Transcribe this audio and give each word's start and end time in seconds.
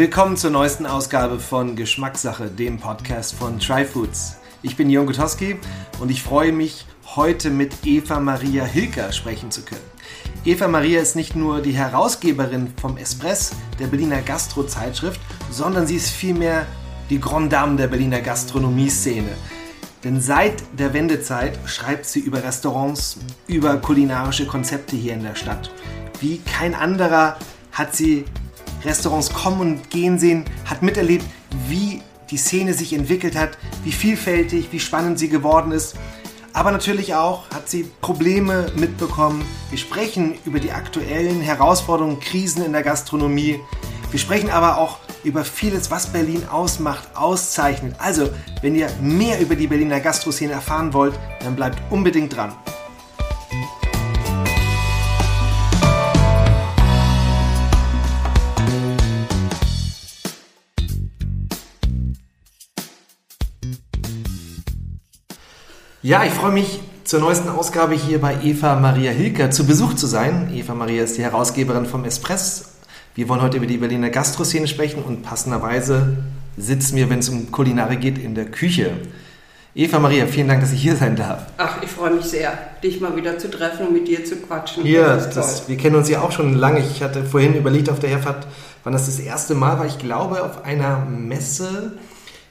Willkommen 0.00 0.38
zur 0.38 0.48
neuesten 0.48 0.86
Ausgabe 0.86 1.38
von 1.38 1.76
Geschmackssache, 1.76 2.46
dem 2.48 2.78
Podcast 2.78 3.34
von 3.34 3.58
Tryfoods. 3.58 4.38
Ich 4.62 4.74
bin 4.74 4.88
Jon 4.88 5.04
Gutowski 5.04 5.58
und 6.00 6.10
ich 6.10 6.22
freue 6.22 6.52
mich, 6.52 6.86
heute 7.16 7.50
mit 7.50 7.84
Eva 7.84 8.18
Maria 8.18 8.64
Hilker 8.64 9.12
sprechen 9.12 9.50
zu 9.50 9.60
können. 9.60 9.84
Eva 10.46 10.68
Maria 10.68 11.02
ist 11.02 11.16
nicht 11.16 11.36
nur 11.36 11.60
die 11.60 11.72
Herausgeberin 11.74 12.72
vom 12.80 12.96
Espress, 12.96 13.52
der 13.78 13.88
Berliner 13.88 14.22
Gastro-Zeitschrift, 14.22 15.20
sondern 15.50 15.86
sie 15.86 15.96
ist 15.96 16.08
vielmehr 16.08 16.66
die 17.10 17.20
Grande 17.20 17.50
Dame 17.50 17.76
der 17.76 17.88
Berliner 17.88 18.22
Gastronomie-Szene. 18.22 19.36
Denn 20.02 20.18
seit 20.18 20.62
der 20.78 20.94
Wendezeit 20.94 21.58
schreibt 21.66 22.06
sie 22.06 22.20
über 22.20 22.42
Restaurants, 22.42 23.18
über 23.46 23.76
kulinarische 23.76 24.46
Konzepte 24.46 24.96
hier 24.96 25.12
in 25.12 25.24
der 25.24 25.34
Stadt. 25.34 25.70
Wie 26.20 26.38
kein 26.38 26.74
anderer 26.74 27.36
hat 27.72 27.94
sie 27.94 28.24
Restaurants 28.84 29.32
kommen 29.32 29.60
und 29.60 29.90
gehen 29.90 30.18
sehen, 30.18 30.44
hat 30.64 30.82
miterlebt, 30.82 31.24
wie 31.68 32.02
die 32.30 32.36
Szene 32.36 32.74
sich 32.74 32.92
entwickelt 32.92 33.36
hat, 33.36 33.58
wie 33.84 33.92
vielfältig, 33.92 34.68
wie 34.70 34.80
spannend 34.80 35.18
sie 35.18 35.28
geworden 35.28 35.72
ist. 35.72 35.96
Aber 36.52 36.72
natürlich 36.72 37.14
auch 37.14 37.48
hat 37.50 37.68
sie 37.68 37.84
Probleme 38.00 38.72
mitbekommen. 38.76 39.44
Wir 39.70 39.78
sprechen 39.78 40.34
über 40.44 40.58
die 40.58 40.72
aktuellen 40.72 41.40
Herausforderungen, 41.40 42.18
Krisen 42.18 42.64
in 42.64 42.72
der 42.72 42.82
Gastronomie. 42.82 43.60
Wir 44.10 44.18
sprechen 44.18 44.50
aber 44.50 44.78
auch 44.78 44.98
über 45.22 45.44
vieles, 45.44 45.90
was 45.90 46.08
Berlin 46.08 46.42
ausmacht, 46.50 47.08
auszeichnet. 47.14 47.94
Also, 47.98 48.30
wenn 48.62 48.74
ihr 48.74 48.90
mehr 49.00 49.40
über 49.40 49.54
die 49.54 49.68
Berliner 49.68 50.00
Gastroszene 50.00 50.52
erfahren 50.52 50.92
wollt, 50.92 51.14
dann 51.40 51.54
bleibt 51.54 51.80
unbedingt 51.90 52.34
dran. 52.34 52.52
Ja, 66.02 66.24
ich 66.24 66.32
freue 66.32 66.52
mich 66.52 66.80
zur 67.04 67.20
neuesten 67.20 67.50
Ausgabe 67.50 67.92
hier 67.92 68.22
bei 68.22 68.34
Eva 68.42 68.74
Maria 68.80 69.10
Hilker 69.10 69.50
zu 69.50 69.66
Besuch 69.66 69.92
zu 69.92 70.06
sein. 70.06 70.50
Eva 70.50 70.74
Maria 70.74 71.04
ist 71.04 71.18
die 71.18 71.22
Herausgeberin 71.22 71.84
vom 71.84 72.06
Espress. 72.06 72.70
Wir 73.14 73.28
wollen 73.28 73.42
heute 73.42 73.58
über 73.58 73.66
die 73.66 73.76
Berliner 73.76 74.08
Gastroszene 74.08 74.66
sprechen 74.66 75.02
und 75.02 75.22
passenderweise 75.22 76.16
sitzt 76.56 76.94
mir, 76.94 77.10
wenn 77.10 77.18
es 77.18 77.28
um 77.28 77.52
Kulinare 77.52 77.98
geht, 77.98 78.16
in 78.16 78.34
der 78.34 78.46
Küche. 78.46 78.92
Eva 79.74 79.98
Maria, 79.98 80.26
vielen 80.26 80.48
Dank, 80.48 80.62
dass 80.62 80.72
ich 80.72 80.80
hier 80.80 80.96
sein 80.96 81.16
darf. 81.16 81.42
Ach, 81.58 81.82
ich 81.82 81.90
freue 81.90 82.14
mich 82.14 82.24
sehr, 82.24 82.58
dich 82.82 82.98
mal 83.02 83.14
wieder 83.14 83.36
zu 83.36 83.50
treffen 83.50 83.88
und 83.88 83.92
mit 83.92 84.08
dir 84.08 84.24
zu 84.24 84.36
quatschen. 84.36 84.86
Ja, 84.86 85.16
das 85.16 85.28
das, 85.34 85.68
wir 85.68 85.76
kennen 85.76 85.96
uns 85.96 86.08
ja 86.08 86.22
auch 86.22 86.32
schon 86.32 86.54
lange. 86.54 86.80
Ich 86.80 87.02
hatte 87.02 87.24
vorhin 87.24 87.54
überlegt 87.54 87.90
auf 87.90 88.00
der 88.00 88.08
Herfahrt, 88.08 88.46
wann 88.84 88.94
das 88.94 89.04
das 89.04 89.18
erste 89.18 89.54
Mal 89.54 89.78
war. 89.78 89.84
Ich 89.84 89.98
glaube, 89.98 90.42
auf 90.44 90.64
einer 90.64 91.04
Messe 91.04 91.98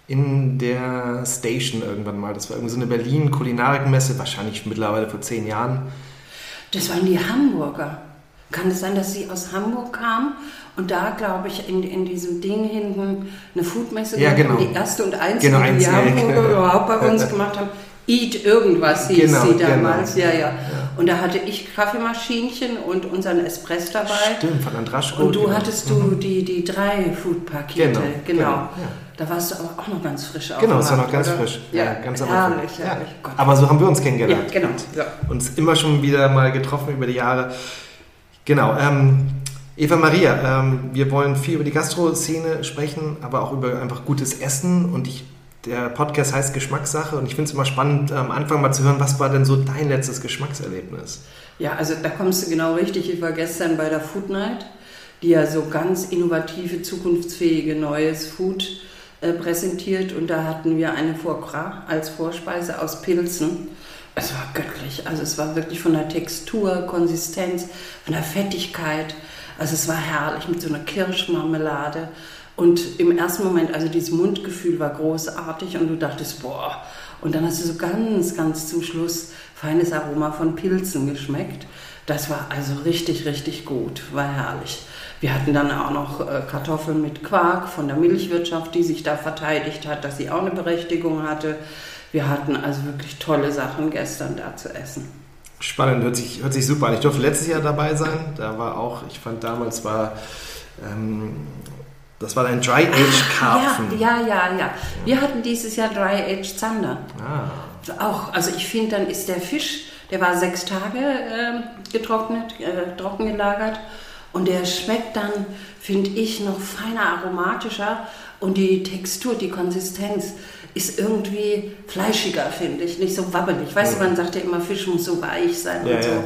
in 0.10 0.58
der 0.58 1.24
Station 1.24 1.84
irgendwann 1.84 2.20
mal. 2.20 2.34
Das 2.34 2.50
war 2.50 2.58
irgendwie 2.58 2.74
so 2.74 2.82
eine 2.82 2.88
Berlin-Kulinarikmesse, 2.88 4.18
wahrscheinlich 4.18 4.66
mittlerweile 4.66 5.08
vor 5.08 5.22
zehn 5.22 5.46
Jahren. 5.46 5.84
Das 6.72 6.90
waren 6.90 7.06
die 7.06 7.18
Hamburger. 7.18 8.02
Kann 8.52 8.72
es 8.72 8.80
sein, 8.80 8.96
dass 8.96 9.14
sie 9.14 9.30
aus 9.30 9.54
Hamburg 9.54 9.94
kamen 9.94 10.34
und 10.76 10.90
da, 10.90 11.12
glaube 11.16 11.50
ich, 11.50 11.70
in, 11.70 11.84
in 11.84 12.06
diesem 12.06 12.42
Ding 12.42 12.68
hinten 12.68 13.28
eine 13.54 13.64
Foodmesse 13.64 14.20
ja, 14.20 14.34
genau. 14.34 14.56
die 14.56 14.74
erste 14.74 15.04
und 15.04 15.14
einzige, 15.14 15.54
genau, 15.54 15.78
die 15.78 15.86
Hamburger 15.86 16.50
überhaupt 16.50 16.88
bei 16.88 17.12
uns 17.12 17.30
gemacht 17.30 17.60
haben. 17.60 17.70
Eat 18.08 18.44
irgendwas 18.44 19.08
hieß 19.08 19.32
genau, 19.32 19.46
sie 19.46 19.58
damals, 19.60 20.16
genau. 20.16 20.28
ja, 20.28 20.34
ja, 20.34 20.40
ja. 20.40 20.54
Und 20.98 21.08
da 21.08 21.20
hatte 21.20 21.38
ich 21.38 21.76
Kaffeemaschinchen 21.76 22.78
und 22.78 23.06
unseren 23.06 23.46
Espresso 23.46 23.94
dabei. 23.94 24.38
Stimmt, 24.40 24.64
von 24.64 24.76
Andraschko. 24.76 25.26
Und 25.26 25.36
du 25.36 25.42
genau. 25.44 25.54
hattest 25.56 25.88
du 25.88 25.94
mhm. 25.94 26.20
die, 26.20 26.44
die 26.44 26.64
drei 26.64 27.12
Food-Pakete, 27.12 27.92
genau. 27.92 28.00
genau. 28.00 28.24
genau 28.26 28.50
ja. 28.50 28.70
Da 29.20 29.28
warst 29.28 29.52
du 29.52 29.56
aber 29.56 29.72
auch 29.76 29.88
noch 29.90 30.02
ganz 30.02 30.28
frisch 30.28 30.50
auf 30.54 30.62
Genau, 30.62 30.80
es 30.80 30.90
war 30.90 30.96
noch 30.96 31.12
ganz 31.12 31.28
oder? 31.28 31.40
frisch. 31.40 31.60
Ja, 31.74 31.84
ja 31.84 31.94
ganz 31.96 32.22
herrlich, 32.22 32.72
herrlich. 32.80 33.10
Ja. 33.22 33.32
Aber 33.36 33.54
so 33.54 33.70
haben 33.70 33.78
wir 33.78 33.86
uns 33.90 34.02
kennengelernt. 34.02 34.46
Ja, 34.54 34.62
genau. 34.62 34.74
Ja. 34.96 35.08
Uns 35.28 35.58
immer 35.58 35.76
schon 35.76 36.02
wieder 36.02 36.30
mal 36.30 36.54
getroffen 36.54 36.94
über 36.94 37.06
die 37.06 37.16
Jahre. 37.16 37.52
Genau. 38.46 38.78
Ähm, 38.80 39.28
Eva 39.76 39.98
Maria, 39.98 40.62
ähm, 40.62 40.92
wir 40.94 41.12
wollen 41.12 41.36
viel 41.36 41.56
über 41.56 41.66
die 41.66 41.72
Gastro-Szene 41.72 42.64
sprechen, 42.64 43.18
aber 43.22 43.42
auch 43.42 43.52
über 43.52 43.82
einfach 43.82 44.06
gutes 44.06 44.40
Essen. 44.40 44.86
Und 44.94 45.06
ich, 45.06 45.26
der 45.66 45.90
Podcast 45.90 46.34
heißt 46.34 46.54
Geschmackssache 46.54 47.18
und 47.18 47.26
ich 47.26 47.36
finde 47.36 47.50
es 47.50 47.54
immer 47.54 47.66
spannend, 47.66 48.14
am 48.14 48.32
Anfang 48.32 48.62
mal 48.62 48.72
zu 48.72 48.84
hören, 48.84 49.02
was 49.02 49.20
war 49.20 49.28
denn 49.28 49.44
so 49.44 49.58
dein 49.58 49.90
letztes 49.90 50.22
Geschmackserlebnis? 50.22 51.24
Ja, 51.58 51.74
also 51.74 51.94
da 52.02 52.08
kommst 52.08 52.46
du 52.46 52.50
genau 52.50 52.76
richtig. 52.76 53.14
Ich 53.14 53.22
war 53.22 53.34
gestern 53.34 53.76
bei 53.76 53.90
der 53.90 54.00
Food 54.00 54.30
Night, 54.30 54.66
die 55.22 55.32
ja 55.32 55.46
so 55.46 55.66
ganz 55.70 56.06
innovative, 56.06 56.82
zukunftsfähige 56.84 57.76
neues 57.76 58.26
Food 58.26 58.80
äh, 59.22 59.34
präsentiert 59.34 60.14
und 60.14 60.28
da 60.28 60.46
hatten 60.46 60.78
wir 60.78 60.94
eine 60.94 61.16
Foie 61.16 61.42
Gras 61.42 61.84
als 61.88 62.10
Vorspeise 62.10 62.82
aus 62.82 63.02
Pilzen. 63.02 63.68
Es 64.16 64.34
war 64.34 64.48
göttlich, 64.54 65.08
also 65.08 65.24
es 65.24 65.38
war 65.38 65.56
wirklich 65.56 65.80
von 65.82 65.94
der 65.94 66.10
Textur, 66.10 66.86
Konsistenz, 66.88 67.66
von 68.06 68.14
der 68.14 68.24
Fettigkeit. 68.24 69.16
Also 69.58 69.74
es 69.74 69.88
war 69.88 69.98
herrlich 69.98 70.48
mit 70.48 70.62
so 70.62 70.70
einer 70.70 70.80
Kirschmarmelade. 70.80 72.10
Und 72.56 73.00
im 73.00 73.18
ersten 73.18 73.44
Moment, 73.44 73.74
also 73.74 73.88
dieses 73.88 74.12
Mundgefühl 74.12 74.80
war 74.80 74.90
großartig 74.90 75.78
und 75.78 75.88
du 75.88 75.96
dachtest, 75.96 76.42
boah. 76.42 76.84
Und 77.22 77.36
dann 77.36 77.46
hast 77.46 77.62
du 77.62 77.68
so 77.68 77.76
ganz, 77.76 78.36
ganz 78.36 78.68
zum 78.70 78.84
Schluss 78.84 79.32
feines 79.56 79.92
Aroma 79.92 80.32
von 80.32 80.56
Pilzen 80.56 81.08
geschmeckt. 81.08 81.66
Das 82.06 82.30
war 82.30 82.48
also 82.50 82.74
richtig, 82.86 83.26
richtig 83.26 83.66
gut, 83.66 84.02
war 84.14 84.28
herrlich. 84.28 84.82
Wir 85.22 85.34
hatten 85.34 85.54
dann 85.54 85.72
auch 85.72 85.92
noch 85.92 86.22
äh, 86.22 86.42
Kartoffeln 86.50 87.02
mit 87.02 87.24
Quark 87.24 87.68
von 87.68 87.88
der 87.88 87.98
Milchwirtschaft, 87.98 88.74
die 88.74 88.84
sich 88.84 89.04
da 89.04 89.18
verteidigt 89.18 89.86
hat, 89.86 90.06
dass 90.06 90.18
sie 90.18 90.30
auch 90.30 90.42
eine 90.42 90.52
Berechtigung 90.52 91.24
hatte. 91.24 91.58
Wir 92.12 92.30
hatten 92.30 92.56
also 92.56 92.86
wirklich 92.86 93.20
tolle 93.20 93.52
Sachen 93.52 93.90
gestern 93.90 94.38
da 94.38 94.56
zu 94.56 94.74
essen. 94.74 95.12
Spannend, 95.60 96.04
hört 96.04 96.16
sich, 96.16 96.42
hört 96.42 96.54
sich 96.54 96.66
super 96.66 96.88
an. 96.88 96.94
Ich 96.94 97.02
durfte 97.02 97.22
letztes 97.22 97.48
Jahr 97.48 97.60
dabei 97.60 97.96
sein. 97.96 98.34
Da 98.38 98.58
war 98.58 98.78
auch, 98.78 99.04
ich 99.10 99.20
fand 99.20 99.44
damals 99.44 99.84
war, 99.84 100.14
ähm, 100.90 101.48
das 102.20 102.36
war 102.38 102.46
ein 102.46 102.62
Dry 102.62 102.88
Age 102.88 103.38
Karpfen. 103.38 104.00
Ja, 104.00 104.22
ja, 104.22 104.28
ja, 104.28 104.58
ja. 104.58 104.70
Wir 105.04 105.20
hatten 105.20 105.44
dieses 105.44 105.76
Jahr 105.76 105.90
Dry 105.90 106.40
Age 106.40 106.56
Zander. 106.56 106.98
Ah. 107.20 108.02
Auch, 108.02 108.34
also 108.34 108.52
ich 108.56 108.68
finde, 108.68 108.92
dann 108.92 109.08
ist 109.08 109.28
der 109.28 109.42
Fisch, 109.42 109.84
der 110.12 110.22
war 110.22 110.38
sechs 110.38 110.64
Tage 110.64 110.98
äh, 110.98 111.92
getrocknet, 111.92 112.56
äh, 112.60 112.96
trocken 112.96 113.28
gelagert 113.28 113.80
und 114.34 114.48
der 114.48 114.66
schmeckt 114.66 115.16
dann, 115.16 115.46
finde 115.80 116.10
ich, 116.12 116.40
noch 116.42 116.60
feiner, 116.60 117.18
aromatischer 117.18 118.08
und 118.40 118.58
die 118.58 118.84
Textur, 118.84 119.36
die 119.36 119.50
Konsistenz 119.50 120.34
ist 120.74 121.00
irgendwie 121.00 121.72
fleischiger, 121.88 122.46
finde 122.46 122.84
ich, 122.84 123.00
nicht 123.00 123.16
so 123.16 123.34
wabbelig. 123.34 123.76
Weißt 123.76 123.96
du, 123.96 124.04
man 124.04 124.16
sagt 124.16 124.36
ja 124.36 124.42
immer, 124.42 124.62
Fisch 124.62 124.88
muss 124.88 125.06
so 125.06 125.22
weich 125.22 125.58
sein 125.58 125.86
ja, 125.86 125.96
und 125.96 126.04
so. 126.04 126.10
Ja. 126.10 126.24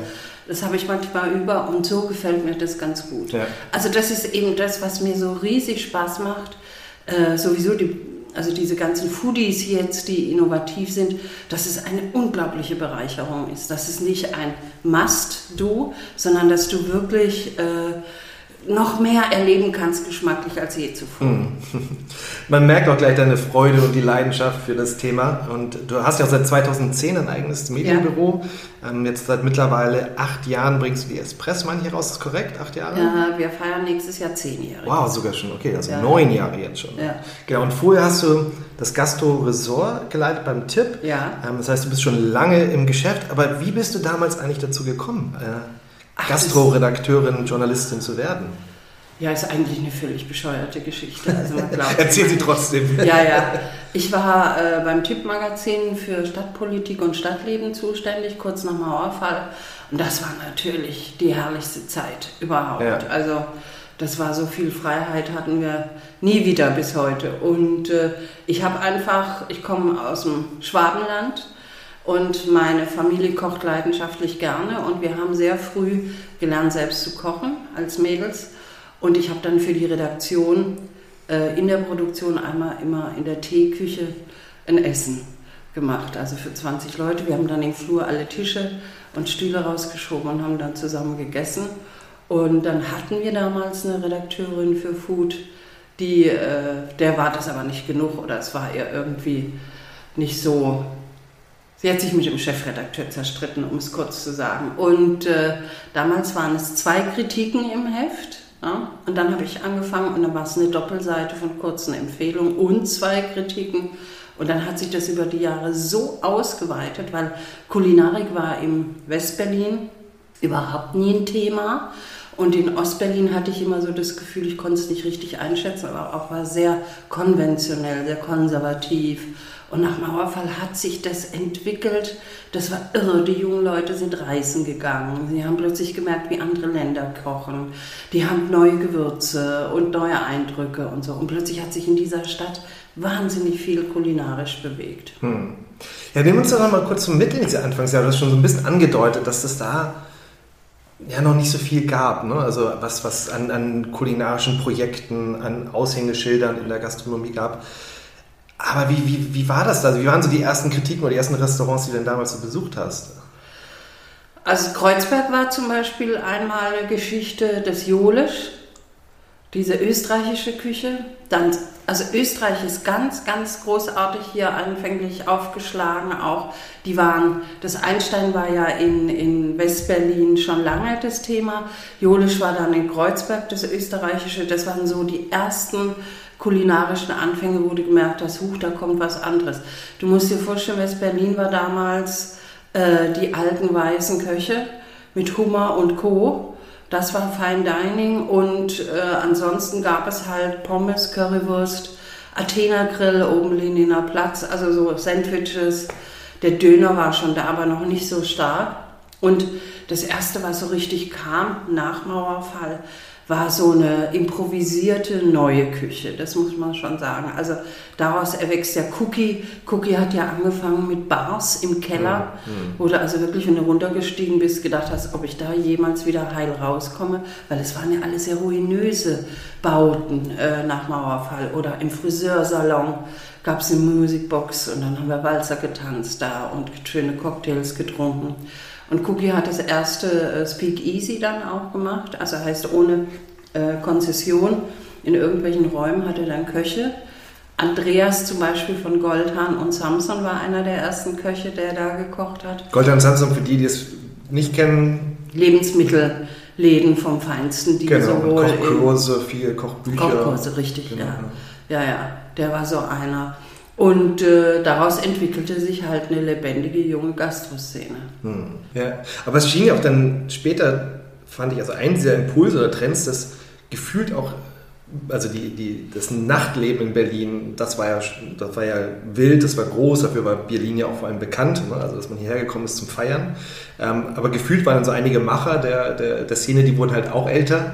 Das 0.47 0.61
habe 0.61 0.75
ich 0.75 0.87
manchmal 0.87 1.31
über 1.31 1.69
und 1.69 1.85
so 1.85 2.01
gefällt 2.01 2.43
mir 2.43 2.55
das 2.55 2.77
ganz 2.77 3.09
gut. 3.09 3.31
Ja. 3.31 3.47
Also 3.71 3.87
das 3.87 4.11
ist 4.11 4.33
eben 4.33 4.57
das, 4.57 4.81
was 4.81 4.99
mir 4.99 5.15
so 5.15 5.33
riesig 5.33 5.81
Spaß 5.83 6.19
macht. 6.19 6.57
Äh, 7.05 7.37
sowieso 7.37 7.75
die 7.75 7.99
also 8.35 8.53
diese 8.53 8.75
ganzen 8.75 9.09
Foodies 9.09 9.67
jetzt, 9.69 10.07
die 10.07 10.31
innovativ 10.31 10.91
sind, 10.91 11.19
dass 11.49 11.66
es 11.66 11.85
eine 11.85 12.01
unglaubliche 12.13 12.75
Bereicherung 12.75 13.51
ist. 13.51 13.69
Dass 13.69 13.89
es 13.89 13.99
nicht 13.99 14.33
ein 14.35 14.53
Must-Do, 14.83 15.94
sondern 16.15 16.50
dass 16.50 16.68
du 16.68 16.88
wirklich 16.88 17.57
äh, 17.59 17.94
noch 18.68 19.00
mehr 19.00 19.24
erleben 19.31 19.71
kannst, 19.71 20.06
geschmacklich 20.06 20.60
als 20.60 20.77
je 20.77 20.94
zuvor. 20.94 21.27
Hm. 21.27 21.48
Man 22.50 22.65
merkt 22.65 22.88
auch 22.88 22.98
gleich 22.98 23.15
deine 23.15 23.38
Freude 23.38 23.81
und 23.81 23.94
die 23.94 24.01
Leidenschaft 24.01 24.65
für 24.65 24.75
das 24.75 24.98
Thema. 24.98 25.48
Und 25.51 25.77
du 25.88 26.04
hast 26.04 26.19
ja 26.19 26.25
auch 26.25 26.30
seit 26.30 26.48
2010 26.48 27.18
ein 27.18 27.30
eigenes 27.30 27.69
Medienbüro. 27.69 28.42
Ja. 28.81 28.89
Ähm, 28.89 29.06
jetzt 29.06 29.27
seit 29.27 29.44
mittlerweile 29.44 30.12
acht 30.18 30.48
Jahren 30.48 30.80
bringst 30.80 31.06
du 31.06 31.13
die 31.13 31.19
Espressmann 31.19 31.81
hier 31.81 31.94
raus. 31.94 32.07
Ist 32.07 32.15
das 32.15 32.19
korrekt? 32.21 32.60
Acht 32.60 32.75
Jahre? 32.75 32.98
Ja, 33.00 33.38
wir 33.38 33.50
feiern 33.50 33.83
nächstes 33.83 34.19
Jahr 34.19 34.36
zehn 34.36 34.71
Jahre. 34.71 34.86
Wow, 34.86 35.12
sogar 35.12 35.33
schon. 35.33 35.51
Okay, 35.54 35.75
also 35.75 35.92
ja. 35.92 36.01
neun 36.01 36.31
Jahre 36.31 36.57
jetzt 36.57 36.80
schon. 36.80 36.98
Ja. 36.98 37.16
Genau. 37.48 37.63
Und 37.63 37.74
vorher 37.74 38.06
hast 38.06 38.24
du 38.24 38.51
das 38.77 38.94
Gastro 38.94 39.38
Resort 39.38 40.09
geleitet 40.09 40.45
beim 40.45 40.68
Tipp. 40.68 41.00
Ja. 41.04 41.33
Ähm, 41.48 41.57
das 41.57 41.69
heißt, 41.69 41.86
du 41.86 41.89
bist 41.89 42.01
schon 42.01 42.31
lange 42.31 42.63
im 42.63 42.86
Geschäft. 42.86 43.24
Aber 43.30 43.62
wie 43.62 43.71
bist 43.71 43.95
du 43.95 44.00
damals 44.00 44.39
eigentlich 44.39 44.59
dazu 44.59 44.83
gekommen? 44.83 45.36
Gastro-Redakteurin, 46.15 47.45
Journalistin 47.45 48.01
zu 48.01 48.18
werden? 48.18 48.48
Ja, 49.19 49.31
ist 49.31 49.50
eigentlich 49.50 49.80
eine 49.80 49.92
völlig 49.92 50.27
bescheuerte 50.27 50.81
Geschichte. 50.81 51.33
Also 51.36 51.56
Erzähl 51.98 52.27
sie 52.27 52.38
trotzdem. 52.38 52.98
Ja, 52.98 53.24
ja. 53.24 53.54
Ich 53.94 54.12
war 54.12 54.57
äh, 54.57 54.83
beim 54.83 55.04
Tipp-Magazin 55.04 55.95
für 55.95 56.25
Stadtpolitik 56.25 57.01
und 57.01 57.15
Stadtleben 57.15 57.74
zuständig, 57.74 58.38
kurz 58.38 58.63
nach 58.63 58.74
Mauerfall. 58.74 59.50
Und 59.92 60.01
das 60.01 60.21
war 60.24 60.33
natürlich 60.45 61.15
die 61.19 61.33
herrlichste 61.33 61.88
Zeit 61.88 62.30
überhaupt. 62.39 62.83
Ja. 62.83 62.98
Also 63.09 63.45
das 63.98 64.18
war 64.19 64.33
so 64.33 64.48
viel 64.48 64.71
Freiheit 64.71 65.31
hatten 65.33 65.62
wir 65.62 65.89
nie 66.19 66.45
wieder 66.45 66.71
bis 66.71 66.95
heute. 66.95 67.33
Und 67.36 67.89
äh, 67.89 68.09
ich 68.48 68.63
habe 68.63 68.80
einfach, 68.80 69.50
ich 69.50 69.63
komme 69.63 70.01
aus 70.01 70.24
dem 70.24 70.45
Schwabenland 70.59 71.45
und 72.05 72.51
meine 72.51 72.85
Familie 72.85 73.33
kocht 73.33 73.63
leidenschaftlich 73.63 74.39
gerne 74.39 74.81
und 74.81 75.01
wir 75.01 75.17
haben 75.17 75.33
sehr 75.33 75.57
früh 75.57 76.09
gelernt, 76.39 76.73
selbst 76.73 77.03
zu 77.03 77.15
kochen 77.15 77.57
als 77.75 77.97
Mädels. 77.97 78.51
Und 79.00 79.17
ich 79.17 79.29
habe 79.29 79.39
dann 79.41 79.59
für 79.59 79.73
die 79.73 79.85
Redaktion 79.85 80.77
äh, 81.29 81.57
in 81.57 81.67
der 81.67 81.77
Produktion 81.77 82.38
einmal 82.38 82.77
immer 82.81 83.13
in 83.17 83.23
der 83.23 83.41
Teeküche 83.41 84.07
ein 84.67 84.83
Essen 84.83 85.21
gemacht, 85.73 86.17
also 86.17 86.35
für 86.35 86.53
20 86.53 86.97
Leute. 86.97 87.27
Wir 87.27 87.35
haben 87.35 87.47
dann 87.47 87.63
im 87.63 87.73
Flur 87.73 88.06
alle 88.06 88.27
Tische 88.27 88.71
und 89.15 89.29
Stühle 89.29 89.63
rausgeschoben 89.63 90.29
und 90.29 90.44
haben 90.44 90.57
dann 90.57 90.75
zusammen 90.75 91.17
gegessen. 91.17 91.67
Und 92.27 92.65
dann 92.65 92.91
hatten 92.91 93.21
wir 93.21 93.31
damals 93.31 93.85
eine 93.85 94.03
Redakteurin 94.03 94.75
für 94.75 94.94
Food, 94.94 95.35
die, 95.99 96.25
äh, 96.25 96.88
der 96.99 97.17
war 97.17 97.31
das 97.31 97.47
aber 97.47 97.63
nicht 97.63 97.88
genug 97.88 98.21
oder 98.21 98.39
es 98.39 98.53
war 98.53 98.73
ihr 98.75 98.91
irgendwie 98.91 99.53
nicht 100.15 100.41
so. 100.41 100.85
Sie 101.83 101.91
hat 101.91 102.00
sich 102.00 102.13
mit 102.13 102.25
dem 102.25 102.38
Chefredakteur 102.38 103.09
zerstritten, 103.09 103.65
um 103.65 103.77
es 103.77 103.91
kurz 103.91 104.24
zu 104.24 104.31
sagen. 104.31 104.71
Und 104.77 105.25
äh, 105.25 105.56
damals 105.94 106.33
waren 106.33 106.56
es 106.56 106.75
zwei 106.75 107.01
Kritiken 107.01 107.69
im 107.69 107.88
Heft. 107.88 108.38
Ja? 108.62 108.91
Und 109.06 109.18
dann 109.18 109.33
habe 109.33 109.44
ich 109.44 109.65
angefangen 109.65 110.15
und 110.15 110.24
dann 110.24 110.33
war 110.33 110.44
es 110.44 110.57
eine 110.57 110.69
Doppelseite 110.69 111.35
von 111.35 111.59
kurzen 111.59 111.94
Empfehlungen 111.94 112.56
und 112.56 112.85
zwei 112.85 113.19
Kritiken. 113.19 113.89
Und 114.39 114.50
dann 114.50 114.65
hat 114.65 114.80
sich 114.80 114.91
das 114.91 115.09
über 115.09 115.25
die 115.25 115.39
Jahre 115.39 115.74
so 115.74 116.19
ausgeweitet, 116.21 117.12
weil 117.12 117.33
Kulinarik 117.68 118.33
war 118.33 118.62
im 118.62 118.95
Westberlin 119.07 119.89
überhaupt 120.39 120.95
nie 120.95 121.13
ein 121.13 121.25
Thema. 121.25 121.91
Und 122.38 122.56
in 122.56 122.77
Ostberlin 122.77 123.35
hatte 123.35 123.51
ich 123.51 123.62
immer 123.62 123.81
so 123.81 123.91
das 123.91 124.15
Gefühl, 124.15 124.47
ich 124.47 124.57
konnte 124.57 124.80
es 124.80 124.89
nicht 124.89 125.03
richtig 125.03 125.39
einschätzen, 125.39 125.88
aber 125.88 126.15
auch 126.15 126.31
war 126.31 126.45
sehr 126.45 126.77
konventionell, 127.09 128.06
sehr 128.06 128.15
konservativ. 128.15 129.27
Und 129.73 129.81
nach 129.81 129.97
Mauerfall 129.97 130.61
hat 130.61 130.77
sich 130.77 131.01
das 131.01 131.25
entwickelt. 131.25 132.17
Das 132.51 132.69
war 132.69 132.91
irre. 132.93 133.23
Die 133.23 133.33
jungen 133.33 133.63
Leute 133.63 133.97
sind 133.97 134.21
reisen 134.21 134.65
gegangen. 134.65 135.29
Sie 135.31 135.43
haben 135.43 135.57
plötzlich 135.57 135.95
gemerkt, 135.95 136.29
wie 136.29 136.39
andere 136.39 136.67
Länder 136.67 137.11
kochen. 137.23 137.73
Die 138.11 138.23
haben 138.23 138.51
neue 138.51 138.77
Gewürze 138.77 139.71
und 139.73 139.89
neue 139.89 140.23
Eindrücke 140.23 140.87
und 140.87 141.03
so. 141.03 141.13
Und 141.13 141.25
plötzlich 141.25 141.59
hat 141.59 141.73
sich 141.73 141.87
in 141.87 141.95
dieser 141.95 142.23
Stadt 142.23 142.61
wahnsinnig 142.95 143.59
viel 143.59 143.85
kulinarisch 143.85 144.61
bewegt. 144.61 145.13
Hm. 145.21 145.55
Ja, 146.13 146.21
nehmen 146.21 146.35
wir 146.35 146.41
uns 146.43 146.51
doch 146.51 146.59
noch 146.59 146.71
mal 146.71 146.83
kurz 146.83 147.05
zum 147.05 147.17
Mittel 147.17 147.39
in 147.39 147.45
diese 147.45 147.63
Anfangsjahre. 147.63 148.05
Du 148.05 148.11
hast 148.11 148.19
schon 148.19 148.29
so 148.29 148.35
ein 148.35 148.43
bisschen 148.43 148.67
angedeutet, 148.67 149.25
dass 149.25 149.41
das 149.41 149.57
da 149.57 149.95
ja 151.09 151.19
noch 151.21 151.33
nicht 151.33 151.49
so 151.49 151.57
viel 151.57 151.87
gab. 151.87 152.25
Ne? 152.25 152.35
Also 152.35 152.71
was, 152.79 153.03
was 153.03 153.27
an, 153.29 153.49
an 153.49 153.91
kulinarischen 153.91 154.59
Projekten, 154.59 155.41
an 155.41 155.69
Aushängeschildern 155.73 156.59
in 156.59 156.69
der 156.69 156.77
Gastronomie 156.77 157.31
gab. 157.31 157.65
Aber 158.65 158.89
wie, 158.89 159.06
wie, 159.06 159.33
wie 159.33 159.50
war 159.50 159.65
das 159.65 159.81
da? 159.81 159.89
Also 159.89 160.01
wie 160.01 160.06
waren 160.06 160.24
so 160.24 160.30
die 160.30 160.42
ersten 160.42 160.69
Kritiken 160.69 161.01
oder 161.01 161.10
die 161.10 161.18
ersten 161.18 161.36
Restaurants, 161.36 161.86
die 161.86 161.92
du 161.92 161.98
denn 161.98 162.06
damals 162.06 162.31
so 162.31 162.39
besucht 162.39 162.77
hast? 162.77 163.12
Also 164.45 164.71
Kreuzberg 164.71 165.31
war 165.31 165.50
zum 165.50 165.68
Beispiel 165.68 166.18
einmal 166.18 166.88
Geschichte 166.88 167.62
des 167.62 167.88
Jolisch, 167.88 168.51
diese 169.54 169.75
österreichische 169.75 170.54
Küche. 170.54 171.00
Dann, 171.27 171.51
also 171.88 172.06
Österreich 172.13 172.63
ist 172.65 172.86
ganz, 172.86 173.25
ganz 173.25 173.63
großartig 173.63 174.21
hier 174.31 174.54
anfänglich 174.54 175.27
aufgeschlagen. 175.27 176.13
Auch 176.13 176.54
die 176.86 176.95
waren, 176.95 177.42
das 177.59 177.83
Einstein 177.83 178.33
war 178.33 178.50
ja 178.50 178.66
in, 178.66 179.09
in 179.09 179.57
Westberlin 179.57 180.38
schon 180.38 180.63
lange 180.63 181.00
das 181.01 181.21
Thema. 181.21 181.69
Jolisch 182.00 182.39
war 182.39 182.54
dann 182.54 182.74
in 182.74 182.89
Kreuzberg, 182.89 183.50
das 183.50 183.63
österreichische. 183.63 184.45
Das 184.45 184.66
waren 184.66 184.88
so 184.88 185.04
die 185.04 185.31
ersten 185.31 185.95
kulinarischen 186.44 187.12
Anfänge, 187.12 187.63
wo 187.63 187.74
du 187.74 187.84
gemerkt 187.84 188.22
hast, 188.22 188.42
huch, 188.42 188.57
da 188.57 188.69
kommt 188.69 189.00
was 189.00 189.24
anderes. 189.24 189.62
Du 190.00 190.07
musst 190.07 190.30
dir 190.30 190.38
vorstellen, 190.38 190.78
West-Berlin 190.78 191.38
war 191.38 191.50
damals 191.50 192.38
äh, 192.74 193.13
die 193.18 193.34
alten 193.34 193.74
weißen 193.74 194.25
Köche 194.25 194.68
mit 195.16 195.38
Hummer 195.38 195.78
und 195.78 195.95
Co. 195.95 196.57
Das 196.90 197.13
war 197.13 197.31
Fine 197.31 197.63
Dining 197.63 198.28
und 198.28 198.81
äh, 198.81 199.00
ansonsten 199.22 199.81
gab 199.81 200.06
es 200.06 200.28
halt 200.28 200.63
Pommes, 200.63 201.13
Currywurst, 201.13 201.98
Athena 202.36 202.90
Grill 202.94 203.24
oben 203.24 203.57
Leniner 203.57 204.01
Platz, 204.01 204.44
also 204.44 204.74
so 204.74 204.98
Sandwiches. 204.98 205.88
Der 206.42 206.51
Döner 206.51 206.98
war 206.98 207.13
schon 207.13 207.36
da, 207.36 207.45
aber 207.45 207.66
noch 207.66 207.86
nicht 207.86 208.10
so 208.10 208.22
stark. 208.22 208.75
Und 209.22 209.45
das 209.88 210.04
erste, 210.04 210.44
was 210.44 210.60
so 210.60 210.66
richtig 210.66 211.10
kam 211.10 211.62
nach 211.72 212.06
Mauerfall, 212.06 212.80
war 213.27 213.49
so 213.49 213.71
eine 213.71 214.13
improvisierte 214.13 215.25
neue 215.25 215.71
Küche, 215.71 216.13
das 216.17 216.35
muss 216.35 216.57
man 216.57 216.75
schon 216.75 216.99
sagen. 216.99 217.31
Also 217.35 217.53
daraus 217.95 218.33
erwächst 218.33 218.75
ja 218.75 218.83
Cookie. 218.99 219.45
Cookie 219.65 219.97
hat 219.97 220.13
ja 220.13 220.27
angefangen 220.27 220.87
mit 220.87 221.07
Bars 221.07 221.63
im 221.63 221.79
Keller, 221.79 222.33
mhm. 222.45 222.73
wo 222.77 222.87
du 222.87 222.99
also 222.99 223.21
wirklich, 223.21 223.47
wenn 223.47 223.55
du 223.55 223.61
runtergestiegen 223.61 224.39
bist, 224.39 224.61
gedacht 224.61 224.91
hast, 224.91 225.13
ob 225.13 225.23
ich 225.23 225.37
da 225.37 225.53
jemals 225.53 226.05
wieder 226.05 226.35
heil 226.35 226.51
rauskomme, 226.51 227.21
weil 227.47 227.59
es 227.59 227.75
waren 227.75 227.93
ja 227.93 228.01
alles 228.01 228.25
sehr 228.25 228.35
ruinöse 228.35 229.25
Bauten 229.61 230.31
äh, 230.31 230.65
nach 230.65 230.89
Mauerfall. 230.89 231.51
Oder 231.55 231.79
im 231.79 231.89
Friseursalon 231.89 232.95
gab 233.43 233.61
es 233.61 233.71
eine 233.71 233.79
Musikbox 233.79 234.67
und 234.67 234.81
dann 234.81 234.99
haben 234.99 235.07
wir 235.07 235.23
Walzer 235.23 235.55
getanzt 235.55 236.21
da 236.21 236.51
und 236.53 236.71
schöne 236.85 237.13
Cocktails 237.13 237.75
getrunken. 237.75 238.35
Und 238.89 239.07
Cookie 239.07 239.31
hat 239.31 239.47
das 239.47 239.59
erste 239.59 240.07
äh, 240.07 240.47
Speak 240.47 240.85
Easy 240.85 241.19
dann 241.19 241.44
auch 241.44 241.71
gemacht, 241.71 242.19
also 242.19 242.38
heißt 242.38 242.74
ohne 242.74 243.06
äh, 243.53 243.81
Konzession. 243.81 244.63
In 245.03 245.15
irgendwelchen 245.15 245.65
Räumen 245.65 246.07
hatte 246.07 246.25
dann 246.25 246.45
Köche. 246.45 246.91
Andreas 247.57 248.25
zum 248.25 248.39
Beispiel 248.39 248.75
von 248.75 249.00
Goldhahn 249.00 249.57
und 249.57 249.74
Samson 249.74 250.24
war 250.24 250.41
einer 250.41 250.63
der 250.63 250.77
ersten 250.77 251.18
Köche, 251.18 251.50
der 251.50 251.74
da 251.74 251.95
gekocht 251.95 252.44
hat. 252.44 252.71
Goldhahn 252.71 252.95
und 252.95 253.01
Samson, 253.01 253.33
für 253.33 253.41
die, 253.41 253.57
die 253.57 253.65
es 253.65 253.88
nicht 254.30 254.53
kennen. 254.53 255.18
Lebensmittelläden 255.33 256.97
vom 256.97 257.21
Feinsten, 257.21 257.80
die 257.80 257.85
genau, 257.85 258.21
sowohl. 258.21 258.45
Kochkurse, 258.45 259.21
viele 259.21 259.53
Kochbücher. 259.53 259.97
Kochkurse, 259.97 260.57
richtig, 260.57 260.89
genau. 260.89 261.06
ja. 261.06 261.19
Ja, 261.69 261.83
ja, 261.83 262.09
der 262.38 262.51
war 262.51 262.65
so 262.65 262.80
einer. 262.80 263.38
Und 263.75 264.21
äh, 264.21 264.61
daraus 264.61 264.99
entwickelte 264.99 265.59
sich 265.59 265.87
halt 265.87 266.11
eine 266.11 266.21
lebendige 266.21 266.79
junge 266.79 267.13
Gastroszene. 267.13 267.97
Hm. 268.21 268.45
Ja, 268.75 268.99
aber 269.25 269.37
es 269.37 269.49
schien 269.49 269.65
ja 269.65 269.73
auch 269.73 269.81
dann 269.81 270.25
später, 270.29 271.01
fand 271.25 271.53
ich, 271.53 271.59
also 271.59 271.73
ein 271.73 271.95
dieser 271.95 272.13
Impulse 272.13 272.59
oder 272.59 272.71
Trends, 272.71 273.06
das 273.06 273.37
gefühlt 273.71 274.13
auch, 274.13 274.33
also 275.09 275.27
die, 275.27 275.49
die, 275.56 275.89
das 275.92 276.11
Nachtleben 276.11 276.87
in 276.87 276.94
Berlin, 276.94 277.53
das 277.56 277.80
war, 277.80 277.87
ja, 277.87 277.99
das 278.37 278.56
war 278.56 278.63
ja 278.63 278.75
wild, 279.11 279.44
das 279.44 279.57
war 279.57 279.65
groß, 279.65 280.03
dafür 280.03 280.23
war 280.23 280.35
Berlin 280.35 280.77
ja 280.77 280.85
auch 280.85 280.99
vor 280.99 281.07
allem 281.07 281.18
bekannt, 281.18 281.68
ne? 281.68 281.75
also 281.75 281.95
dass 281.95 282.09
man 282.09 282.19
hierher 282.19 282.42
gekommen 282.42 282.65
ist 282.65 282.77
zum 282.77 282.87
Feiern. 282.87 283.35
Ähm, 283.80 284.03
aber 284.15 284.30
gefühlt 284.30 284.68
waren 284.68 284.75
dann 284.75 284.85
so 284.85 284.92
einige 284.92 285.19
Macher 285.19 285.57
der, 285.57 285.95
der, 285.95 286.23
der 286.25 286.37
Szene, 286.37 286.63
die 286.63 286.77
wurden 286.77 286.94
halt 286.94 287.11
auch 287.11 287.27
älter. 287.27 287.73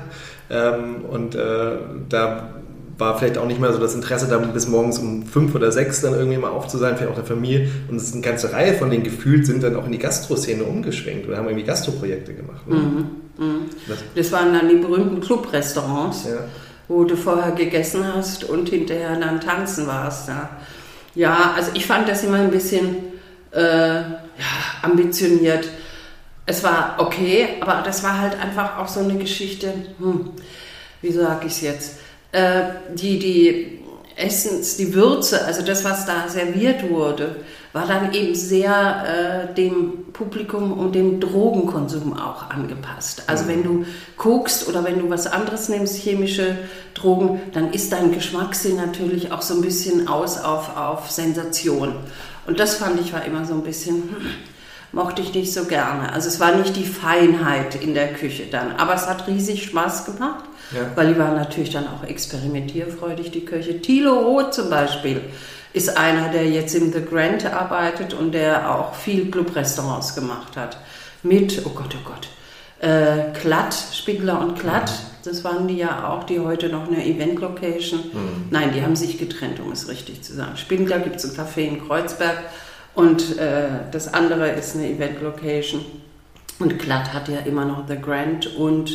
Ähm, 0.50 1.04
und 1.10 1.36
äh, 1.36 1.72
da 2.08 2.50
war 3.00 3.18
vielleicht 3.18 3.38
auch 3.38 3.46
nicht 3.46 3.62
mehr 3.62 3.72
so 3.72 3.80
das 3.80 3.96
Interesse, 3.96 4.28
da 4.28 4.38
bis 4.38 4.68
morgens 4.68 5.00
um 5.00 5.26
fünf 5.26 5.56
oder 5.56 5.72
sechs 5.72 6.02
dann 6.02 6.14
irgendwie 6.14 6.38
mal 6.38 6.50
auf 6.50 6.68
zu 6.68 6.78
sein, 6.78 6.98
vielleicht 6.98 7.12
auch 7.12 7.16
der 7.16 7.26
Familie. 7.26 7.70
Und 7.88 7.96
es 7.96 8.04
ist 8.04 8.14
eine 8.14 8.22
ganze 8.22 8.52
Reihe 8.52 8.74
von 8.74 8.92
denen 8.92 9.04
gefühlt 9.04 9.46
sind 9.46 9.64
dann 9.64 9.76
auch 9.78 9.86
in 9.86 9.94
die 9.94 10.00
Gastro-Szene 10.00 10.64
umgeschwenkt 10.64 11.28
oder 11.28 11.38
haben 11.38 11.48
irgendwie 11.48 11.66
Gastroprojekte 11.66 12.34
gemacht. 12.34 12.68
Ne? 12.68 12.76
Mhm, 12.76 13.06
mh. 13.38 13.96
Das 14.16 14.32
waren 14.34 14.54
dann 14.54 14.68
die 14.68 14.76
berühmten 14.76 15.22
Clubrestaurants, 15.22 16.26
ja. 16.26 16.40
wo 16.90 17.06
du 17.06 17.16
vorher 17.16 17.54
gegessen 17.54 18.06
hast 18.06 18.44
und 18.44 18.68
hinterher 18.68 19.16
dann 19.16 19.40
tanzen 19.40 19.88
warst. 19.88 20.28
Ja, 20.28 20.50
ja 21.16 21.54
also 21.56 21.72
ich 21.74 21.86
fand 21.86 22.10
das 22.10 22.24
immer 22.26 22.38
ein 22.38 22.52
bisschen 22.52 22.98
äh, 23.52 24.02
ja, 24.02 24.20
ambitioniert. 24.82 25.70
Es 26.46 26.64
war 26.64 26.96
okay, 26.98 27.48
aber 27.62 27.82
das 27.86 28.04
war 28.04 28.20
halt 28.20 28.38
einfach 28.42 28.78
auch 28.78 28.90
so 28.90 29.00
eine 29.00 29.18
Geschichte, 29.18 29.74
hm, 30.00 30.32
wie 31.02 31.12
sage 31.12 31.46
ich 31.46 31.54
es 31.54 31.62
jetzt? 31.62 32.00
Äh, 32.32 32.62
die, 32.94 33.20
die 33.20 33.80
Essens, 34.16 34.78
die 34.78 34.94
Würze, 34.94 35.46
also 35.46 35.62
das, 35.64 35.84
was 35.84 36.06
da 36.06 36.28
serviert 36.28 36.90
wurde, 36.90 37.38
war 37.72 37.88
dann 37.88 38.14
eben 38.14 38.36
sehr 38.36 39.50
äh, 39.52 39.54
dem 39.54 40.12
Publikum 40.12 40.74
und 40.74 40.94
dem 40.96 41.20
Drogenkonsum 41.20 42.14
auch 42.18 42.50
angepasst. 42.50 43.24
Also 43.28 43.48
wenn 43.48 43.64
du 43.64 43.86
guckst 44.18 44.68
oder 44.68 44.84
wenn 44.84 45.00
du 45.00 45.10
was 45.10 45.28
anderes 45.28 45.70
nimmst, 45.70 45.98
chemische 45.98 46.58
Drogen, 46.96 47.40
dann 47.54 47.72
ist 47.72 47.94
dein 47.94 48.12
Geschmackssinn 48.12 48.76
natürlich 48.76 49.32
auch 49.32 49.42
so 49.42 49.54
ein 49.54 49.62
bisschen 49.62 50.08
aus 50.08 50.40
auf, 50.40 50.76
auf 50.76 51.12
Sensation. 51.12 51.94
Und 52.48 52.60
das 52.60 52.76
fand 52.76 53.00
ich 53.00 53.14
war 53.14 53.24
immer 53.24 53.46
so 53.46 53.54
ein 53.54 53.64
bisschen, 53.64 53.96
hm, 53.96 54.18
mochte 54.92 55.22
ich 55.22 55.34
nicht 55.34 55.54
so 55.54 55.66
gerne. 55.66 56.12
Also 56.14 56.28
es 56.28 56.40
war 56.40 56.56
nicht 56.56 56.76
die 56.76 56.86
Feinheit 56.86 57.76
in 57.76 57.94
der 57.94 58.14
Küche 58.14 58.46
dann, 58.50 58.76
aber 58.78 58.96
es 58.96 59.08
hat 59.08 59.28
riesig 59.28 59.64
Spaß 59.64 60.06
gemacht. 60.06 60.46
Ja. 60.72 60.82
Weil 60.96 61.14
die 61.14 61.20
waren 61.20 61.36
natürlich 61.36 61.72
dann 61.72 61.88
auch 61.88 62.04
experimentierfreudig, 62.04 63.32
die 63.32 63.46
Köche. 63.46 63.82
Thilo 63.82 64.20
Roth 64.20 64.54
zum 64.54 64.70
Beispiel 64.70 65.22
ist 65.74 65.98
einer, 65.98 66.30
der 66.30 66.48
jetzt 66.48 66.76
im 66.76 66.92
The 66.92 67.04
Grand 67.04 67.46
arbeitet 67.46 68.14
und 68.14 68.34
der 68.34 68.72
auch 68.72 68.94
viel 68.94 69.32
Clubrestaurants 69.32 70.16
gemacht 70.16 70.58
hat. 70.58 70.78
Mit, 71.24 71.64
oh 71.66 71.70
Gott, 71.70 71.96
oh 71.96 72.10
Gott, 72.10 72.28
äh, 72.80 73.32
Klatt, 73.34 73.76
Spiegler 73.94 74.40
und 74.40 74.58
Klatt, 74.58 74.92
das 75.26 75.44
waren 75.44 75.68
die 75.68 75.78
ja 75.78 76.08
auch, 76.08 76.24
die 76.24 76.40
heute 76.40 76.70
noch 76.70 76.88
eine 76.88 77.06
Event-Location. 77.06 78.00
Mhm. 78.00 78.48
Nein, 78.52 78.72
die 78.74 78.82
haben 78.82 78.96
sich 78.96 79.18
getrennt, 79.18 79.60
um 79.60 79.72
es 79.72 79.90
richtig 79.90 80.22
zu 80.22 80.34
sagen. 80.34 80.56
Spiegler 80.56 81.00
gibt 81.00 81.18
es 81.18 81.26
ein 81.26 81.36
Café 81.36 81.62
in 81.62 81.86
Kreuzberg 81.86 82.38
und 83.00 83.38
äh, 83.38 83.70
das 83.92 84.14
andere 84.14 84.50
ist 84.50 84.76
eine 84.76 84.88
Event-Location. 84.90 85.82
Und 86.60 86.78
Klatt 86.78 87.14
hat 87.14 87.30
ja 87.30 87.40
immer 87.40 87.66
noch 87.66 87.88
The 87.88 87.98
Grand 87.98 88.56
und 88.58 88.92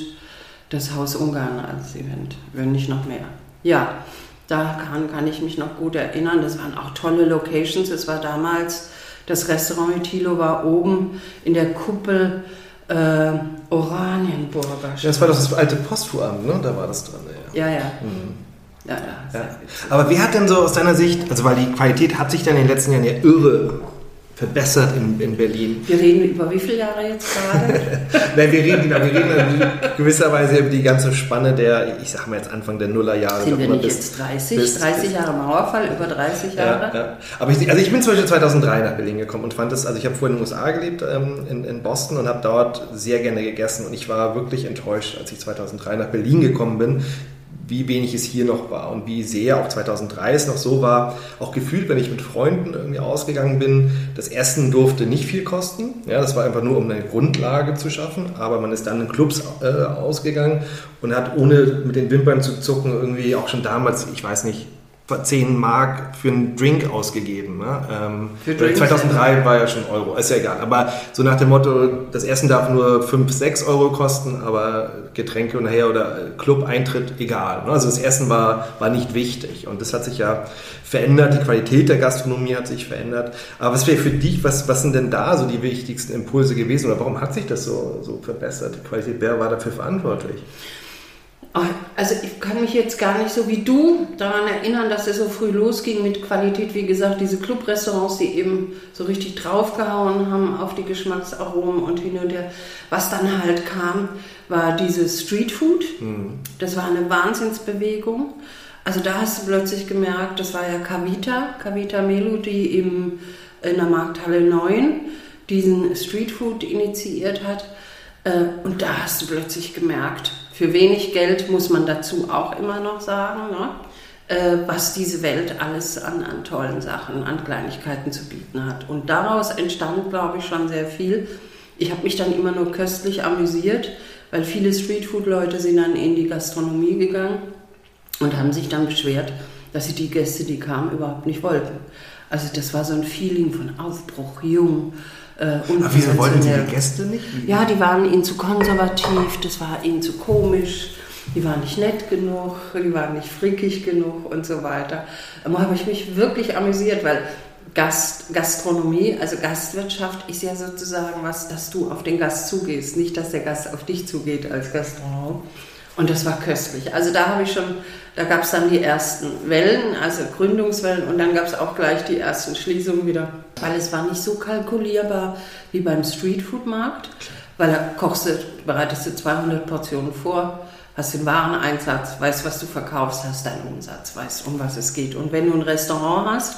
das 0.69 0.95
Haus 0.95 1.17
Ungarn 1.17 1.59
als 1.61 1.95
Event, 1.95 2.37
wenn 2.53 2.73
nicht 2.73 2.89
noch 2.89 3.05
mehr. 3.07 3.25
Ja, 3.63 4.05
Daran 4.49 5.11
kann 5.11 5.27
ich 5.27 5.41
mich 5.41 5.57
noch 5.57 5.77
gut 5.79 5.97
erinnern. 5.97 6.43
Das 6.43 6.59
waren 6.59 6.77
auch 6.77 6.91
tolle 6.91 7.25
Locations. 7.25 7.89
Es 7.89 8.07
war 8.07 8.21
damals, 8.21 8.91
das 9.27 9.49
Restaurant 9.49 10.05
Tilo 10.05 10.39
war 10.39 10.67
oben 10.67 11.23
in 11.45 11.55
der 11.55 11.73
Kuppel 11.73 12.45
äh, 12.89 13.33
Oranienburger. 13.71 14.77
das 15.03 15.21
war 15.21 15.29
das 15.29 15.53
alte 15.55 15.77
Postfuhramt, 15.77 16.47
ne? 16.47 16.61
Da 16.63 16.77
war 16.77 16.87
das 16.87 17.05
dran. 17.05 17.21
Ja, 17.55 17.69
ja. 17.69 17.73
ja. 17.73 17.93
Mhm. 18.03 18.35
Ja, 18.87 18.97
ja, 18.97 19.41
ja. 19.41 19.49
Aber 19.89 20.11
wer 20.11 20.23
hat 20.23 20.35
denn 20.35 20.47
so 20.47 20.59
aus 20.59 20.75
deiner 20.75 20.95
Sicht, 20.95 21.31
also 21.31 21.43
weil 21.45 21.57
die 21.57 21.73
Qualität 21.73 22.19
hat 22.19 22.31
sich 22.31 22.43
dann 22.43 22.57
in 22.57 22.67
den 22.67 22.69
letzten 22.69 22.93
Jahren 22.93 23.05
ja 23.05 23.13
irre 23.13 23.81
verbessert 24.37 24.97
in, 24.97 25.21
in 25.21 25.37
Berlin. 25.37 25.85
Wir 25.87 25.99
reden 25.99 26.25
über 26.31 26.51
wie 26.51 26.59
viele 26.59 26.79
Jahre 26.79 27.07
jetzt 27.07 27.29
gerade? 27.35 27.81
Nein, 28.37 28.53
wir 28.53 28.65
reden, 28.65 28.83
genau, 28.83 28.97
wir 28.97 29.15
reden 29.15 29.71
gewisserweise 29.97 30.57
über 30.57 30.71
die 30.71 30.83
ganze 30.83 31.13
Spanne 31.13 31.55
der, 31.55 31.99
ich 32.03 32.11
sag 32.11 32.27
mal 32.27 32.37
jetzt 32.37 32.51
Anfang 32.51 32.79
der 32.81 32.89
Nullerjahre. 32.89 33.45
Sind 33.45 33.59
wir 33.59 33.69
nicht 33.69 33.83
bis, 33.83 33.95
jetzt 33.95 34.19
30? 34.19 34.59
Bis, 34.59 34.81
30 34.81 35.13
Jahre 35.13 35.33
Mauerfall, 35.33 35.89
über 35.97 36.07
30 36.13 36.55
Jahre? 36.55 36.91
Ja, 36.93 37.01
ja. 37.01 37.17
Aber 37.39 37.53
ich, 37.53 37.71
also 37.71 37.81
ich 37.81 37.93
bin 37.93 38.03
zum 38.03 38.13
Beispiel 38.13 38.29
2003 38.29 38.81
nach 38.81 38.97
Berlin 38.97 39.19
gekommen 39.19 39.45
und 39.45 39.55
fand 39.55 39.71
das, 39.71 39.87
also 39.87 39.99
ich 39.99 40.05
habe 40.05 40.17
vorhin 40.17 40.37
in 40.37 40.43
den 40.43 40.51
USA 40.51 40.71
gelebt, 40.73 41.03
ähm, 41.03 41.47
in, 41.49 41.65
in 41.65 41.83
Boston 41.83 42.17
und 42.17 42.27
habe 42.27 42.41
dort 42.43 42.89
sehr 42.93 43.21
gerne 43.21 43.43
gegessen 43.43 43.87
und 43.87 43.93
ich 43.93 44.09
war 44.09 44.35
wirklich 44.35 44.65
enttäuscht, 44.65 45.17
als 45.21 45.31
ich 45.31 45.39
2003 45.39 45.95
nach 45.95 46.09
Berlin 46.09 46.41
gekommen 46.41 46.79
bin, 46.79 47.05
wie 47.67 47.89
wenig 47.89 48.15
es 48.15 48.25
hier 48.25 48.45
noch 48.45 48.71
war 48.71 48.91
und 48.91 49.07
wie 49.07 49.23
sehr 49.23 49.59
auch 49.59 49.69
2003 49.69 50.33
es 50.33 50.47
noch 50.47 50.57
so 50.57 50.83
war, 50.83 51.17
auch 51.39 51.53
gefühlt, 51.53 51.89
wenn 51.89 51.99
ich 51.99 52.11
mit 52.11 52.21
Freunden 52.21 52.75
irgendwie 52.75 52.99
ausgegangen 52.99 53.59
bin, 53.59 53.91
das 54.15 54.29
Essen 54.29 54.71
durfte 54.71 55.07
nicht 55.07 55.27
viel 55.27 55.45
kosten. 55.45 55.95
Ja, 56.07 56.21
das 56.21 56.37
war 56.37 56.45
einfach 56.45 56.63
nur, 56.63 56.77
um 56.77 56.91
eine 56.91 57.03
Grundlage 57.03 57.75
zu 57.75 57.91
schaffen, 57.91 58.31
aber 58.39 58.61
man 58.61 58.73
ist 58.73 58.87
dann 58.87 59.01
in 59.01 59.09
Clubs 59.09 59.43
äh, 59.63 59.67
ausgegangen 59.67 60.63
und 61.03 61.15
hat 61.15 61.37
ohne 61.37 61.83
mit 61.85 61.97
den 61.97 62.11
Wimpern 62.11 62.43
zu 62.43 62.61
zucken 62.61 62.93
irgendwie 62.93 63.35
auch 63.35 63.49
schon 63.49 63.63
damals, 63.63 64.07
ich 64.13 64.23
weiß 64.23 64.45
nicht, 64.45 64.67
10 65.07 65.59
Mark 65.59 66.17
für 66.17 66.29
einen 66.29 66.57
Drink 66.57 66.91
ausgegeben. 66.91 67.59
Ne? 67.59 67.89
Ähm, 67.93 68.31
für 68.43 68.57
2003 68.57 69.45
war 69.45 69.59
ja 69.59 69.69
schon 69.69 69.85
Euro, 69.93 70.17
ist 70.17 70.31
ja 70.31 70.39
egal. 70.39 70.61
Aber 70.61 70.95
so 71.13 71.23
nach 71.23 71.37
dem 71.37 71.51
Motto, 71.51 71.89
das 72.11 72.25
Essen 72.25 72.49
darf 72.49 72.71
nur 72.71 73.03
5, 73.03 73.31
6 73.31 73.65
Euro 73.65 73.93
kosten, 73.93 74.41
aber 74.43 74.91
Getränke 75.13 75.59
und 75.59 75.65
nachher 75.65 75.91
oder 75.91 76.31
Club-Eintritt 76.39 77.21
egal. 77.21 77.65
Ne? 77.67 77.73
Also 77.73 77.87
das 77.87 77.99
Essen 77.99 78.31
war, 78.31 78.69
war 78.79 78.89
nicht 78.89 79.13
wichtig 79.13 79.67
und 79.67 79.83
das 79.83 79.93
hat 79.93 80.05
sich 80.05 80.17
ja 80.17 80.47
verändert, 80.85 81.35
die 81.35 81.45
Qualität 81.45 81.91
der 81.91 81.99
Gastronomie 81.99 82.57
hat 82.57 82.67
sich 82.67 82.87
verändert. 82.87 83.35
Aber 83.59 83.75
was 83.75 83.87
wäre 83.87 83.99
für 83.99 84.11
dich, 84.11 84.43
was, 84.43 84.69
was 84.69 84.81
sind 84.81 84.95
denn 84.95 85.11
da 85.11 85.37
so 85.37 85.47
die 85.47 85.61
wichtigsten 85.61 86.15
Impulse 86.15 86.55
gewesen 86.55 86.87
oder 86.87 86.99
warum 86.99 87.21
hat 87.21 87.35
sich 87.35 87.45
das 87.45 87.65
so, 87.65 88.01
so 88.03 88.21
verbessert? 88.23 88.77
Die 88.77 88.89
Qualität, 88.89 89.17
wer 89.19 89.39
war 89.39 89.51
dafür 89.51 89.73
verantwortlich? 89.73 90.43
Also 91.95 92.17
ich 92.25 92.41
kann 92.41 92.61
mich 92.61 92.75
jetzt 92.75 92.99
gar 92.99 93.19
nicht 93.19 93.31
so 93.31 93.47
wie 93.47 93.63
du 93.63 94.09
daran 94.19 94.49
erinnern, 94.49 94.91
dass 94.91 95.07
es 95.07 95.19
so 95.19 95.29
früh 95.29 95.53
losging 95.53 96.03
mit 96.03 96.21
Qualität. 96.21 96.75
Wie 96.75 96.85
gesagt, 96.85 97.21
diese 97.21 97.37
Clubrestaurants, 97.37 98.19
die 98.19 98.35
eben 98.35 98.73
so 98.93 99.05
richtig 99.05 99.37
draufgehauen 99.37 100.33
haben 100.33 100.57
auf 100.57 100.75
die 100.75 100.83
Geschmacksaromen 100.83 101.85
und 101.85 102.01
hin 102.01 102.19
und 102.19 102.33
her. 102.33 102.51
Was 102.91 103.09
dann 103.09 103.41
halt 103.41 103.65
kam, 103.67 104.09
war 104.49 104.77
dieses 104.77 105.23
Streetfood. 105.23 105.85
Mhm. 106.01 106.41
Das 106.59 106.77
war 106.77 106.87
eine 106.87 107.09
Wahnsinnsbewegung. 107.09 108.35
Also 108.83 108.99
da 108.99 109.21
hast 109.21 109.43
du 109.43 109.47
plötzlich 109.47 109.87
gemerkt, 109.87 110.41
das 110.41 110.55
war 110.55 110.69
ja 110.69 110.79
Kavita, 110.81 111.55
Kavita 111.63 112.03
Melu, 112.03 112.39
die 112.39 112.79
im, 112.79 113.21
in 113.63 113.77
der 113.77 113.87
Markthalle 113.87 114.41
9 114.41 115.03
diesen 115.49 115.95
Streetfood 115.95 116.65
initiiert 116.65 117.45
hat. 117.45 117.65
Äh, 118.25 118.65
und 118.65 118.83
da 118.83 119.05
hast 119.05 119.23
du 119.23 119.27
plötzlich 119.27 119.73
gemerkt, 119.73 120.33
für 120.55 120.73
wenig 120.73 121.13
Geld 121.13 121.51
muss 121.51 121.69
man 121.69 121.85
dazu 121.85 122.31
auch 122.31 122.57
immer 122.59 122.79
noch 122.79 123.01
sagen, 123.01 123.51
ne? 123.51 123.71
äh, 124.29 124.59
was 124.69 124.95
diese 124.95 125.21
Welt 125.23 125.57
alles 125.61 125.99
an, 125.99 126.23
an 126.23 126.45
tollen 126.45 126.81
Sachen, 126.81 127.25
an 127.25 127.45
Kleinigkeiten 127.45 128.13
zu 128.13 128.25
bieten 128.27 128.65
hat. 128.65 128.89
Und 128.89 129.11
daraus 129.11 129.51
entstand, 129.51 130.11
glaube 130.11 130.39
ich, 130.39 130.45
schon 130.45 130.69
sehr 130.69 130.87
viel. 130.87 131.27
Ich 131.77 131.91
habe 131.91 132.05
mich 132.05 132.15
dann 132.15 132.33
immer 132.33 132.53
nur 132.53 132.71
köstlich 132.71 133.25
amüsiert, 133.25 133.91
weil 134.31 134.45
viele 134.45 134.73
Streetfood-Leute 134.73 135.59
sind 135.59 135.77
dann 135.77 135.97
in 135.97 136.15
die 136.15 136.29
Gastronomie 136.29 136.99
gegangen 136.99 137.39
und 138.21 138.37
haben 138.37 138.53
sich 138.53 138.69
dann 138.69 138.87
beschwert, 138.87 139.33
dass 139.73 139.89
sie 139.89 139.95
die 139.95 140.09
Gäste, 140.09 140.45
die 140.45 140.61
kamen, 140.61 140.93
überhaupt 140.93 141.27
nicht 141.27 141.43
wollten. 141.43 141.81
Also 142.35 142.49
das 142.53 142.75
war 142.75 142.85
so 142.85 142.95
ein 142.95 143.05
Feeling 143.05 143.53
von 143.53 143.79
Aufbruch, 143.79 144.43
jung, 144.43 144.93
äh, 145.39 145.45
Aber 145.45 145.89
wieso 145.93 146.19
wollten 146.19 146.43
Sie 146.43 146.51
die 146.51 146.75
Gäste 146.75 147.03
nicht? 147.03 147.25
Ja, 147.47 147.65
die 147.65 147.79
waren 147.79 148.13
ihnen 148.13 148.25
zu 148.25 148.35
konservativ, 148.37 149.39
das 149.41 149.61
war 149.61 149.79
ihnen 149.85 150.03
zu 150.03 150.15
komisch, 150.15 150.95
die 151.33 151.45
waren 151.45 151.61
nicht 151.61 151.79
nett 151.79 152.11
genug, 152.11 152.57
die 152.75 152.93
waren 152.93 153.15
nicht 153.15 153.29
frickig 153.29 153.85
genug 153.85 154.33
und 154.33 154.45
so 154.45 154.65
weiter. 154.65 155.05
Da 155.45 155.59
habe 155.61 155.77
ich 155.77 155.87
mich 155.87 156.17
wirklich 156.17 156.57
amüsiert, 156.57 157.05
weil 157.05 157.23
Gast, 157.73 158.35
Gastronomie, 158.35 159.17
also 159.21 159.37
Gastwirtschaft 159.41 160.29
ist 160.29 160.43
ja 160.43 160.57
sozusagen 160.57 161.23
was, 161.23 161.47
dass 161.47 161.71
du 161.71 161.93
auf 161.93 162.03
den 162.03 162.19
Gast 162.19 162.49
zugehst, 162.49 162.97
nicht 162.97 163.17
dass 163.17 163.31
der 163.31 163.41
Gast 163.41 163.73
auf 163.73 163.85
dich 163.85 164.09
zugeht 164.09 164.51
als 164.51 164.73
Gastronom. 164.73 165.45
Und 165.97 166.11
das 166.11 166.25
war 166.25 166.39
köstlich. 166.41 166.93
Also 166.93 167.13
da 167.13 167.27
habe 167.29 167.45
ich 167.45 167.53
schon, 167.53 167.77
da 168.17 168.25
gab 168.25 168.43
es 168.43 168.51
dann 168.51 168.69
die 168.69 168.83
ersten 168.83 169.49
Wellen, 169.49 169.95
also 170.03 170.25
Gründungswellen 170.37 171.07
und 171.07 171.19
dann 171.19 171.35
gab 171.35 171.47
es 171.47 171.55
auch 171.55 171.77
gleich 171.77 172.05
die 172.05 172.19
ersten 172.19 172.57
Schließungen 172.57 173.07
wieder. 173.07 173.29
Weil 173.61 173.77
es 173.77 173.93
war 173.93 174.03
nicht 174.03 174.21
so 174.21 174.35
kalkulierbar 174.35 175.37
wie 175.71 175.81
beim 175.81 176.03
Streetfood-Markt, 176.03 177.11
weil 177.59 177.71
da 177.71 177.79
kochst 177.97 178.27
du, 178.27 178.39
bereitest 178.67 179.07
du 179.07 179.15
200 179.15 179.67
Portionen 179.67 180.13
vor, 180.13 180.67
hast 180.97 181.15
den 181.15 181.27
Wareneinsatz, 181.27 182.21
weißt, 182.21 182.45
was 182.45 182.61
du 182.61 182.67
verkaufst, 182.67 183.25
hast 183.25 183.47
deinen 183.47 183.67
Umsatz, 183.69 184.17
weißt, 184.17 184.47
um 184.47 184.59
was 184.59 184.77
es 184.77 184.95
geht. 184.95 185.15
Und 185.15 185.33
wenn 185.33 185.47
du 185.47 185.55
ein 185.55 185.63
Restaurant 185.63 186.29
hast, 186.29 186.57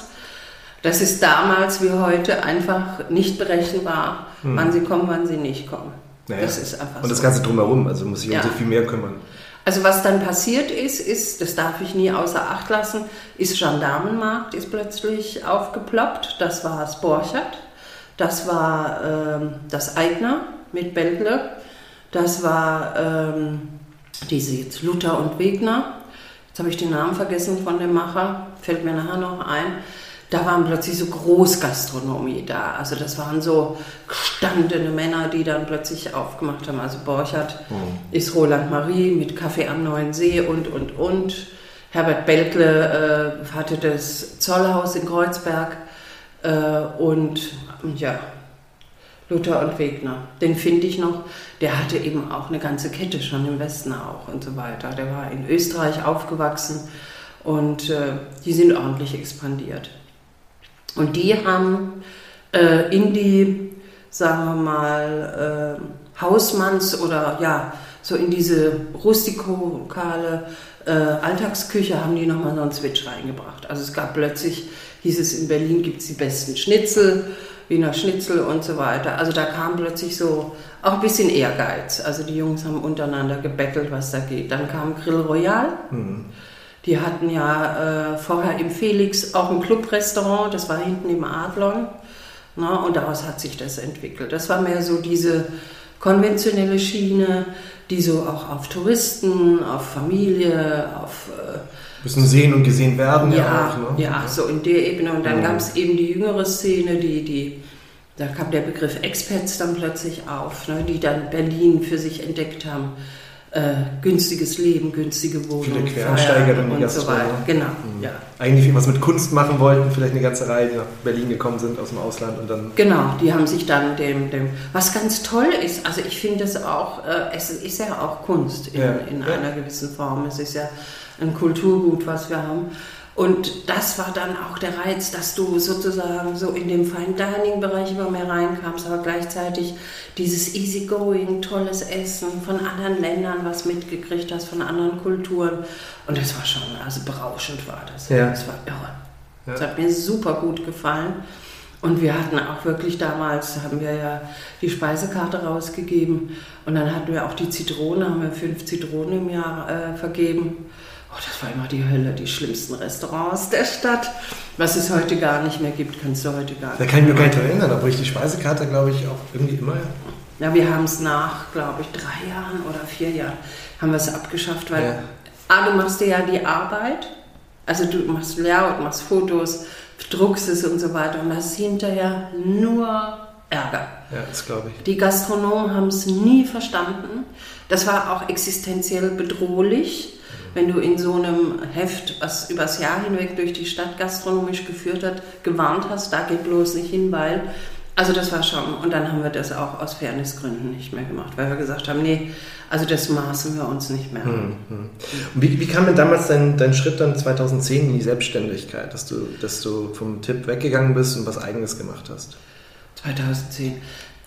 das 0.81 1.01
ist 1.01 1.21
damals 1.21 1.81
wie 1.81 1.91
heute 1.91 2.43
einfach 2.43 3.09
nicht 3.09 3.37
berechenbar, 3.37 4.27
hm. 4.41 4.55
wann 4.55 4.71
sie 4.71 4.81
kommen, 4.81 5.07
wann 5.07 5.27
sie 5.27 5.37
nicht 5.37 5.67
kommen. 5.67 5.91
Naja. 6.27 6.41
Das 6.41 6.57
ist 6.57 6.79
einfach 6.79 7.03
Und 7.03 7.09
das 7.09 7.21
Ganze 7.21 7.41
drumherum, 7.41 7.87
also 7.87 8.05
muss 8.05 8.23
ich 8.23 8.29
ja. 8.29 8.41
um 8.41 8.49
so 8.49 8.53
viel 8.53 8.67
mehr 8.67 8.85
kümmern. 8.85 9.15
Also 9.65 9.83
was 9.83 10.01
dann 10.01 10.23
passiert 10.23 10.71
ist, 10.71 11.01
ist, 11.01 11.41
das 11.41 11.55
darf 11.55 11.81
ich 11.81 11.93
nie 11.93 12.09
außer 12.09 12.41
Acht 12.41 12.69
lassen, 12.69 13.03
ist 13.37 13.59
Gendarmenmarkt 13.59 14.53
ist 14.53 14.71
plötzlich 14.71 15.43
aufgeploppt. 15.43 16.37
Das 16.39 16.63
war 16.63 16.79
das 16.79 17.01
Borchert, 17.01 17.57
das 18.15 18.47
war 18.47 19.01
ähm, 19.03 19.55
das 19.69 19.97
Eigner 19.97 20.41
mit 20.71 20.93
Bändle, 20.93 21.57
das 22.11 22.43
war 22.43 22.95
ähm, 22.97 23.67
diese 24.29 24.55
jetzt 24.55 24.83
Luther 24.83 25.19
und 25.19 25.37
Wegner. 25.37 25.97
Jetzt 26.47 26.59
habe 26.59 26.69
ich 26.69 26.77
den 26.77 26.91
Namen 26.91 27.13
vergessen 27.13 27.61
von 27.61 27.77
dem 27.77 27.93
Macher, 27.93 28.47
fällt 28.61 28.85
mir 28.85 28.93
nachher 28.93 29.17
noch 29.17 29.45
ein 29.45 29.83
da 30.29 30.45
waren 30.45 30.65
plötzlich 30.65 30.97
so 30.97 31.05
Großgastronomie 31.05 32.45
da. 32.45 32.73
Also 32.73 32.95
das 32.95 33.17
waren 33.17 33.41
so 33.41 33.77
gestandene 34.07 34.89
Männer, 34.89 35.29
die 35.29 35.43
dann 35.43 35.65
plötzlich 35.65 36.13
aufgemacht 36.13 36.67
haben. 36.67 36.79
Also 36.79 36.97
Borchert 37.05 37.59
mhm. 37.69 37.97
ist 38.11 38.35
Roland 38.35 38.69
Marie 38.69 39.11
mit 39.11 39.35
Kaffee 39.35 39.67
am 39.67 39.83
Neuen 39.83 40.13
See 40.13 40.41
und, 40.41 40.67
und, 40.67 40.97
und. 40.97 41.47
Herbert 41.91 42.25
Belkle 42.25 43.39
äh, 43.41 43.55
hatte 43.55 43.77
das 43.77 44.39
Zollhaus 44.39 44.95
in 44.95 45.05
Kreuzberg 45.05 45.77
äh, 46.43 47.01
und 47.01 47.39
ja, 47.95 48.19
Luther 49.29 49.61
und 49.61 49.79
Wegner. 49.79 50.27
Den 50.41 50.55
finde 50.55 50.87
ich 50.87 50.99
noch. 50.99 51.23
Der 51.61 51.79
hatte 51.79 51.97
eben 51.97 52.31
auch 52.31 52.49
eine 52.49 52.59
ganze 52.59 52.89
Kette 52.89 53.21
schon 53.21 53.47
im 53.47 53.59
Westen 53.59 53.93
auch 53.93 54.27
und 54.27 54.43
so 54.43 54.57
weiter. 54.57 54.89
Der 54.89 55.09
war 55.09 55.31
in 55.31 55.47
Österreich 55.49 56.05
aufgewachsen 56.05 56.89
und 57.45 57.89
äh, 57.89 58.17
die 58.43 58.51
sind 58.51 58.75
ordentlich 58.75 59.13
expandiert. 59.13 59.89
Und 60.97 61.15
die 61.15 61.33
haben 61.45 62.03
äh, 62.51 62.93
in 62.95 63.13
die, 63.13 63.71
sagen 64.09 64.45
wir 64.45 64.55
mal, 64.55 65.79
äh, 65.79 66.21
Hausmanns- 66.23 66.99
oder 66.99 67.37
ja, 67.41 67.73
so 68.01 68.15
in 68.15 68.29
diese 68.29 68.73
rustikale 69.03 70.47
äh, 70.85 70.91
Alltagsküche 70.91 72.03
haben 72.03 72.15
die 72.15 72.25
nochmal 72.25 72.55
so 72.55 72.61
einen 72.61 72.71
Switch 72.71 73.05
reingebracht. 73.05 73.69
Also 73.69 73.83
es 73.83 73.93
gab 73.93 74.13
plötzlich, 74.13 74.69
hieß 75.03 75.19
es 75.19 75.39
in 75.39 75.47
Berlin 75.47 75.83
gibt 75.83 76.01
es 76.01 76.07
die 76.07 76.13
besten 76.13 76.55
Schnitzel, 76.57 77.25
Wiener 77.69 77.93
Schnitzel 77.93 78.39
und 78.39 78.63
so 78.63 78.77
weiter. 78.77 79.17
Also 79.17 79.33
da 79.33 79.43
kam 79.43 79.75
plötzlich 79.75 80.15
so 80.15 80.55
auch 80.81 80.93
ein 80.93 81.01
bisschen 81.01 81.29
Ehrgeiz. 81.29 81.99
Also 81.99 82.23
die 82.23 82.37
Jungs 82.37 82.63
haben 82.63 82.81
untereinander 82.81 83.37
gebettelt, 83.37 83.91
was 83.91 84.11
da 84.11 84.19
geht. 84.19 84.51
Dann 84.51 84.69
kam 84.69 84.95
Grill 84.95 85.19
Royal. 85.19 85.73
Mhm. 85.91 86.25
Die 86.87 86.97
hatten 86.97 87.29
ja 87.29 88.13
äh, 88.13 88.17
vorher 88.17 88.57
im 88.59 88.71
Felix 88.71 89.33
auch 89.33 89.51
ein 89.51 89.61
Clubrestaurant, 89.61 90.53
das 90.53 90.69
war 90.69 90.77
hinten 90.77 91.09
im 91.09 91.23
Adlon. 91.25 91.87
Na, 92.55 92.77
und 92.77 92.95
daraus 92.95 93.23
hat 93.23 93.41
sich 93.41 93.57
das 93.57 93.77
entwickelt. 93.77 94.31
Das 94.31 94.49
war 94.49 94.61
mehr 94.61 94.81
so 94.81 95.01
diese 95.01 95.45
konventionelle 95.99 96.79
Schiene, 96.79 97.45
die 97.89 98.01
so 98.01 98.21
auch 98.21 98.49
auf 98.49 98.69
Touristen, 98.69 99.61
auf 99.63 99.93
Familie, 99.93 100.89
auf. 101.03 101.29
Äh, 101.37 101.59
Müssen 102.03 102.25
sehen 102.25 102.53
und 102.53 102.63
gesehen 102.63 102.97
werden, 102.97 103.31
ja. 103.31 103.37
Ja, 103.37 103.69
auch, 103.69 103.97
ne? 103.97 104.03
ja 104.03 104.23
so 104.27 104.45
in 104.45 104.63
der 104.63 104.87
Ebene. 104.87 105.11
Und 105.11 105.25
dann 105.25 105.41
ja. 105.41 105.49
gab 105.49 105.57
es 105.57 105.75
eben 105.75 105.97
die 105.97 106.13
jüngere 106.13 106.45
Szene, 106.45 106.95
die, 106.95 107.25
die, 107.25 107.63
da 108.15 108.27
kam 108.27 108.49
der 108.49 108.61
Begriff 108.61 108.97
Expats 109.01 109.57
dann 109.57 109.75
plötzlich 109.75 110.21
auf, 110.27 110.69
ne, 110.69 110.85
die 110.87 111.01
dann 111.01 111.29
Berlin 111.29 111.83
für 111.83 111.97
sich 111.97 112.23
entdeckt 112.23 112.65
haben. 112.65 112.93
Äh, 113.57 114.03
günstiges 114.03 114.59
Leben, 114.59 114.91
günstige 114.91 115.49
Wohnungen. 115.49 115.87
Viele 115.87 116.03
Quereinsteiger 116.03 116.59
und 116.59 116.91
so 116.91 117.07
weiter. 117.07 117.41
Genau, 117.47 117.65
mhm. 117.65 118.03
ja. 118.03 118.11
Eigentlich 118.37 118.71
was 118.75 118.85
mit 118.85 119.01
Kunst 119.01 119.33
machen 119.33 119.59
wollten, 119.59 119.89
vielleicht 119.89 120.11
eine 120.11 120.21
ganze 120.21 120.47
Reihe, 120.47 120.69
die 120.69 120.75
nach 120.75 120.85
Berlin 121.03 121.27
gekommen 121.27 121.57
sind 121.57 121.79
aus 121.79 121.89
dem 121.89 121.97
Ausland 121.97 122.37
und 122.37 122.47
dann. 122.47 122.71
Genau, 122.75 123.15
die 123.19 123.33
haben 123.33 123.47
sich 123.47 123.65
dann 123.65 123.97
dem, 123.97 124.29
dem 124.29 124.49
was 124.73 124.93
ganz 124.93 125.23
toll 125.23 125.47
ist, 125.65 125.87
also 125.87 126.01
ich 126.01 126.19
finde 126.19 126.43
es 126.43 126.55
auch, 126.63 127.03
äh, 127.03 127.35
es 127.35 127.49
ist 127.49 127.79
ja 127.79 127.99
auch 127.99 128.21
Kunst 128.27 128.67
in, 128.67 128.81
ja. 128.81 128.91
in 129.09 129.21
ja. 129.21 129.25
einer 129.25 129.53
gewissen 129.53 129.89
Form. 129.89 130.27
Es 130.27 130.37
ist 130.37 130.53
ja 130.53 130.69
ein 131.19 131.33
Kulturgut, 131.33 132.05
was 132.05 132.29
wir 132.29 132.37
haben. 132.37 132.67
Und 133.17 133.67
das 133.67 133.97
war 133.97 134.11
dann 134.13 134.37
auch 134.37 134.59
der 134.59 134.77
Reiz, 134.77 135.09
dass 135.09 135.33
du 135.33 135.57
sozusagen 135.57 136.37
so 136.37 136.51
in 136.51 136.67
dem 136.67 136.85
Fine 136.85 137.15
Dining 137.17 137.59
Bereich 137.59 137.89
immer 137.89 138.11
mehr 138.11 138.29
reinkamst, 138.29 138.85
aber 138.85 139.01
gleichzeitig 139.01 139.73
dieses 140.19 140.53
easygoing, 140.53 141.41
tolles 141.41 141.81
Essen 141.81 142.43
von 142.43 142.59
anderen 142.59 143.01
Ländern, 143.01 143.37
was 143.43 143.65
mitgekriegt 143.65 144.31
hast, 144.31 144.49
von 144.49 144.61
anderen 144.61 145.01
Kulturen. 145.01 145.65
Und 146.05 146.15
das 146.15 146.37
war 146.37 146.45
schon, 146.45 146.61
also 146.85 147.01
berauschend 147.05 147.67
war 147.67 147.81
das. 147.91 148.07
Ja. 148.09 148.29
Das 148.29 148.47
war 148.47 148.53
irre. 148.67 148.91
Ja. 149.47 149.53
Das 149.53 149.61
hat 149.61 149.79
mir 149.79 149.91
super 149.91 150.35
gut 150.35 150.63
gefallen. 150.63 151.15
Und 151.81 151.99
wir 151.99 152.13
hatten 152.13 152.37
auch 152.37 152.65
wirklich 152.65 152.99
damals, 152.99 153.63
haben 153.63 153.81
wir 153.81 153.95
ja 153.95 154.21
die 154.61 154.69
Speisekarte 154.69 155.43
rausgegeben 155.43 156.37
und 156.67 156.75
dann 156.75 156.95
hatten 156.95 157.11
wir 157.11 157.25
auch 157.25 157.33
die 157.33 157.49
Zitrone, 157.49 158.05
haben 158.05 158.21
wir 158.21 158.31
fünf 158.31 158.65
Zitronen 158.65 159.27
im 159.27 159.29
Jahr 159.29 159.69
äh, 159.69 159.97
vergeben. 159.97 160.65
Oh, 161.11 161.15
das 161.15 161.41
war 161.41 161.53
immer 161.53 161.67
die 161.67 161.83
Hölle, 161.87 162.13
die 162.13 162.27
schlimmsten 162.27 162.75
Restaurants 162.75 163.49
der 163.49 163.65
Stadt. 163.65 164.09
Was 164.57 164.75
es 164.75 164.89
heute 164.89 165.17
gar 165.17 165.43
nicht 165.43 165.61
mehr 165.61 165.71
gibt, 165.71 166.01
kannst 166.01 166.25
du 166.25 166.33
heute 166.33 166.55
gar 166.55 166.71
nicht. 166.71 166.81
Da 166.81 166.85
kann 166.85 166.99
ich 166.99 167.07
mich 167.07 167.15
gar 167.15 167.27
nicht 167.27 167.37
erinnern, 167.37 167.71
aber 167.71 167.87
ich 167.87 167.97
die 167.97 168.05
Speisekarte, 168.05 168.65
glaube 168.67 168.91
ich, 168.91 169.07
auch 169.07 169.19
irgendwie 169.33 169.55
immer. 169.55 169.77
Ja, 170.39 170.53
wir 170.53 170.69
haben 170.69 170.83
es 170.83 170.99
nach, 170.99 171.51
glaube 171.53 171.81
ich, 171.81 171.87
drei 171.87 172.29
Jahren 172.29 172.61
oder 172.67 172.85
vier 172.85 173.09
Jahren 173.09 173.37
haben 173.81 173.91
wir 173.91 173.97
es 173.97 174.13
abgeschafft, 174.13 174.71
weil 174.71 174.83
ja. 174.83 174.99
ah, 175.47 175.69
du 175.69 175.77
machst 175.77 176.01
dir 176.01 176.07
ja 176.07 176.21
die 176.21 176.45
Arbeit, 176.45 177.07
also 177.65 177.85
du 177.85 177.99
machst 178.11 178.37
Layout, 178.37 178.81
machst 178.81 179.01
Fotos, 179.03 179.65
druckst 180.09 180.49
es 180.49 180.63
und 180.63 180.79
so 180.79 180.93
weiter 180.93 181.19
und 181.21 181.35
hast 181.35 181.55
hinterher 181.55 182.29
nur 182.43 183.27
Ärger. 183.49 183.87
Ja, 184.11 184.23
das 184.27 184.45
glaube 184.45 184.71
ich. 184.75 184.83
Die 184.83 184.97
Gastronomen 184.97 185.73
haben 185.73 185.87
es 185.87 186.05
nie 186.05 186.45
verstanden. 186.45 187.25
Das 187.69 187.87
war 187.87 188.11
auch 188.11 188.29
existenziell 188.29 189.11
bedrohlich 189.11 190.16
wenn 190.57 190.73
du 190.73 190.79
in 190.79 190.97
so 190.97 191.13
einem 191.13 191.59
Heft, 191.71 192.15
was 192.19 192.49
übers 192.49 192.79
Jahr 192.79 193.03
hinweg 193.03 193.35
durch 193.35 193.53
die 193.53 193.65
Stadt 193.65 193.99
gastronomisch 193.99 194.65
geführt 194.65 195.03
hat, 195.03 195.21
gewarnt 195.43 195.85
hast, 195.87 196.11
da 196.11 196.21
geht 196.27 196.43
bloß 196.43 196.73
nicht 196.75 196.89
hin, 196.89 197.11
weil. 197.11 197.41
Also 197.95 198.13
das 198.13 198.31
war 198.31 198.43
schon. 198.43 198.75
Und 198.83 198.91
dann 198.91 199.11
haben 199.11 199.23
wir 199.23 199.31
das 199.31 199.51
auch 199.51 199.79
aus 199.79 199.95
Fairnessgründen 199.95 200.75
nicht 200.75 200.93
mehr 200.93 201.03
gemacht, 201.03 201.33
weil 201.35 201.49
wir 201.49 201.55
gesagt 201.55 201.87
haben, 201.87 202.03
nee, 202.03 202.31
also 202.69 202.85
das 202.85 203.09
maßen 203.09 203.55
wir 203.55 203.67
uns 203.67 203.89
nicht 203.89 204.13
mehr. 204.13 204.23
Hm, 204.23 204.55
hm. 204.69 204.89
Wie, 205.33 205.59
wie, 205.59 205.65
kam 205.65 205.87
denn 205.87 205.95
damals 205.95 206.27
dein, 206.27 206.57
dein 206.57 206.73
Schritt 206.75 206.99
dann 206.99 207.15
2010 207.15 207.89
in 207.89 207.93
die 207.93 208.03
Selbstständigkeit, 208.03 208.93
dass 208.93 209.07
du, 209.07 209.27
dass 209.41 209.61
du 209.61 209.93
vom 209.93 210.21
Tipp 210.21 210.45
weggegangen 210.45 210.93
bist 210.93 211.17
und 211.17 211.25
was 211.25 211.39
Eigenes 211.39 211.77
gemacht 211.77 212.11
hast? 212.11 212.37
2010. 213.01 213.75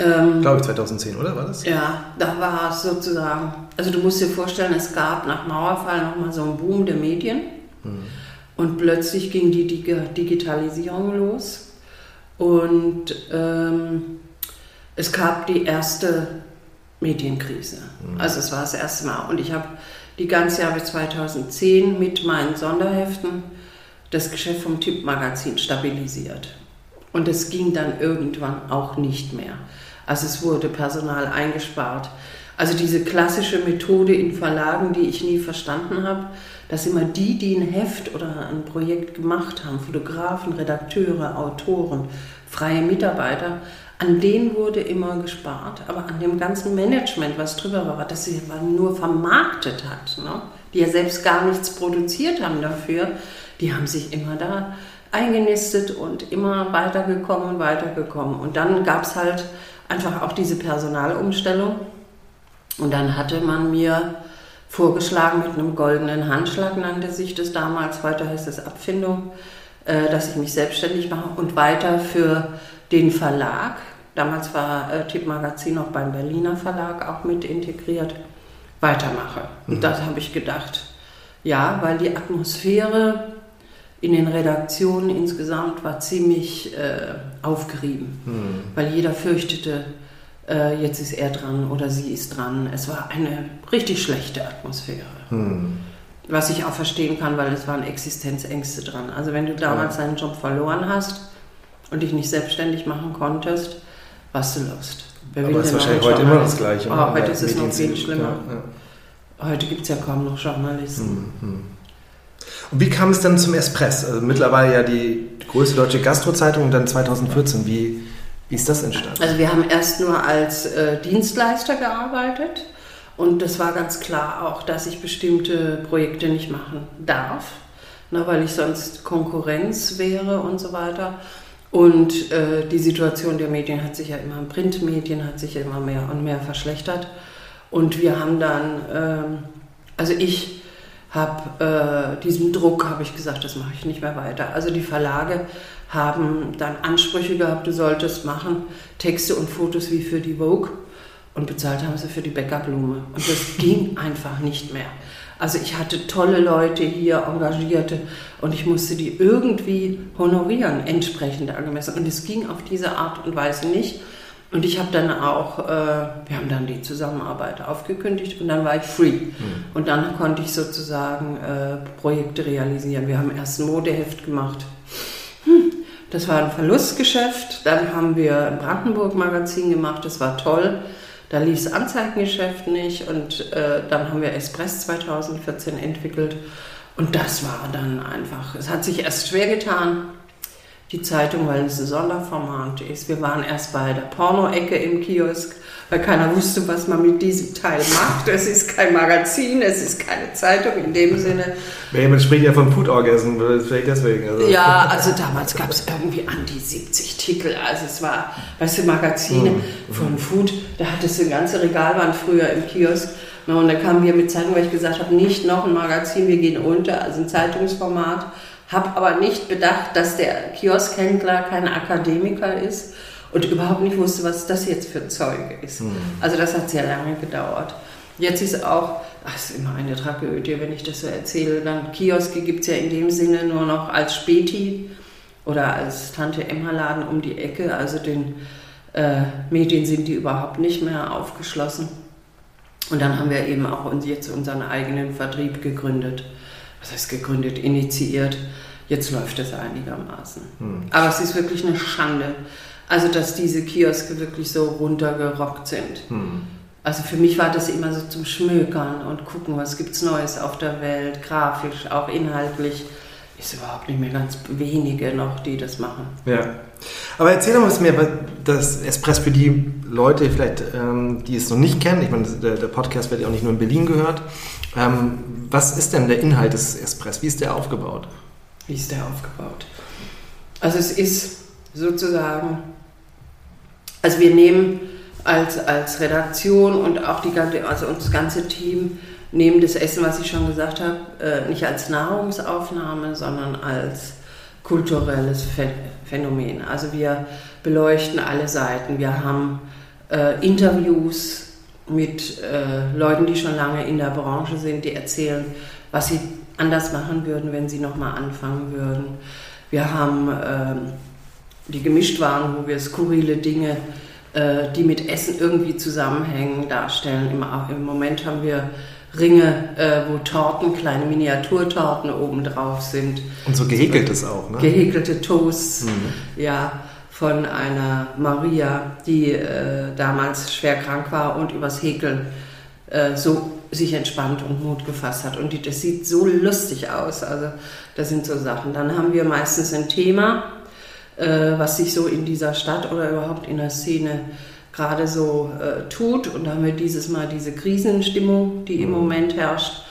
Ähm, 0.00 0.40
Glaube 0.40 0.58
ich 0.58 0.64
2010, 0.64 1.16
oder 1.16 1.36
war 1.36 1.46
das? 1.46 1.64
Ja, 1.64 2.04
da 2.18 2.38
war 2.38 2.70
es 2.70 2.82
sozusagen, 2.82 3.52
also 3.76 3.90
du 3.90 3.98
musst 3.98 4.20
dir 4.20 4.28
vorstellen, 4.28 4.72
es 4.74 4.94
gab 4.94 5.26
nach 5.26 5.46
Mauerfall 5.46 6.04
nochmal 6.04 6.32
so 6.32 6.42
einen 6.42 6.56
Boom 6.56 6.86
der 6.86 6.96
Medien 6.96 7.42
hm. 7.82 8.02
und 8.56 8.78
plötzlich 8.78 9.30
ging 9.30 9.50
die 9.50 9.66
Digitalisierung 9.66 11.18
los 11.18 11.72
und 12.38 13.14
ähm, 13.30 14.20
es 14.96 15.12
gab 15.12 15.46
die 15.46 15.64
erste 15.64 16.28
Medienkrise. 17.00 17.78
Hm. 18.02 18.20
Also 18.20 18.38
es 18.38 18.52
war 18.52 18.62
das 18.62 18.74
erste 18.74 19.06
Mal 19.06 19.28
und 19.28 19.38
ich 19.38 19.52
habe 19.52 19.68
die 20.18 20.26
ganze 20.26 20.62
Jahre 20.62 20.82
2010 20.82 21.98
mit 21.98 22.24
meinen 22.24 22.56
Sonderheften 22.56 23.42
das 24.10 24.30
Geschäft 24.30 24.62
vom 24.62 24.80
Tippmagazin 24.80 25.56
stabilisiert. 25.56 26.54
Und 27.12 27.26
es 27.28 27.50
ging 27.50 27.72
dann 27.72 28.00
irgendwann 28.00 28.70
auch 28.70 28.96
nicht 28.96 29.32
mehr. 29.32 29.54
Also 30.06 30.26
es 30.26 30.42
wurde 30.42 30.68
Personal 30.68 31.26
eingespart. 31.26 32.10
Also 32.56 32.76
diese 32.76 33.04
klassische 33.04 33.60
Methode 33.60 34.14
in 34.14 34.34
Verlagen, 34.34 34.92
die 34.92 35.08
ich 35.08 35.24
nie 35.24 35.38
verstanden 35.38 36.06
habe, 36.06 36.26
dass 36.68 36.86
immer 36.86 37.04
die, 37.04 37.38
die 37.38 37.56
ein 37.56 37.68
Heft 37.68 38.14
oder 38.14 38.48
ein 38.50 38.64
Projekt 38.64 39.14
gemacht 39.14 39.64
haben, 39.64 39.80
Fotografen, 39.80 40.52
Redakteure, 40.52 41.38
Autoren, 41.38 42.08
freie 42.48 42.82
Mitarbeiter, 42.82 43.60
an 43.98 44.20
denen 44.20 44.54
wurde 44.56 44.80
immer 44.80 45.16
gespart, 45.18 45.82
aber 45.86 46.06
an 46.06 46.20
dem 46.20 46.38
ganzen 46.38 46.74
Management, 46.74 47.36
was 47.36 47.56
drüber 47.56 47.86
war, 47.86 48.06
das 48.06 48.24
sie 48.24 48.40
nur 48.62 48.96
vermarktet 48.96 49.84
hat, 49.84 50.22
ne? 50.24 50.42
die 50.72 50.78
ja 50.78 50.88
selbst 50.88 51.22
gar 51.22 51.44
nichts 51.44 51.70
produziert 51.70 52.42
haben 52.42 52.62
dafür, 52.62 53.08
die 53.60 53.74
haben 53.74 53.86
sich 53.86 54.12
immer 54.12 54.36
da 54.36 54.74
eingenistet 55.12 55.90
und 55.90 56.32
immer 56.32 56.72
weitergekommen, 56.72 57.58
weitergekommen. 57.58 58.38
Und 58.38 58.56
dann 58.56 58.84
gab 58.84 59.02
es 59.02 59.16
halt 59.16 59.44
einfach 59.90 60.22
auch 60.22 60.32
diese 60.32 60.56
Personalumstellung. 60.56 61.76
Und 62.78 62.92
dann 62.92 63.16
hatte 63.16 63.40
man 63.40 63.70
mir 63.70 64.14
vorgeschlagen 64.68 65.40
mit 65.40 65.58
einem 65.58 65.74
goldenen 65.74 66.28
Handschlag, 66.28 66.76
nannte 66.76 67.10
sich 67.10 67.34
das 67.34 67.52
damals, 67.52 68.02
heute 68.02 68.26
heißt 68.28 68.48
es 68.48 68.64
Abfindung, 68.64 69.32
äh, 69.84 70.08
dass 70.08 70.30
ich 70.30 70.36
mich 70.36 70.52
selbstständig 70.52 71.10
mache 71.10 71.30
und 71.36 71.56
weiter 71.56 71.98
für 71.98 72.48
den 72.92 73.10
Verlag, 73.10 73.76
damals 74.14 74.54
war 74.54 74.92
äh, 74.92 75.06
Tipp 75.06 75.26
Magazin 75.26 75.76
auch 75.78 75.88
beim 75.88 76.12
Berliner 76.12 76.56
Verlag 76.56 77.06
auch 77.06 77.24
mit 77.24 77.44
integriert, 77.44 78.14
weitermache. 78.80 79.42
Und 79.66 79.78
mhm. 79.78 79.80
das 79.80 80.00
habe 80.02 80.18
ich 80.18 80.32
gedacht, 80.32 80.84
ja, 81.42 81.78
weil 81.82 81.98
die 81.98 82.16
Atmosphäre 82.16 83.39
in 84.00 84.12
den 84.12 84.28
Redaktionen 84.28 85.10
insgesamt 85.10 85.84
war 85.84 86.00
ziemlich 86.00 86.76
äh, 86.76 87.14
aufgerieben, 87.42 88.18
hm. 88.24 88.62
weil 88.74 88.94
jeder 88.94 89.12
fürchtete, 89.12 89.84
äh, 90.48 90.82
jetzt 90.82 91.00
ist 91.00 91.12
er 91.12 91.30
dran 91.30 91.70
oder 91.70 91.90
sie 91.90 92.12
ist 92.12 92.36
dran. 92.36 92.70
Es 92.72 92.88
war 92.88 93.10
eine 93.10 93.50
richtig 93.70 94.02
schlechte 94.02 94.46
Atmosphäre. 94.46 95.06
Hm. 95.28 95.78
Was 96.28 96.48
ich 96.48 96.64
auch 96.64 96.72
verstehen 96.72 97.18
kann, 97.18 97.36
weil 97.36 97.52
es 97.52 97.66
waren 97.66 97.82
Existenzängste 97.82 98.82
dran. 98.82 99.10
Also 99.10 99.32
wenn 99.32 99.46
du 99.46 99.54
damals 99.54 99.96
ja. 99.96 100.04
deinen 100.04 100.16
Job 100.16 100.36
verloren 100.36 100.88
hast 100.88 101.28
und 101.90 102.02
dich 102.02 102.12
nicht 102.12 102.30
selbstständig 102.30 102.86
machen 102.86 103.12
konntest, 103.12 103.82
warst 104.32 104.56
du 104.56 104.60
lost. 104.60 105.04
Wer 105.34 105.46
Aber 105.46 105.58
es 105.58 105.66
ist 105.66 105.74
wahrscheinlich 105.74 106.04
heute 106.04 106.22
immer 106.22 106.36
das 106.36 106.56
Gleiche. 106.56 106.88
Oh, 106.90 107.12
heute 107.12 107.32
ist 107.32 107.42
es 107.42 107.54
noch 107.56 107.70
viel 107.70 107.96
schlimmer. 107.96 108.36
Ja, 108.48 108.54
ja. 108.54 109.50
Heute 109.50 109.66
gibt 109.66 109.82
es 109.82 109.88
ja 109.88 109.96
kaum 109.96 110.24
noch 110.24 110.38
Journalisten. 110.38 111.32
Hm, 111.40 111.48
hm. 111.48 111.62
Und 112.70 112.80
wie 112.80 112.90
kam 112.90 113.10
es 113.10 113.20
dann 113.20 113.38
zum 113.38 113.54
Espress? 113.54 114.04
Also 114.04 114.20
mittlerweile 114.20 114.74
ja 114.74 114.82
die 114.82 115.28
größte 115.48 115.76
deutsche 115.76 116.00
Gastrozeitung 116.00 116.64
und 116.64 116.70
dann 116.70 116.86
2014. 116.86 117.66
Wie, 117.66 118.02
wie 118.48 118.54
ist 118.54 118.68
das 118.68 118.82
entstanden? 118.82 119.20
Also 119.22 119.38
wir 119.38 119.50
haben 119.50 119.64
erst 119.68 120.00
nur 120.00 120.24
als 120.24 120.66
äh, 120.66 121.00
Dienstleister 121.00 121.76
gearbeitet 121.76 122.66
und 123.16 123.42
das 123.42 123.58
war 123.58 123.72
ganz 123.72 124.00
klar 124.00 124.46
auch, 124.46 124.62
dass 124.62 124.86
ich 124.86 125.00
bestimmte 125.00 125.84
Projekte 125.88 126.28
nicht 126.28 126.50
machen 126.50 126.86
darf, 127.04 127.44
ne, 128.10 128.26
weil 128.26 128.42
ich 128.42 128.52
sonst 128.52 129.04
Konkurrenz 129.04 129.98
wäre 129.98 130.40
und 130.40 130.58
so 130.60 130.72
weiter. 130.72 131.18
Und 131.70 132.32
äh, 132.32 132.66
die 132.66 132.78
Situation 132.78 133.38
der 133.38 133.48
Medien 133.48 133.84
hat 133.84 133.94
sich 133.94 134.08
ja 134.08 134.16
immer, 134.16 134.42
Printmedien 134.48 135.24
hat 135.24 135.38
sich 135.38 135.54
ja 135.54 135.60
immer 135.60 135.80
mehr 135.80 136.08
und 136.10 136.24
mehr 136.24 136.40
verschlechtert. 136.40 137.08
Und 137.70 138.00
wir 138.00 138.18
haben 138.18 138.40
dann, 138.40 138.80
ähm, 138.92 139.38
also 139.96 140.12
ich 140.12 140.59
habe 141.10 142.16
äh, 142.18 142.22
diesen 142.22 142.52
Druck, 142.52 142.88
habe 142.88 143.02
ich 143.02 143.14
gesagt, 143.14 143.44
das 143.44 143.56
mache 143.56 143.72
ich 143.74 143.84
nicht 143.84 144.00
mehr 144.00 144.16
weiter. 144.16 144.54
Also 144.54 144.70
die 144.70 144.80
Verlage 144.80 145.46
haben 145.88 146.52
dann 146.56 146.76
Ansprüche 146.82 147.36
gehabt, 147.36 147.66
du 147.66 147.72
solltest 147.72 148.24
machen, 148.24 148.64
Texte 148.98 149.34
und 149.34 149.50
Fotos 149.50 149.90
wie 149.90 150.02
für 150.02 150.20
die 150.20 150.34
Vogue 150.34 150.70
und 151.34 151.46
bezahlt 151.46 151.82
haben 151.82 151.96
sie 151.96 152.08
für 152.08 152.22
die 152.22 152.30
Bäckerblume. 152.30 153.02
Und 153.12 153.28
das 153.28 153.56
ging 153.58 153.96
einfach 153.98 154.38
nicht 154.38 154.72
mehr. 154.72 154.86
Also 155.40 155.58
ich 155.60 155.78
hatte 155.78 156.06
tolle 156.06 156.38
Leute 156.38 156.84
hier, 156.84 157.24
Engagierte 157.26 157.98
und 158.42 158.52
ich 158.52 158.66
musste 158.66 158.94
die 158.94 159.16
irgendwie 159.16 159.98
honorieren, 160.18 160.86
entsprechend 160.86 161.50
angemessen. 161.50 161.94
Und 161.94 162.06
es 162.06 162.24
ging 162.24 162.48
auf 162.48 162.62
diese 162.62 162.96
Art 162.96 163.26
und 163.26 163.34
Weise 163.34 163.66
nicht. 163.66 164.00
Und 164.52 164.64
ich 164.64 164.80
habe 164.80 164.88
dann 164.90 165.10
auch, 165.12 165.60
äh, 165.60 165.68
wir 165.68 166.36
haben 166.36 166.48
dann 166.48 166.66
die 166.66 166.82
Zusammenarbeit 166.82 167.60
aufgekündigt 167.60 168.40
und 168.40 168.48
dann 168.48 168.64
war 168.64 168.76
ich 168.76 168.82
free. 168.82 169.12
Mhm. 169.12 169.64
Und 169.74 169.86
dann 169.86 170.16
konnte 170.16 170.42
ich 170.42 170.52
sozusagen 170.52 171.36
äh, 171.36 171.76
Projekte 172.00 172.44
realisieren. 172.44 173.06
Wir 173.06 173.18
haben 173.18 173.34
erst 173.36 173.60
ein 173.60 173.66
Modeheft 173.66 174.24
gemacht. 174.24 174.66
Hm, 175.44 175.72
das 176.10 176.26
war 176.26 176.42
ein 176.42 176.50
Verlustgeschäft. 176.50 177.64
Dann 177.64 177.94
haben 177.94 178.16
wir 178.16 178.46
ein 178.46 178.58
Brandenburg-Magazin 178.58 179.70
gemacht, 179.70 180.04
das 180.04 180.18
war 180.18 180.36
toll. 180.36 180.80
Da 181.28 181.38
lief 181.38 181.62
das 181.62 181.72
Anzeigengeschäft 181.72 182.66
nicht 182.66 183.08
und 183.08 183.52
äh, 183.52 183.82
dann 183.88 184.10
haben 184.10 184.20
wir 184.20 184.32
Espress 184.32 184.80
2014 184.86 185.78
entwickelt. 185.78 186.34
Und 186.96 187.14
das 187.14 187.44
war 187.44 187.68
dann 187.72 188.00
einfach, 188.00 188.56
es 188.56 188.68
hat 188.68 188.84
sich 188.84 189.04
erst 189.04 189.28
schwer 189.28 189.46
getan, 189.46 190.08
die 190.92 191.02
Zeitung, 191.02 191.46
weil 191.46 191.66
es 191.66 191.78
ein 191.78 191.86
Sonderformat 191.86 192.80
ist. 192.80 193.08
Wir 193.08 193.20
waren 193.20 193.44
erst 193.44 193.72
bei 193.72 193.92
der 193.92 194.02
Porno-Ecke 194.02 194.74
im 194.74 195.00
Kiosk, 195.00 195.54
weil 195.88 196.00
keiner 196.00 196.34
wusste, 196.34 196.66
was 196.66 196.88
man 196.88 197.02
mit 197.02 197.22
diesem 197.22 197.54
Teil 197.54 197.78
macht. 197.94 198.26
Es 198.26 198.48
ist 198.48 198.74
kein 198.74 198.92
Magazin, 198.92 199.62
es 199.62 199.80
ist 199.82 200.00
keine 200.00 200.32
Zeitung 200.32 200.84
in 200.84 200.92
dem 200.92 201.16
Sinne. 201.16 201.52
Ja, 201.92 202.08
man 202.08 202.18
spricht 202.18 202.44
ja 202.44 202.52
von 202.52 202.72
Food 202.72 202.88
Orgasm, 202.88 203.40
vielleicht 203.66 203.86
deswegen. 203.86 204.28
Also. 204.28 204.48
Ja, 204.48 204.88
also 204.90 205.12
damals 205.16 205.54
gab 205.54 205.70
es 205.70 205.84
irgendwie 205.86 206.26
an 206.26 206.44
die 206.52 206.58
70 206.58 207.16
Titel. 207.16 207.54
Also 207.64 207.86
es 207.86 208.02
war, 208.02 208.34
weißt 208.58 208.78
du, 208.78 208.82
Magazine 208.82 209.50
mhm. 209.50 209.94
von 209.94 210.18
Food, 210.18 210.52
da 210.76 210.86
hattest 210.86 211.18
du 211.18 211.22
eine 211.22 211.30
ganze 211.30 211.62
Regalwand 211.62 212.16
früher 212.16 212.48
im 212.50 212.66
Kiosk. 212.66 213.10
Und 213.46 213.68
dann 213.68 213.82
kamen 213.82 214.04
wir 214.04 214.14
mit 214.14 214.30
Zeitung, 214.30 214.54
weil 214.54 214.66
ich 214.66 214.70
gesagt 214.70 215.00
habe, 215.00 215.14
nicht 215.14 215.44
noch 215.44 215.66
ein 215.66 215.74
Magazin, 215.74 216.28
wir 216.28 216.36
gehen 216.36 216.58
unter, 216.58 217.02
also 217.02 217.20
ein 217.20 217.28
Zeitungsformat. 217.28 218.26
Habe 218.70 218.96
aber 218.96 219.18
nicht 219.18 219.48
bedacht, 219.48 219.94
dass 219.94 220.16
der 220.16 220.52
Kioskhändler 220.52 221.42
kein 221.42 221.66
Akademiker 221.66 222.54
ist 222.60 222.94
und 223.32 223.44
überhaupt 223.44 223.82
nicht 223.82 223.96
wusste, 223.96 224.24
was 224.24 224.46
das 224.46 224.66
jetzt 224.66 224.88
für 224.88 225.08
Zeug 225.08 225.62
ist. 225.62 225.80
Mhm. 225.80 225.96
Also 226.20 226.36
das 226.36 226.54
hat 226.54 226.70
sehr 226.70 226.86
lange 226.86 227.16
gedauert. 227.16 227.74
Jetzt 228.18 228.42
ist 228.42 228.64
auch, 228.64 229.00
ach, 229.24 229.34
ist 229.34 229.56
immer 229.56 229.74
eine 229.74 229.96
Tragödie, 229.96 230.60
wenn 230.60 230.72
ich 230.72 230.82
das 230.82 231.00
so 231.00 231.06
erzähle, 231.06 231.62
dann 231.62 231.90
Kioske 231.92 232.42
gibt 232.42 232.60
es 232.60 232.66
ja 232.68 232.74
in 232.74 232.90
dem 232.90 233.10
Sinne 233.10 233.44
nur 233.44 233.66
noch 233.66 233.88
als 233.88 234.14
Späti 234.14 234.90
oder 235.44 235.74
als 235.74 236.12
Tante 236.12 236.46
Emma 236.48 236.70
Laden 236.70 237.08
um 237.08 237.22
die 237.22 237.38
Ecke. 237.38 237.74
Also 237.74 237.98
den 237.98 238.34
äh, 238.92 239.22
Medien 239.50 239.86
sind 239.86 240.06
die 240.06 240.14
überhaupt 240.14 240.58
nicht 240.58 240.82
mehr 240.82 241.12
aufgeschlossen. 241.12 241.88
Und 242.90 243.00
dann 243.00 243.18
haben 243.18 243.30
wir 243.30 243.46
eben 243.46 243.66
auch 243.66 243.84
uns 243.84 244.06
jetzt 244.06 244.28
unseren 244.30 244.62
eigenen 244.62 245.14
Vertrieb 245.14 245.62
gegründet. 245.62 246.24
Was 246.80 246.92
heißt 246.92 247.10
gegründet, 247.10 247.58
initiiert. 247.58 248.36
Jetzt 248.88 249.12
läuft 249.12 249.38
es 249.38 249.52
einigermaßen. 249.52 250.42
Hm. 250.58 250.82
Aber 250.90 251.08
es 251.08 251.20
ist 251.20 251.34
wirklich 251.36 251.64
eine 251.64 251.78
Schande, 251.78 252.34
also 252.88 253.08
dass 253.08 253.36
diese 253.36 253.64
Kioske 253.64 254.18
wirklich 254.18 254.50
so 254.50 254.64
runtergerockt 254.64 255.68
sind. 255.68 256.02
Hm. 256.08 256.42
Also 256.82 257.02
für 257.02 257.16
mich 257.16 257.38
war 257.38 257.50
das 257.52 257.68
immer 257.68 257.92
so 257.92 258.06
zum 258.08 258.24
Schmökern 258.24 259.06
und 259.06 259.24
gucken, 259.26 259.56
was 259.56 259.76
gibt 259.76 259.90
es 259.90 260.02
Neues 260.02 260.38
auf 260.38 260.58
der 260.58 260.80
Welt, 260.80 261.22
grafisch, 261.22 261.90
auch 261.90 262.08
inhaltlich. 262.08 262.84
Ist 263.38 263.54
überhaupt 263.54 263.88
nicht 263.88 264.00
mehr 264.00 264.10
ganz 264.10 264.38
wenige 264.48 265.14
noch, 265.14 265.40
die 265.40 265.56
das 265.56 265.78
machen. 265.78 266.06
Ja. 266.24 266.56
Aber 267.20 267.32
erzähl 267.32 267.52
doch 267.52 267.60
was 267.60 267.80
mehr, 267.80 267.92
das 268.44 268.80
Espress 268.80 269.18
für 269.18 269.30
die 269.30 269.70
Leute, 269.84 270.30
vielleicht, 270.30 270.62
ähm, 270.74 271.22
die 271.22 271.36
es 271.36 271.50
noch 271.50 271.58
nicht 271.58 271.78
kennen. 271.78 272.00
Ich 272.00 272.08
meine, 272.08 272.26
der, 272.26 272.54
der, 272.54 272.68
Podcast 272.68 273.10
wird 273.10 273.20
ja 273.20 273.26
auch 273.26 273.30
nicht 273.30 273.42
nur 273.42 273.52
in 273.52 273.58
Berlin 273.58 273.84
gehört. 273.84 274.22
Ähm, 274.74 275.18
was 275.50 275.76
ist 275.76 275.92
denn 275.92 276.08
der 276.08 276.20
Inhalt 276.20 276.54
des 276.54 276.80
Espress? 276.80 277.20
Wie 277.20 277.26
ist 277.26 277.42
der 277.42 277.54
aufgebaut? 277.54 278.08
Wie 278.68 278.72
ist 278.72 278.90
der 278.90 279.04
aufgebaut? 279.04 279.66
Also 280.60 280.78
es 280.78 280.92
ist 280.92 281.40
sozusagen, 281.74 282.62
also 284.00 284.18
wir 284.18 284.34
nehmen 284.34 284.80
als, 285.22 285.58
als 285.58 286.00
Redaktion 286.00 286.72
und 286.72 287.04
auch 287.04 287.20
die, 287.20 287.38
also 287.38 287.84
das 287.92 288.10
ganze 288.10 288.48
Team 288.48 288.98
nehmen 289.30 289.60
das 289.60 289.74
Essen, 289.74 290.02
was 290.02 290.20
ich 290.20 290.30
schon 290.30 290.46
gesagt 290.46 290.80
habe, 290.80 290.96
äh, 291.22 291.50
nicht 291.50 291.66
als 291.66 291.90
Nahrungsaufnahme, 291.90 293.14
sondern 293.14 293.56
als 293.56 294.14
kulturelles 294.70 295.44
Phänomen. 296.04 296.62
Also 296.62 296.92
wir 296.92 297.26
beleuchten 297.64 298.20
alle 298.20 298.46
Seiten. 298.46 298.98
Wir 298.98 299.24
haben 299.24 299.60
äh, 300.12 300.46
Interviews 300.46 301.48
mit 301.88 302.40
äh, 302.40 302.96
Leuten, 302.96 303.26
die 303.26 303.34
schon 303.34 303.56
lange 303.56 303.84
in 303.84 303.98
der 303.98 304.10
Branche 304.10 304.56
sind, 304.56 304.84
die 304.84 304.94
erzählen, 304.94 305.44
was 305.90 306.06
sie 306.06 306.20
anders 306.56 306.92
machen 306.92 307.26
würden, 307.26 307.52
wenn 307.52 307.68
sie 307.68 307.80
nochmal 307.80 308.16
anfangen 308.16 308.72
würden. 308.72 309.04
Wir 309.72 309.92
haben 309.92 310.30
äh, 310.30 310.92
die 311.66 311.82
Gemischtwaren, 311.82 312.54
wo 312.56 312.68
wir 312.68 312.78
skurrile 312.78 313.38
Dinge, 313.38 313.76
äh, 314.34 314.70
die 314.76 314.84
mit 314.84 315.08
Essen 315.08 315.34
irgendwie 315.40 315.76
zusammenhängen, 315.78 316.68
darstellen. 316.68 317.28
Im, 317.32 317.44
im 317.74 317.84
Moment 317.84 318.24
haben 318.24 318.44
wir 318.44 318.70
Ringe, 319.18 319.76
äh, 319.76 320.02
wo 320.08 320.18
Torten, 320.18 320.74
kleine 320.74 321.04
Miniaturtorten 321.04 322.12
oben 322.12 322.44
drauf 322.44 322.80
sind. 322.80 323.20
Und 323.46 323.56
so 323.56 323.66
gehäkeltes 323.66 324.24
auch, 324.24 324.50
ne? 324.50 324.58
Gehäkelte 324.58 325.20
Toasts, 325.20 325.84
mhm. 325.84 326.42
ja, 326.42 326.80
von 327.10 327.44
einer 327.44 328.06
Maria, 328.16 328.92
die 329.06 329.32
äh, 329.32 329.94
damals 329.96 330.54
schwer 330.54 330.76
krank 330.76 331.10
war 331.10 331.36
und 331.36 331.52
übers 331.52 331.82
Häkeln 331.82 332.26
äh, 332.88 333.16
so 333.16 333.52
sich 333.72 333.92
entspannt 333.92 334.42
und 334.42 334.64
Mut 334.64 334.86
gefasst 334.86 335.24
hat. 335.24 335.36
Und 335.36 335.52
die, 335.52 335.62
das 335.62 335.80
sieht 335.80 336.06
so 336.06 336.26
lustig 336.26 336.90
aus. 336.90 337.22
Also 337.22 337.48
das 337.94 338.08
sind 338.08 338.26
so 338.26 338.38
Sachen. 338.38 338.72
Dann 338.72 338.96
haben 338.96 339.12
wir 339.12 339.24
meistens 339.24 339.72
ein 339.74 339.88
Thema, 339.88 340.44
äh, 341.16 341.58
was 341.58 341.76
sich 341.76 341.92
so 341.92 342.06
in 342.06 342.24
dieser 342.24 342.54
Stadt 342.54 342.90
oder 342.90 343.10
überhaupt 343.10 343.46
in 343.46 343.58
der 343.58 343.70
Szene 343.70 344.20
gerade 344.72 345.06
so 345.06 345.50
äh, 345.60 345.88
tut. 345.88 346.28
Und 346.28 346.44
da 346.44 346.52
haben 346.52 346.64
wir 346.64 346.72
dieses 346.72 347.08
Mal 347.08 347.28
diese 347.28 347.52
Krisenstimmung, 347.52 348.64
die 348.64 348.82
im 348.82 348.90
mhm. 348.90 348.96
Moment 348.96 349.36
herrscht. 349.36 349.82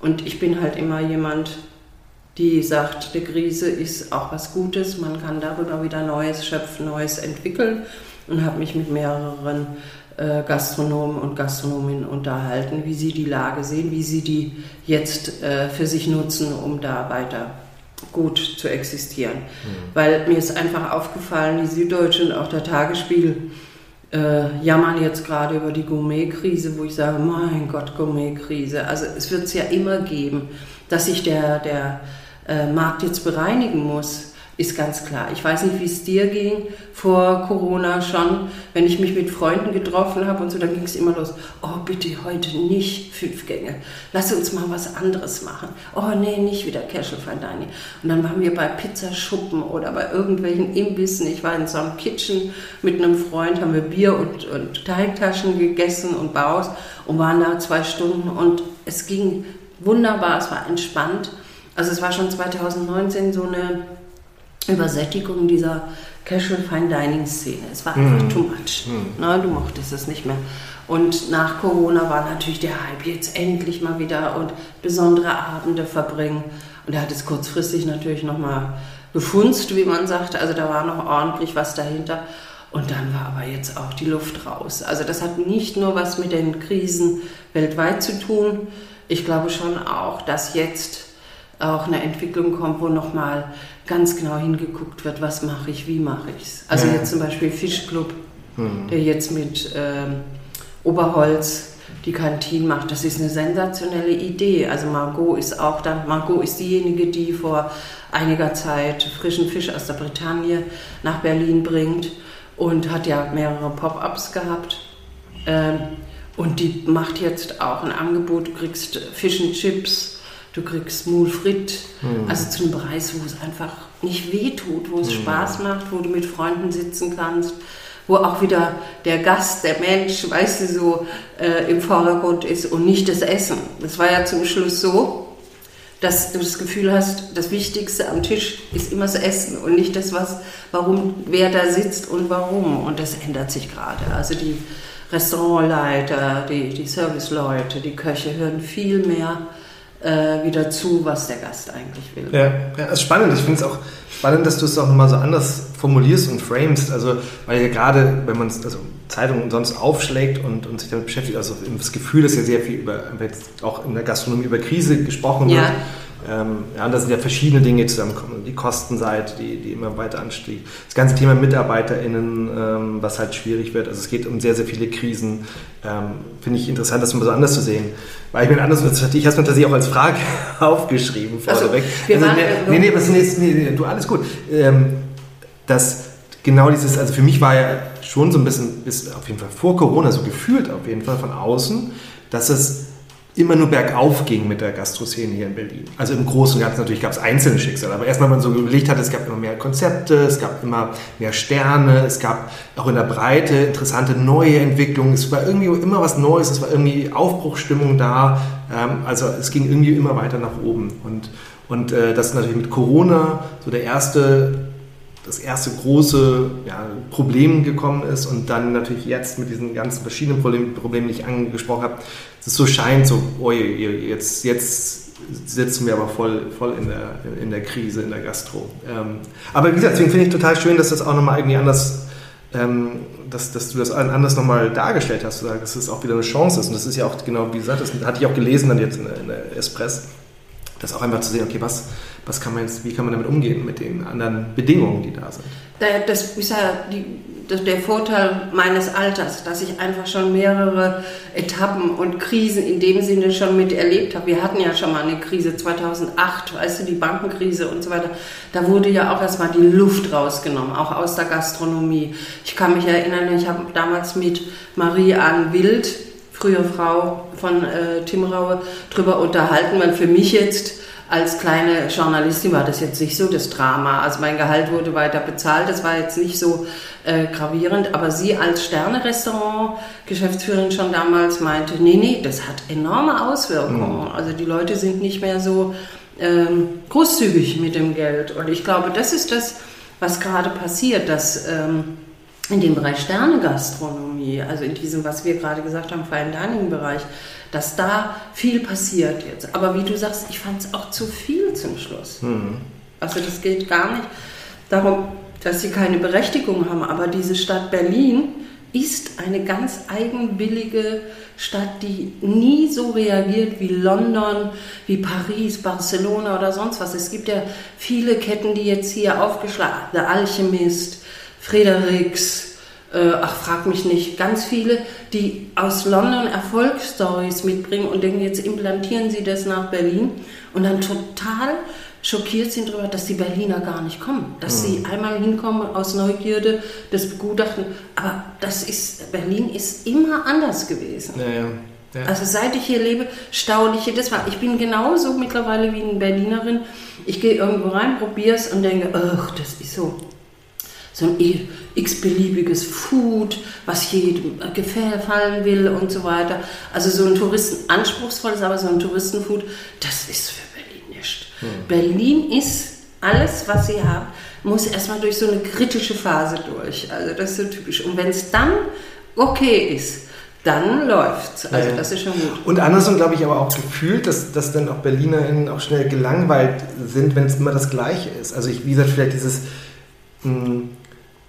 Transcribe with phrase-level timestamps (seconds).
[0.00, 1.58] Und ich bin halt immer jemand,
[2.38, 7.18] die sagt, die Krise ist auch was Gutes, man kann darüber wieder Neues schöpfen, Neues
[7.18, 7.82] entwickeln
[8.26, 9.66] und habe mich mit mehreren
[10.16, 15.68] äh, Gastronomen und Gastronominnen unterhalten, wie sie die Lage sehen, wie sie die jetzt äh,
[15.68, 17.50] für sich nutzen, um da weiter
[18.12, 19.36] gut zu existieren.
[19.36, 19.94] Mhm.
[19.94, 23.36] Weil mir ist einfach aufgefallen, die Süddeutsche und auch der Tagesspiegel
[24.12, 28.86] äh, jammern jetzt gerade über die Gourmet-Krise, wo ich sage, mein Gott, Gourmet-Krise.
[28.86, 30.48] Also es wird es ja immer geben,
[30.88, 32.00] dass sich der, der
[32.46, 34.31] äh, Markt jetzt bereinigen muss
[34.62, 35.28] ist ganz klar.
[35.32, 39.72] Ich weiß nicht, wie es dir ging vor Corona schon, wenn ich mich mit Freunden
[39.72, 41.34] getroffen habe und so, dann ging es immer los.
[41.62, 43.76] Oh, bitte heute nicht fünf Gänge.
[44.12, 45.68] Lass uns mal was anderes machen.
[45.94, 47.68] Oh, nee, nicht wieder Casual Fine Dining.
[48.02, 51.26] Und dann waren wir bei Pizzaschuppen oder bei irgendwelchen Imbissen.
[51.26, 55.58] Ich war in so einem Kitchen mit einem Freund, haben wir Bier und, und Teigtaschen
[55.58, 56.70] gegessen und Baus
[57.06, 59.44] und waren da zwei Stunden und es ging
[59.80, 61.32] wunderbar, es war entspannt.
[61.74, 63.86] Also es war schon 2019 so eine
[64.68, 65.88] Übersättigung dieser
[66.24, 67.64] Casual Fine Dining Szene.
[67.72, 68.28] Es war einfach mm.
[68.28, 68.86] too much.
[68.86, 69.14] Mm.
[69.18, 70.36] Na, du mochtest es nicht mehr.
[70.86, 76.44] Und nach Corona war natürlich der Hype jetzt endlich mal wieder und besondere Abende verbringen.
[76.86, 78.74] Und er hat es kurzfristig natürlich nochmal
[79.12, 80.36] befunzt, wie man sagt.
[80.36, 82.24] Also da war noch ordentlich was dahinter.
[82.70, 84.82] Und dann war aber jetzt auch die Luft raus.
[84.82, 87.22] Also das hat nicht nur was mit den Krisen
[87.52, 88.68] weltweit zu tun.
[89.08, 91.06] Ich glaube schon auch, dass jetzt
[91.58, 93.52] auch eine Entwicklung kommt, wo nochmal
[93.92, 96.64] ganz genau hingeguckt wird, was mache ich, wie mache ich es.
[96.68, 96.94] Also ja.
[96.94, 98.14] jetzt zum Beispiel Fischclub,
[98.56, 98.88] mhm.
[98.88, 100.20] der jetzt mit ähm,
[100.82, 101.74] Oberholz
[102.06, 102.90] die Kantine macht.
[102.90, 104.66] Das ist eine sensationelle Idee.
[104.66, 107.70] Also Margot ist auch dann, Margot ist diejenige, die vor
[108.10, 110.62] einiger Zeit frischen Fisch aus der Bretagne
[111.02, 112.10] nach Berlin bringt
[112.56, 114.78] und hat ja mehrere Pop-ups gehabt.
[115.46, 115.78] Ähm,
[116.38, 120.21] und die macht jetzt auch ein Angebot, du kriegst Fish and Chips,
[120.52, 122.28] du kriegst Moulfrit, mhm.
[122.28, 125.22] also zu einem Preis, wo es einfach nicht wehtut, wo es mhm.
[125.22, 127.54] Spaß macht, wo du mit Freunden sitzen kannst,
[128.06, 131.06] wo auch wieder der Gast, der Mensch, weißt du, so
[131.40, 133.58] äh, im Vordergrund ist und nicht das Essen.
[133.80, 135.28] Das war ja zum Schluss so,
[136.00, 139.94] dass du das Gefühl hast, das Wichtigste am Tisch ist immer das Essen und nicht
[139.94, 140.38] das, was,
[140.72, 142.84] warum, wer da sitzt und warum.
[142.84, 144.12] Und das ändert sich gerade.
[144.12, 144.58] Also die
[145.12, 149.46] Restaurantleiter, die, die Serviceleute, die Köche hören viel mehr
[150.02, 152.28] äh, wieder zu, was der Gast eigentlich will.
[152.32, 153.32] Ja, ja das ist spannend.
[153.32, 153.78] Ich finde es auch
[154.10, 156.90] spannend, dass du es auch nochmal so anders formulierst und framest.
[156.90, 161.36] Also, weil ja gerade, wenn man also Zeitungen sonst aufschlägt und, und sich damit beschäftigt,
[161.36, 165.04] also das Gefühl, dass ja sehr viel über, jetzt auch in der Gastronomie über Krise
[165.04, 165.58] gesprochen wird.
[165.58, 165.72] Ja.
[166.28, 168.44] Ähm, ja, und da sind ja verschiedene Dinge zusammengekommen.
[168.44, 170.64] Die Kostenseite, die, die immer weiter anstieg.
[170.86, 173.88] Das ganze Thema MitarbeiterInnen, ähm, was halt schwierig wird.
[173.88, 175.46] Also es geht um sehr, sehr viele Krisen.
[175.84, 177.86] Ähm, Finde ich interessant, das mal so anders zu sehen.
[178.30, 180.16] Weil ich mir anders, ich habe es mir tatsächlich auch als Frage
[180.60, 181.82] aufgeschrieben vorneweg.
[182.08, 182.36] Also, also,
[182.68, 184.20] nee, nee, nee, nee, nee, du, alles gut.
[184.50, 184.98] Ähm,
[185.66, 186.04] das,
[186.42, 189.48] genau dieses, also für mich war ja schon so ein bisschen, bis auf jeden Fall
[189.50, 191.92] vor Corona so gefühlt auf jeden Fall von außen,
[192.30, 192.91] dass es
[193.34, 195.84] immer nur bergauf ging mit der Gastroszene hier in Berlin.
[195.96, 198.52] Also im Großen und Ganzen natürlich gab es einzelne Schicksale, aber erstmal, wenn man so
[198.52, 202.88] überlegt hat, es gab immer mehr Konzepte, es gab immer mehr Sterne, es gab auch
[202.88, 207.10] in der Breite interessante neue Entwicklungen, es war irgendwie immer was Neues, es war irgendwie
[207.10, 210.92] Aufbruchsstimmung da, ähm, also es ging irgendwie immer weiter nach oben.
[211.02, 211.30] Und,
[211.68, 214.71] und äh, das natürlich mit Corona so der erste
[215.24, 220.42] das erste große ja, Problem gekommen ist und dann natürlich jetzt mit diesen ganzen verschiedenen
[220.42, 221.94] Problemen, die ich angesprochen habe,
[222.44, 225.02] es so scheint, so, oh, jetzt, jetzt
[225.46, 228.68] sitzen wir aber voll, voll in, der, in der Krise, in der Gastro.
[228.88, 229.18] Ähm,
[229.52, 232.06] aber wie gesagt, deswegen finde ich total schön, dass das auch nochmal irgendwie anders,
[232.52, 236.60] ähm, dass, dass du das anders nochmal dargestellt hast, dass es auch wieder eine Chance
[236.60, 236.66] ist.
[236.66, 238.98] Und das ist ja auch genau, wie gesagt, das hatte ich auch gelesen dann jetzt
[238.98, 240.08] in in der Espress,
[240.80, 241.84] das auch einfach zu sehen, okay, was
[242.26, 245.30] was kann man jetzt, wie kann man damit umgehen mit den anderen Bedingungen, die da
[245.30, 245.44] sind?
[246.06, 247.04] Das ist ja die,
[247.48, 251.02] das, der Vorteil meines Alters, dass ich einfach schon mehrere
[251.34, 254.26] Etappen und Krisen in dem Sinne schon miterlebt habe.
[254.26, 258.10] Wir hatten ja schon mal eine Krise 2008, weißt du, die Bankenkrise und so weiter.
[258.52, 262.14] Da wurde ja auch erstmal die Luft rausgenommen, auch aus der Gastronomie.
[262.44, 264.42] Ich kann mich erinnern, ich habe damals mit
[264.76, 265.88] Marie-Anne Wild,
[266.32, 270.82] frühe Frau von äh, Tim Raue, drüber unterhalten, weil für mich jetzt
[271.12, 274.00] als kleine Journalistin war das jetzt nicht so das Drama.
[274.00, 276.66] Also mein Gehalt wurde weiter bezahlt, das war jetzt nicht so
[277.04, 284.06] äh, gravierend, aber sie als Sterne-Restaurant-Geschäftsführerin schon damals meinte, nee, nee, das hat enorme Auswirkungen.
[284.06, 284.12] Mhm.
[284.12, 285.74] Also die Leute sind nicht mehr so
[286.18, 288.30] ähm, großzügig mit dem Geld.
[288.30, 289.56] Und ich glaube, das ist das,
[290.00, 291.98] was gerade passiert, dass ähm,
[292.50, 297.02] in dem Bereich Sterne-Gastronomie, also in diesem, was wir gerade gesagt haben, Fine Dining-Bereich,
[297.50, 299.54] dass da viel passiert jetzt.
[299.54, 302.22] Aber wie du sagst, ich fand es auch zu viel zum Schluss.
[302.22, 302.58] Mhm.
[303.00, 304.08] Also das geht gar nicht
[304.70, 305.08] darum,
[305.42, 308.28] dass sie keine Berechtigung haben, aber diese Stadt Berlin
[308.72, 311.02] ist eine ganz eigenwillige
[311.36, 314.50] Stadt, die nie so reagiert wie London,
[314.86, 316.94] wie Paris, Barcelona oder sonst was.
[316.94, 317.42] Es gibt ja
[317.76, 321.01] viele Ketten, die jetzt hier aufgeschlagen, The Alchemist,
[321.42, 322.54] Fredericks,
[322.94, 324.78] äh, ach frag mich nicht, ganz viele,
[325.12, 330.12] die aus London Erfolgsstories mitbringen und denken, jetzt implantieren sie das nach Berlin
[330.54, 331.54] und dann total
[332.00, 334.36] schockiert sind darüber, dass die Berliner gar nicht kommen.
[334.38, 334.66] Dass mhm.
[334.66, 337.64] sie einmal hinkommen aus Neugierde, das begutachten.
[337.96, 341.14] Aber das ist, Berlin ist immer anders gewesen.
[341.18, 341.48] Ja, ja.
[341.94, 342.06] Ja.
[342.06, 344.26] Also seit ich hier lebe, staunliche das war.
[344.26, 346.60] Ich bin genauso mittlerweile wie eine Berlinerin.
[347.04, 350.00] Ich gehe irgendwo rein, probiere es und denke, ach, das ist so
[350.92, 356.40] so ein x-beliebiges Food, was jedem gefallen will und so weiter.
[356.72, 359.44] Also so ein Touristen, anspruchsvolles, aber so ein Touristenfood,
[359.80, 361.26] das ist für Berlin nicht.
[361.40, 361.48] Hm.
[361.66, 364.06] Berlin ist alles, was sie haben,
[364.44, 366.92] muss erstmal durch so eine kritische Phase durch.
[366.92, 367.84] Also das ist so typisch.
[367.84, 368.52] Und wenn es dann
[369.16, 370.02] okay ist,
[370.44, 371.46] dann läuft's.
[371.46, 371.76] Also ja.
[371.76, 372.44] das ist schon gut.
[372.44, 376.62] Und andersrum glaube ich aber auch gefühlt, dass, dass dann auch BerlinerInnen auch schnell gelangweilt
[376.84, 378.34] sind, wenn es immer das Gleiche ist.
[378.34, 379.42] Also ich, wie gesagt, vielleicht dieses
[380.24, 380.68] mh, hm,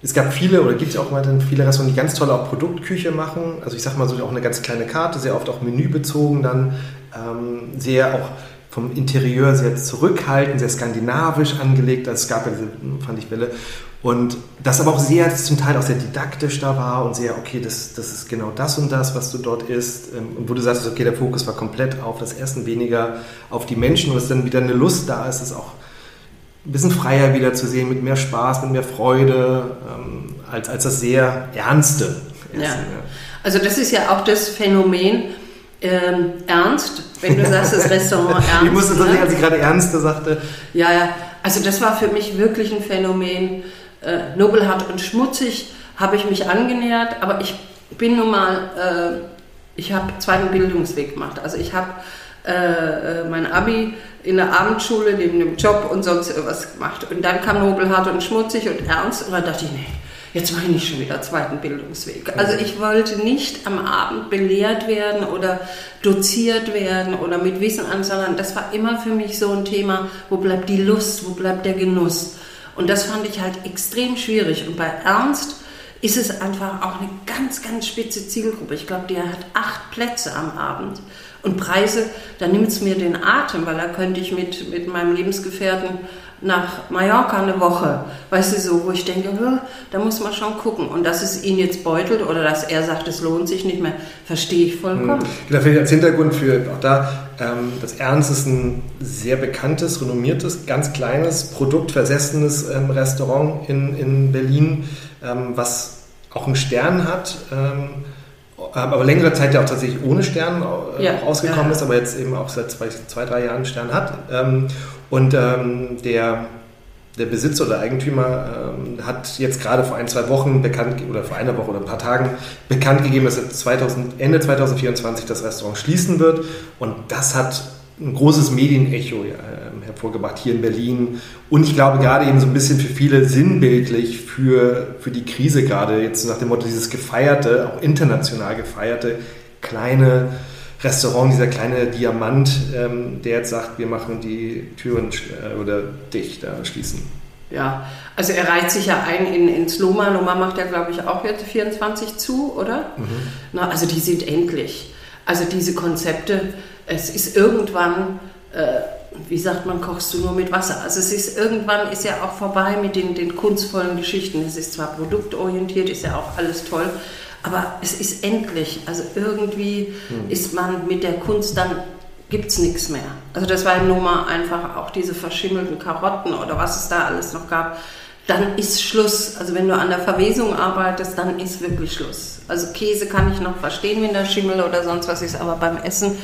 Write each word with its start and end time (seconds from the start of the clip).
es 0.03 0.13
gab 0.13 0.33
viele 0.33 0.61
oder 0.61 0.73
gibt 0.73 0.91
es 0.91 0.97
auch 0.97 1.13
weiterhin 1.13 1.39
viele 1.39 1.65
Restaurants, 1.65 1.95
die 1.95 1.99
ganz 1.99 2.13
tolle 2.13 2.33
auch 2.33 2.49
Produktküche 2.49 3.11
machen. 3.11 3.59
Also 3.63 3.77
ich 3.77 3.83
sag 3.83 3.97
mal 3.97 4.07
so 4.07 4.21
auch 4.21 4.31
eine 4.31 4.41
ganz 4.41 4.61
kleine 4.61 4.85
Karte, 4.85 5.17
sehr 5.17 5.33
oft 5.33 5.47
auch 5.47 5.61
menübezogen 5.61 6.43
dann, 6.43 6.75
ähm, 7.15 7.79
sehr 7.79 8.15
auch 8.15 8.29
vom 8.69 8.91
Interieur 8.95 9.55
sehr 9.55 9.77
zurückhaltend, 9.77 10.59
sehr 10.59 10.67
skandinavisch 10.67 11.59
angelegt. 11.61 12.09
Also 12.09 12.23
es 12.23 12.27
gab 12.27 12.45
ja 12.45 12.51
diese, 12.51 13.05
fand 13.05 13.19
ich 13.19 13.31
Welle. 13.31 13.51
Und 14.01 14.35
das 14.61 14.81
aber 14.81 14.91
auch 14.91 14.99
sehr, 14.99 15.33
zum 15.33 15.57
Teil 15.57 15.77
auch 15.77 15.83
sehr 15.83 15.95
didaktisch 15.95 16.59
da 16.59 16.75
war 16.75 17.05
und 17.05 17.15
sehr, 17.15 17.37
okay, 17.37 17.61
das, 17.61 17.93
das 17.93 18.11
ist 18.11 18.27
genau 18.27 18.51
das 18.53 18.77
und 18.77 18.91
das, 18.91 19.15
was 19.15 19.31
du 19.31 19.37
dort 19.37 19.69
isst. 19.69 20.09
Ähm, 20.13 20.35
und 20.37 20.49
wo 20.49 20.53
du 20.53 20.61
sagst, 20.61 20.85
okay, 20.85 21.05
der 21.05 21.13
Fokus 21.13 21.47
war 21.47 21.53
komplett 21.53 22.01
auf 22.03 22.19
das 22.19 22.33
Essen, 22.33 22.65
weniger 22.65 23.19
auf 23.49 23.65
die 23.65 23.77
Menschen 23.77 24.11
und 24.11 24.17
es 24.17 24.27
dann 24.27 24.43
wieder 24.43 24.59
eine 24.59 24.73
Lust 24.73 25.07
da 25.07 25.29
ist, 25.29 25.41
es 25.41 25.53
auch 25.53 25.71
ein 26.65 26.71
bisschen 26.71 26.91
freier 26.91 27.33
wieder 27.33 27.53
zu 27.53 27.67
sehen, 27.67 27.89
mit 27.89 28.03
mehr 28.03 28.15
Spaß, 28.15 28.61
mit 28.63 28.71
mehr 28.71 28.83
Freude, 28.83 29.77
ähm, 29.87 30.35
als, 30.49 30.69
als 30.69 30.83
das 30.83 30.99
sehr 30.99 31.49
Ernste. 31.53 32.15
Ja. 32.53 32.61
ja. 32.61 32.75
Also 33.43 33.59
das 33.59 33.77
ist 33.77 33.91
ja 33.91 34.09
auch 34.09 34.23
das 34.23 34.49
Phänomen, 34.49 35.25
ähm, 35.81 36.33
ernst, 36.47 37.03
wenn 37.19 37.35
du 37.35 37.45
sagst, 37.45 37.73
das 37.73 37.89
Restaurant 37.89 38.35
ernst. 38.49 38.65
ich 38.65 38.71
musste 38.71 38.93
so 38.93 39.03
ne? 39.03 39.19
als 39.19 39.33
ich 39.33 39.39
gerade 39.39 39.57
Ernste 39.57 39.99
sagte. 39.99 40.41
Ja, 40.73 40.93
ja, 40.93 41.09
also 41.43 41.61
das 41.61 41.81
war 41.81 41.97
für 41.97 42.07
mich 42.07 42.37
wirklich 42.37 42.73
ein 42.73 42.81
Phänomen. 42.81 43.63
Äh, 44.01 44.35
nobelhart 44.37 44.89
und 44.89 44.99
schmutzig 44.99 45.73
habe 45.95 46.15
ich 46.15 46.29
mich 46.29 46.49
angenähert, 46.49 47.17
aber 47.21 47.39
ich 47.39 47.55
bin 47.97 48.17
nun 48.17 48.31
mal, 48.31 48.69
äh, 48.77 49.25
ich 49.75 49.93
habe 49.93 50.11
zweiten 50.19 50.51
Bildungsweg 50.51 51.13
gemacht. 51.13 51.39
Also 51.41 51.57
ich 51.57 51.73
habe 51.73 51.87
äh, 52.45 53.21
äh, 53.21 53.23
mein 53.29 53.51
Abi 53.51 53.93
in 54.23 54.37
der 54.37 54.57
Abendschule 54.57 55.13
neben 55.13 55.39
dem 55.39 55.55
Job 55.57 55.89
und 55.91 56.03
sonst 56.03 56.29
irgendwas 56.29 56.73
gemacht. 56.73 57.07
Und 57.09 57.23
dann 57.23 57.41
kam 57.41 57.59
Nobelhart 57.59 58.07
und 58.07 58.23
Schmutzig 58.23 58.67
und 58.69 58.87
Ernst 58.87 59.25
und 59.25 59.33
dann 59.33 59.43
dachte 59.43 59.65
ich, 59.65 59.71
nee, 59.71 59.87
Jetzt 60.33 60.51
mache 60.51 60.63
ich 60.63 60.69
nicht 60.69 60.87
schon 60.87 60.99
wieder 60.99 61.21
zweiten 61.21 61.57
Bildungsweg. 61.57 62.33
Also 62.35 62.57
ich 62.57 62.79
wollte 62.79 63.23
nicht 63.23 63.67
am 63.67 63.77
Abend 63.77 64.31
belehrt 64.31 64.87
werden 64.87 65.27
oder 65.27 65.59
doziert 66.01 66.73
werden 66.73 67.13
oder 67.13 67.37
mit 67.37 67.61
Wissen 67.61 67.85
an, 67.85 68.03
sondern 68.03 68.35
das 68.35 68.55
war 68.55 68.73
immer 68.73 68.97
für 68.97 69.11
mich 69.11 69.37
so 69.37 69.51
ein 69.51 69.63
Thema, 69.63 70.09
wo 70.31 70.37
bleibt 70.37 70.69
die 70.69 70.81
Lust, 70.81 71.27
wo 71.27 71.33
bleibt 71.33 71.67
der 71.67 71.73
Genuss. 71.73 72.37
Und 72.75 72.89
das 72.89 73.03
fand 73.03 73.27
ich 73.27 73.41
halt 73.41 73.63
extrem 73.63 74.17
schwierig. 74.17 74.67
Und 74.67 74.75
bei 74.75 74.91
Ernst 75.05 75.57
ist 76.03 76.17
es 76.17 76.41
einfach 76.41 76.81
auch 76.81 76.99
eine 76.99 77.09
ganz, 77.25 77.61
ganz 77.61 77.87
spitze 77.87 78.27
Zielgruppe. 78.27 78.75
Ich 78.75 78.87
glaube, 78.87 79.07
der 79.07 79.23
hat 79.23 79.45
acht 79.53 79.89
Plätze 79.91 80.35
am 80.35 80.57
Abend. 80.57 81.01
Und 81.43 81.55
Preise, 81.55 82.09
da 82.39 82.47
nimmt 82.47 82.67
es 82.67 82.81
mir 82.81 82.95
den 82.95 83.15
Atem, 83.15 83.65
weil 83.65 83.77
da 83.77 83.87
könnte 83.87 84.19
ich 84.19 84.33
mit, 84.33 84.69
mit 84.69 84.87
meinem 84.87 85.15
Lebensgefährten 85.15 85.99
nach 86.41 86.89
Mallorca 86.89 87.41
eine 87.41 87.59
Woche, 87.59 88.05
weißt 88.29 88.55
du, 88.55 88.59
so, 88.59 88.85
wo 88.85 88.91
ich 88.91 89.05
denke, 89.05 89.29
da 89.91 89.99
muss 89.99 90.19
man 90.19 90.33
schon 90.33 90.57
gucken. 90.57 90.87
Und 90.87 91.05
dass 91.05 91.23
es 91.23 91.43
ihn 91.43 91.57
jetzt 91.57 91.83
beutelt 91.83 92.21
oder 92.27 92.43
dass 92.43 92.63
er 92.63 92.83
sagt, 92.83 93.07
es 93.07 93.21
lohnt 93.21 93.47
sich 93.47 93.65
nicht 93.65 93.81
mehr, 93.81 93.93
verstehe 94.25 94.67
ich 94.67 94.75
vollkommen. 94.77 95.21
Hm. 95.21 95.27
Genau, 95.47 95.61
vielleicht 95.61 95.79
als 95.79 95.89
Hintergrund 95.89 96.35
für 96.35 96.65
auch 96.73 96.79
da, 96.79 97.29
ähm, 97.39 97.73
das 97.81 97.93
Ernst 97.93 98.31
ist 98.31 98.45
ein 98.45 98.83
sehr 98.99 99.37
bekanntes, 99.37 100.01
renommiertes, 100.01 100.65
ganz 100.65 100.93
kleines, 100.93 101.45
produktversessenes 101.51 102.69
ähm, 102.69 102.89
Restaurant 102.89 103.69
in, 103.69 103.97
in 103.97 104.31
Berlin, 104.31 104.89
ähm, 105.23 105.53
was 105.55 106.03
auch 106.33 106.47
einen 106.47 106.55
Stern 106.55 107.07
hat. 107.07 107.37
Ähm, 107.51 107.89
aber 108.73 109.03
längere 109.03 109.33
Zeit 109.33 109.53
ja 109.53 109.61
auch 109.61 109.65
tatsächlich 109.65 110.03
ohne 110.03 110.23
Stern 110.23 110.63
äh, 110.97 111.03
ja, 111.03 111.21
ausgekommen 111.25 111.67
ja. 111.67 111.71
ist, 111.71 111.81
aber 111.81 111.95
jetzt 111.95 112.19
eben 112.19 112.35
auch 112.35 112.49
seit 112.49 112.71
zwei, 112.71 112.87
zwei 112.89 113.25
drei 113.25 113.45
Jahren 113.45 113.65
Stern 113.65 113.93
hat. 113.93 114.13
Ähm, 114.31 114.67
und 115.09 115.33
ähm, 115.33 115.97
der, 116.03 116.45
der 117.17 117.25
Besitzer 117.25 117.65
oder 117.65 117.79
Eigentümer 117.79 118.73
ähm, 118.77 119.05
hat 119.05 119.37
jetzt 119.37 119.61
gerade 119.61 119.83
vor 119.83 119.97
ein, 119.97 120.07
zwei 120.07 120.29
Wochen 120.29 120.61
bekannt, 120.61 121.01
oder 121.09 121.23
vor 121.23 121.37
einer 121.37 121.57
Woche 121.57 121.69
oder 121.71 121.79
ein 121.79 121.85
paar 121.85 121.99
Tagen 121.99 122.31
bekannt 122.69 123.03
gegeben, 123.03 123.25
dass 123.25 123.37
er 123.37 123.49
2000, 123.49 124.19
Ende 124.19 124.39
2024 124.39 125.25
das 125.25 125.43
Restaurant 125.43 125.77
schließen 125.77 126.19
wird. 126.19 126.45
Und 126.79 126.95
das 127.09 127.35
hat 127.35 127.63
ein 127.99 128.13
großes 128.13 128.51
Medienecho 128.51 129.23
äh, 129.23 129.85
hervorgebracht 129.85 130.37
hier 130.39 130.53
in 130.53 130.61
Berlin. 130.61 131.21
Und 131.49 131.63
ich 131.63 131.75
glaube 131.75 131.99
gerade 131.99 132.27
eben 132.27 132.39
so 132.39 132.47
ein 132.47 132.53
bisschen 132.53 132.79
für 132.79 132.91
viele 132.91 133.27
sinnbildlich 133.27 134.21
für, 134.21 134.95
für 134.99 135.11
die 135.11 135.25
Krise 135.25 135.63
gerade, 135.63 136.01
jetzt 136.01 136.25
nach 136.27 136.39
dem 136.39 136.49
Motto 136.49 136.65
dieses 136.65 136.89
gefeierte, 136.89 137.71
auch 137.71 137.81
international 137.81 138.55
gefeierte, 138.55 139.19
kleine 139.61 140.29
Restaurant, 140.83 141.31
dieser 141.31 141.47
kleine 141.47 141.87
Diamant, 141.87 142.51
ähm, 142.75 143.21
der 143.21 143.37
jetzt 143.39 143.51
sagt, 143.51 143.79
wir 143.79 143.87
machen 143.87 144.19
die 144.19 144.69
Türen 144.75 145.09
äh, 145.09 145.59
oder 145.59 145.81
dicht, 146.13 146.43
äh, 146.43 146.65
schließen. 146.65 147.01
Ja, 147.49 147.85
also 148.15 148.33
er 148.33 148.49
reiht 148.49 148.71
sich 148.71 148.87
ja 148.87 149.03
ein 149.07 149.31
in, 149.31 149.47
ins 149.47 149.77
Loma. 149.77 150.09
Loma 150.09 150.35
macht 150.35 150.57
ja, 150.57 150.65
glaube 150.65 150.91
ich, 150.91 151.01
auch 151.03 151.23
jetzt 151.23 151.43
24 151.43 152.17
zu, 152.17 152.53
oder? 152.57 152.91
Mhm. 152.97 153.05
Na, 153.53 153.69
also 153.69 153.85
die 153.85 153.99
sind 153.99 154.27
endlich. 154.27 154.93
Also 155.25 155.45
diese 155.45 155.73
Konzepte, 155.73 156.53
es 156.85 157.09
ist 157.09 157.35
irgendwann, 157.35 158.19
äh, 158.53 158.81
wie 159.29 159.37
sagt 159.37 159.65
man, 159.65 159.81
kochst 159.81 160.13
du 160.13 160.19
nur 160.19 160.31
mit 160.31 160.51
Wasser. 160.51 160.81
Also 160.83 160.99
es 160.99 161.13
ist 161.13 161.37
irgendwann 161.37 161.91
ist 161.91 162.03
ja 162.03 162.23
auch 162.23 162.33
vorbei 162.33 162.77
mit 162.81 162.95
den, 162.95 163.15
den 163.15 163.35
kunstvollen 163.35 163.97
Geschichten. 163.97 164.43
Es 164.45 164.57
ist 164.57 164.73
zwar 164.73 164.95
produktorientiert, 164.95 165.89
ist 165.89 166.03
ja 166.03 166.17
auch 166.17 166.37
alles 166.37 166.65
toll, 166.65 166.89
aber 167.43 167.75
es 167.81 167.99
ist 167.99 168.23
endlich. 168.23 168.81
Also 168.85 169.03
irgendwie 169.15 169.93
hm. 170.09 170.29
ist 170.29 170.53
man 170.53 170.87
mit 170.87 171.03
der 171.03 171.13
Kunst 171.13 171.57
dann 171.57 171.75
gibt 172.33 172.49
es 172.49 172.57
nichts 172.57 172.89
mehr. 172.89 173.03
Also 173.35 173.47
das 173.47 173.63
war 173.63 173.77
im 173.77 173.87
Nummer 173.87 174.25
einfach 174.25 174.75
auch 174.75 174.89
diese 174.89 175.13
verschimmelten 175.13 175.77
Karotten 175.77 176.33
oder 176.33 176.57
was 176.57 176.81
es 176.81 176.89
da 176.89 177.05
alles 177.05 177.31
noch 177.33 177.47
gab. 177.47 177.77
Dann 178.25 178.57
ist 178.57 178.81
Schluss. 178.81 179.37
Also 179.37 179.53
wenn 179.53 179.67
du 179.67 179.75
an 179.75 179.89
der 179.89 179.99
Verwesung 179.99 180.55
arbeitest, 180.55 181.15
dann 181.15 181.39
ist 181.39 181.61
wirklich 181.61 181.93
Schluss. 181.93 182.39
Also 182.47 182.73
Käse 182.73 183.05
kann 183.05 183.31
ich 183.31 183.39
noch 183.39 183.57
verstehen, 183.57 184.01
wenn 184.01 184.13
der 184.13 184.25
Schimmel 184.25 184.61
oder 184.61 184.83
sonst 184.83 185.07
was 185.07 185.21
ist, 185.21 185.39
aber 185.39 185.57
beim 185.57 185.77
Essen 185.77 186.17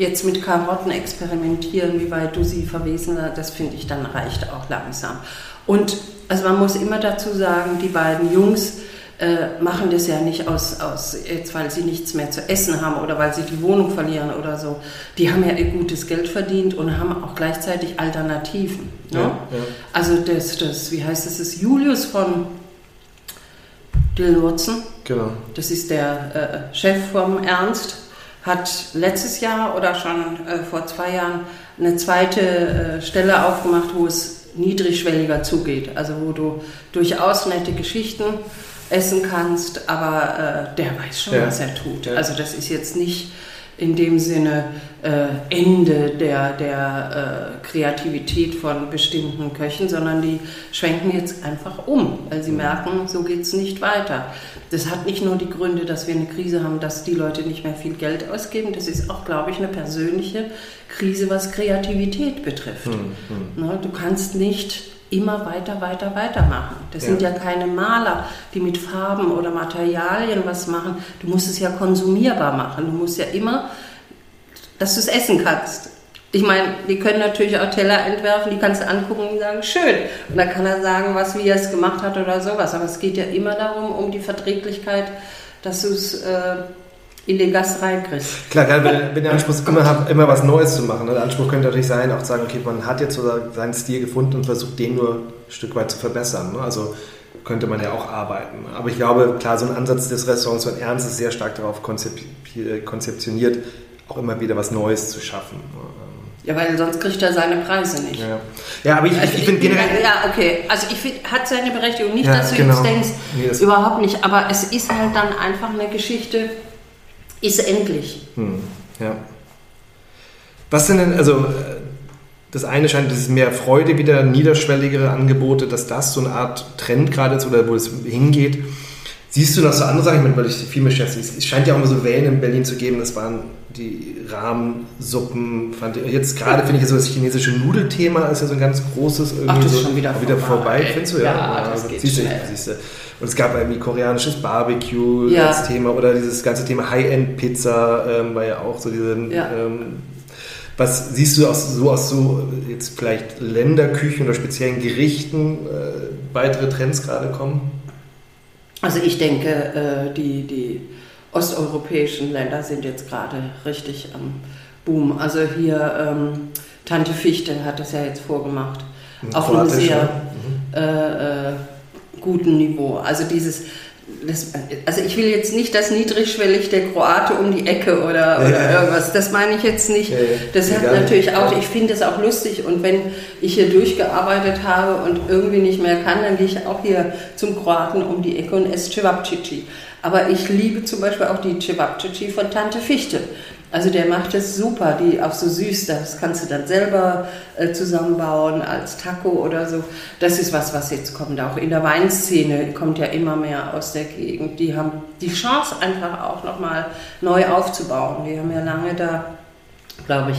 jetzt 0.00 0.24
mit 0.24 0.42
Karotten 0.42 0.90
experimentieren, 0.90 2.00
wie 2.00 2.10
weit 2.10 2.34
du 2.34 2.42
sie 2.42 2.64
verwesen, 2.64 3.18
das 3.36 3.50
finde 3.50 3.76
ich 3.76 3.86
dann 3.86 4.06
reicht 4.06 4.50
auch 4.50 4.68
langsam. 4.68 5.18
Und 5.66 5.96
also 6.28 6.44
man 6.44 6.58
muss 6.58 6.74
immer 6.76 6.98
dazu 6.98 7.30
sagen, 7.34 7.78
die 7.82 7.88
beiden 7.88 8.32
Jungs 8.32 8.78
äh, 9.18 9.60
machen 9.60 9.90
das 9.90 10.06
ja 10.06 10.20
nicht 10.20 10.48
aus, 10.48 10.80
aus, 10.80 11.14
jetzt 11.28 11.54
weil 11.54 11.70
sie 11.70 11.82
nichts 11.82 12.14
mehr 12.14 12.30
zu 12.30 12.48
essen 12.48 12.80
haben 12.80 13.02
oder 13.04 13.18
weil 13.18 13.34
sie 13.34 13.42
die 13.42 13.60
Wohnung 13.60 13.90
verlieren 13.90 14.32
oder 14.32 14.58
so. 14.58 14.80
Die 15.18 15.30
haben 15.30 15.46
ja 15.46 15.52
ihr 15.52 15.66
gutes 15.66 16.06
Geld 16.06 16.26
verdient 16.28 16.72
und 16.72 16.98
haben 16.98 17.22
auch 17.22 17.34
gleichzeitig 17.34 18.00
Alternativen. 18.00 18.88
Ne? 19.10 19.18
Ja, 19.18 19.26
ja. 19.26 19.64
Also 19.92 20.16
das, 20.16 20.56
das, 20.56 20.90
wie 20.90 21.04
heißt 21.04 21.26
das, 21.26 21.36
das 21.36 21.48
ist 21.48 21.60
Julius 21.60 22.06
von 22.06 22.46
Dylan 24.16 24.42
Watson. 24.42 24.82
Genau. 25.04 25.32
Das 25.54 25.70
ist 25.70 25.90
der 25.90 26.70
äh, 26.72 26.74
Chef 26.74 27.10
vom 27.12 27.44
Ernst 27.44 27.96
hat 28.42 28.70
letztes 28.94 29.40
Jahr 29.40 29.76
oder 29.76 29.94
schon 29.94 30.46
äh, 30.46 30.64
vor 30.64 30.86
zwei 30.86 31.14
Jahren 31.14 31.40
eine 31.78 31.96
zweite 31.96 32.40
äh, 32.40 33.02
Stelle 33.02 33.46
aufgemacht, 33.46 33.94
wo 33.94 34.06
es 34.06 34.46
niedrigschwelliger 34.54 35.42
zugeht. 35.42 35.96
Also 35.96 36.14
wo 36.20 36.32
du 36.32 36.62
durchaus 36.92 37.46
nette 37.46 37.72
Geschichten 37.72 38.24
essen 38.88 39.22
kannst, 39.22 39.88
aber 39.88 40.72
äh, 40.72 40.76
der 40.76 40.98
weiß 40.98 41.22
schon, 41.22 41.34
ja. 41.34 41.46
was 41.46 41.60
er 41.60 41.74
tut. 41.74 42.06
Ja. 42.06 42.14
Also 42.14 42.34
das 42.34 42.54
ist 42.54 42.68
jetzt 42.68 42.96
nicht 42.96 43.30
in 43.80 43.96
dem 43.96 44.18
Sinne 44.18 44.64
äh, 45.02 45.28
Ende 45.48 46.10
der, 46.10 46.52
der 46.52 47.56
äh, 47.62 47.66
Kreativität 47.66 48.54
von 48.54 48.90
bestimmten 48.90 49.52
Köchen, 49.54 49.88
sondern 49.88 50.20
die 50.20 50.38
schwenken 50.72 51.10
jetzt 51.16 51.42
einfach 51.44 51.86
um, 51.86 52.18
weil 52.28 52.42
sie 52.42 52.50
mhm. 52.50 52.58
merken, 52.58 53.08
so 53.08 53.22
geht 53.22 53.40
es 53.40 53.54
nicht 53.54 53.80
weiter. 53.80 54.26
Das 54.70 54.90
hat 54.90 55.06
nicht 55.06 55.24
nur 55.24 55.36
die 55.36 55.48
Gründe, 55.48 55.86
dass 55.86 56.06
wir 56.06 56.14
eine 56.14 56.26
Krise 56.26 56.62
haben, 56.62 56.78
dass 56.80 57.04
die 57.04 57.14
Leute 57.14 57.42
nicht 57.42 57.64
mehr 57.64 57.74
viel 57.74 57.94
Geld 57.94 58.30
ausgeben, 58.30 58.72
das 58.74 58.86
ist 58.86 59.08
auch, 59.08 59.24
glaube 59.24 59.50
ich, 59.50 59.56
eine 59.56 59.68
persönliche 59.68 60.50
Krise, 60.88 61.30
was 61.30 61.50
Kreativität 61.50 62.44
betrifft. 62.44 62.86
Mhm. 62.86 63.64
Ne, 63.64 63.78
du 63.80 63.88
kannst 63.88 64.34
nicht 64.34 64.90
immer 65.10 65.44
weiter, 65.44 65.80
weiter, 65.80 66.14
weiter 66.14 66.42
machen. 66.42 66.76
Das 66.92 67.02
ja. 67.02 67.10
sind 67.10 67.22
ja 67.22 67.30
keine 67.30 67.66
Maler, 67.66 68.26
die 68.54 68.60
mit 68.60 68.78
Farben 68.78 69.32
oder 69.32 69.50
Materialien 69.50 70.42
was 70.44 70.66
machen. 70.66 71.04
Du 71.20 71.28
musst 71.28 71.48
es 71.48 71.58
ja 71.58 71.70
konsumierbar 71.70 72.56
machen. 72.56 72.86
Du 72.86 72.92
musst 72.92 73.18
ja 73.18 73.26
immer, 73.26 73.70
dass 74.78 74.94
du 74.94 75.00
es 75.00 75.08
essen 75.08 75.42
kannst. 75.44 75.90
Ich 76.32 76.42
meine, 76.42 76.74
die 76.88 77.00
können 77.00 77.18
natürlich 77.18 77.58
auch 77.58 77.70
Teller 77.70 78.06
entwerfen, 78.06 78.52
die 78.52 78.58
kannst 78.58 78.82
du 78.82 78.88
angucken 78.88 79.30
und 79.32 79.40
sagen, 79.40 79.64
schön. 79.64 79.96
Und 80.28 80.36
dann 80.36 80.48
kann 80.48 80.64
er 80.64 80.80
sagen, 80.80 81.14
was, 81.16 81.36
wie 81.36 81.48
er 81.48 81.56
es 81.56 81.72
gemacht 81.72 82.02
hat 82.02 82.16
oder 82.16 82.40
sowas. 82.40 82.72
Aber 82.72 82.84
es 82.84 83.00
geht 83.00 83.16
ja 83.16 83.24
immer 83.24 83.56
darum, 83.56 83.90
um 83.90 84.12
die 84.12 84.20
Verträglichkeit, 84.20 85.06
dass 85.62 85.82
du 85.82 85.88
es 85.88 86.22
äh, 86.22 86.56
in 87.30 87.38
den 87.38 87.52
Gast 87.52 87.80
reinkriegst. 87.80 88.50
Klar, 88.50 88.64
gerade 88.64 88.84
wenn, 88.84 89.14
wenn 89.14 89.22
der 89.22 89.32
Anspruch 89.34 89.54
immer 89.66 90.06
immer 90.10 90.28
was 90.28 90.42
Neues 90.42 90.76
zu 90.76 90.82
machen. 90.82 91.06
Ne? 91.06 91.12
Der 91.12 91.22
Anspruch 91.22 91.48
könnte 91.48 91.66
natürlich 91.66 91.86
sein, 91.86 92.10
auch 92.10 92.18
zu 92.20 92.26
sagen, 92.26 92.42
okay, 92.44 92.58
man 92.64 92.84
hat 92.84 93.00
jetzt 93.00 93.14
so 93.14 93.22
seinen 93.54 93.72
Stil 93.72 94.00
gefunden 94.00 94.36
und 94.36 94.46
versucht, 94.46 94.78
den 94.78 94.96
nur 94.96 95.14
ein 95.14 95.22
Stück 95.48 95.74
weit 95.76 95.90
zu 95.90 95.98
verbessern. 95.98 96.52
Ne? 96.52 96.60
Also 96.60 96.94
könnte 97.44 97.66
man 97.66 97.80
ja 97.80 97.92
auch 97.92 98.10
arbeiten. 98.10 98.66
Aber 98.76 98.88
ich 98.88 98.96
glaube, 98.96 99.36
klar, 99.38 99.56
so 99.58 99.66
ein 99.66 99.76
Ansatz 99.76 100.08
des 100.08 100.26
Restaurants 100.26 100.64
von 100.64 100.78
Ernst 100.78 101.06
ist 101.06 101.16
sehr 101.16 101.30
stark 101.30 101.54
darauf 101.54 101.82
konzeptioniert, 101.82 103.58
auch 104.08 104.18
immer 104.18 104.40
wieder 104.40 104.56
was 104.56 104.72
Neues 104.72 105.10
zu 105.10 105.20
schaffen. 105.20 105.56
Ne? 105.56 105.80
Ja, 106.44 106.56
weil 106.56 106.76
sonst 106.76 107.00
kriegt 107.00 107.20
er 107.22 107.32
seine 107.32 107.56
Preise 107.56 108.02
nicht. 108.02 108.20
Ja, 108.20 108.40
ja 108.82 108.96
aber 108.96 109.06
ich, 109.06 109.18
also 109.18 109.32
ich, 109.34 109.40
ich 109.40 109.44
finde 109.44 109.60
generell. 109.60 110.02
Ja, 110.02 110.30
okay. 110.30 110.64
Also 110.68 110.86
ich 110.90 110.96
finde, 110.96 111.18
hat 111.30 111.46
seine 111.46 111.70
Berechtigung. 111.70 112.14
Nicht, 112.14 112.26
ja, 112.26 112.38
dass 112.38 112.50
du 112.50 112.56
genau. 112.56 112.74
jetzt 112.74 112.84
denkst, 112.84 113.08
nee, 113.36 113.64
überhaupt 113.64 114.00
nicht. 114.00 114.24
Aber 114.24 114.48
es 114.50 114.64
ist 114.64 114.90
halt 114.90 115.14
dann 115.14 115.28
einfach 115.38 115.70
eine 115.70 115.88
Geschichte, 115.88 116.50
ist 117.40 117.58
endlich. 117.66 118.26
Hm, 118.34 118.60
ja. 118.98 119.16
Was 120.70 120.86
sind 120.86 120.98
denn, 120.98 121.14
also 121.14 121.46
das 122.50 122.64
eine 122.64 122.88
scheint 122.88 123.10
dieses 123.10 123.28
mehr 123.28 123.52
Freude, 123.52 123.96
wieder 123.98 124.22
niederschwelligere 124.22 125.10
Angebote, 125.10 125.66
dass 125.66 125.86
das 125.86 126.14
so 126.14 126.20
eine 126.20 126.30
Art 126.30 126.78
Trend 126.78 127.12
gerade 127.12 127.36
ist 127.36 127.46
oder 127.46 127.66
wo 127.68 127.74
es 127.74 127.90
hingeht. 128.04 128.58
Siehst 129.28 129.56
du 129.56 129.62
noch 129.62 129.72
so 129.72 129.84
andere 129.84 130.04
Sachen, 130.04 130.36
weil 130.36 130.46
ich 130.46 130.56
viel 130.56 130.82
beschäftige, 130.82 131.20
es 131.20 131.44
scheint 131.44 131.68
ja 131.68 131.74
auch 131.74 131.78
immer 131.78 131.86
so 131.86 132.02
Wellen 132.02 132.26
in 132.26 132.40
Berlin 132.40 132.64
zu 132.64 132.76
geben, 132.76 132.98
das 132.98 133.14
waren 133.14 133.42
die 133.76 134.16
Rahmensuppen, 134.28 135.72
fand 135.72 135.96
ich, 135.96 136.12
jetzt 136.12 136.38
gerade 136.38 136.64
finde 136.64 136.80
ich 136.80 136.88
so 136.88 136.96
das 136.96 137.06
chinesische 137.06 137.52
Nudelthema 137.52 138.26
ist 138.26 138.42
ja 138.42 138.48
so 138.48 138.54
ein 138.54 138.60
ganz 138.60 138.82
großes 138.94 139.32
irgendwie 139.32 139.48
Ach, 139.50 139.62
das 139.62 139.72
ist 139.72 139.82
schon 139.82 139.96
wieder, 139.96 140.20
wieder 140.20 140.36
vorbei, 140.36 140.78
vorbei 140.78 140.86
findest 140.92 141.14
du? 141.14 141.18
Ja, 141.18 141.24
ja 141.24 141.70
das 141.70 141.88
geht 141.88 142.00
siehst 142.00 142.16
schnell. 142.16 142.40
Du, 142.40 142.48
siehst 142.48 142.66
du. 142.66 142.70
Und 143.20 143.28
es 143.28 143.36
gab 143.36 143.54
irgendwie 143.54 143.78
koreanisches 143.78 144.36
Barbecue 144.36 145.28
ja. 145.28 145.48
als 145.48 145.66
Thema 145.66 145.90
oder 145.90 146.14
dieses 146.14 146.42
ganze 146.42 146.64
Thema 146.64 146.90
High-End-Pizza 146.90 148.06
ähm, 148.08 148.34
war 148.34 148.44
ja 148.44 148.60
auch 148.60 148.78
so 148.78 148.90
diese. 148.90 149.16
Ja. 149.30 149.50
Ähm, 149.52 149.98
was 150.76 151.14
siehst 151.14 151.36
du 151.36 151.46
aus, 151.46 151.74
so 151.74 151.90
aus 151.90 152.08
so 152.08 152.48
jetzt 152.66 152.98
vielleicht 152.98 153.38
Länderküchen 153.40 154.24
oder 154.24 154.34
speziellen 154.34 154.80
Gerichten 154.80 155.66
äh, 155.66 156.34
weitere 156.34 156.70
Trends 156.70 157.02
gerade 157.02 157.30
kommen? 157.30 157.70
Also 158.80 158.98
ich 159.04 159.18
denke, 159.18 159.48
äh, 159.50 160.14
die, 160.14 160.46
die 160.46 160.80
osteuropäischen 161.32 162.32
Länder 162.32 162.62
sind 162.62 162.84
jetzt 162.84 163.08
gerade 163.08 163.36
richtig 163.64 164.08
am 164.14 164.40
Boom. 164.84 165.18
Also 165.18 165.40
hier 165.42 166.08
ähm, 166.08 166.48
Tante 166.84 167.12
Fichte 167.12 167.64
hat 167.64 167.78
das 167.78 167.92
ja 167.92 168.04
jetzt 168.04 168.20
vorgemacht. 168.20 168.80
Auf 169.34 169.54
einem 169.54 169.68
sehr 169.68 170.02
mhm. 170.02 170.74
äh, 170.74 171.50
äh 171.50 171.52
guten 172.20 172.58
Niveau. 172.58 172.98
Also 172.98 173.24
dieses, 173.24 173.62
das, 174.26 174.52
also 174.86 175.00
ich 175.00 175.16
will 175.16 175.26
jetzt 175.26 175.54
nicht 175.54 175.74
das 175.74 175.90
niedrigschwellig 175.90 176.68
der 176.70 176.90
Kroate 176.90 177.34
um 177.34 177.54
die 177.54 177.66
Ecke 177.66 178.00
oder, 178.00 178.40
oder 178.40 178.50
ja. 178.50 178.80
irgendwas, 178.80 179.12
das 179.12 179.32
meine 179.32 179.56
ich 179.56 179.62
jetzt 179.62 179.90
nicht. 179.90 180.10
Ja, 180.10 180.18
das 180.52 180.70
hat 180.72 180.82
natürlich 180.82 181.34
auch, 181.34 181.56
ich 181.56 181.66
finde 181.66 181.94
es 181.94 182.02
auch 182.02 182.20
lustig 182.20 182.64
und 182.64 182.82
wenn 182.82 183.00
ich 183.40 183.54
hier 183.54 183.70
durchgearbeitet 183.70 184.62
habe 184.64 185.10
und 185.10 185.20
irgendwie 185.28 185.58
nicht 185.58 185.82
mehr 185.82 185.96
kann, 186.02 186.22
dann 186.22 186.36
gehe 186.36 186.46
ich 186.46 186.66
auch 186.66 186.82
hier 186.82 187.12
zum 187.36 187.56
Kroaten 187.56 188.02
um 188.02 188.22
die 188.22 188.38
Ecke 188.38 188.56
und 188.56 188.72
esse 188.72 188.90
Cevapcici. 188.90 189.66
Aber 190.02 190.28
ich 190.28 190.48
liebe 190.48 190.84
zum 190.84 191.00
Beispiel 191.00 191.26
auch 191.26 191.40
die 191.40 191.58
Cevapcici 191.58 192.30
von 192.30 192.50
Tante 192.50 192.78
Fichte. 192.78 193.20
Also 193.72 193.88
der 193.88 194.06
macht 194.06 194.34
es 194.34 194.56
super, 194.56 194.98
die 195.00 195.22
auch 195.22 195.32
so 195.32 195.48
süß, 195.48 195.86
das 195.86 196.18
kannst 196.18 196.42
du 196.42 196.48
dann 196.48 196.66
selber 196.66 197.28
äh, 197.56 197.72
zusammenbauen 197.72 198.62
als 198.62 198.96
Taco 198.96 199.28
oder 199.28 199.68
so. 199.68 199.84
Das 200.18 200.40
ist 200.40 200.52
was, 200.52 200.74
was 200.74 200.90
jetzt 200.90 201.14
kommt. 201.14 201.40
Auch 201.40 201.56
in 201.56 201.70
der 201.70 201.84
Weinszene 201.84 202.72
kommt 202.72 202.98
ja 202.98 203.06
immer 203.06 203.36
mehr 203.36 203.72
aus 203.72 203.92
der 203.92 204.04
Gegend. 204.04 204.58
Die 204.58 204.76
haben 204.76 205.02
die 205.20 205.32
Chance 205.32 205.76
einfach 205.80 206.20
auch 206.20 206.42
nochmal 206.42 206.86
neu 207.20 207.46
aufzubauen. 207.46 208.24
Die 208.24 208.36
haben 208.36 208.50
ja 208.50 208.64
lange 208.64 208.94
da, 208.94 209.36
glaube 210.04 210.32
ich, 210.32 210.38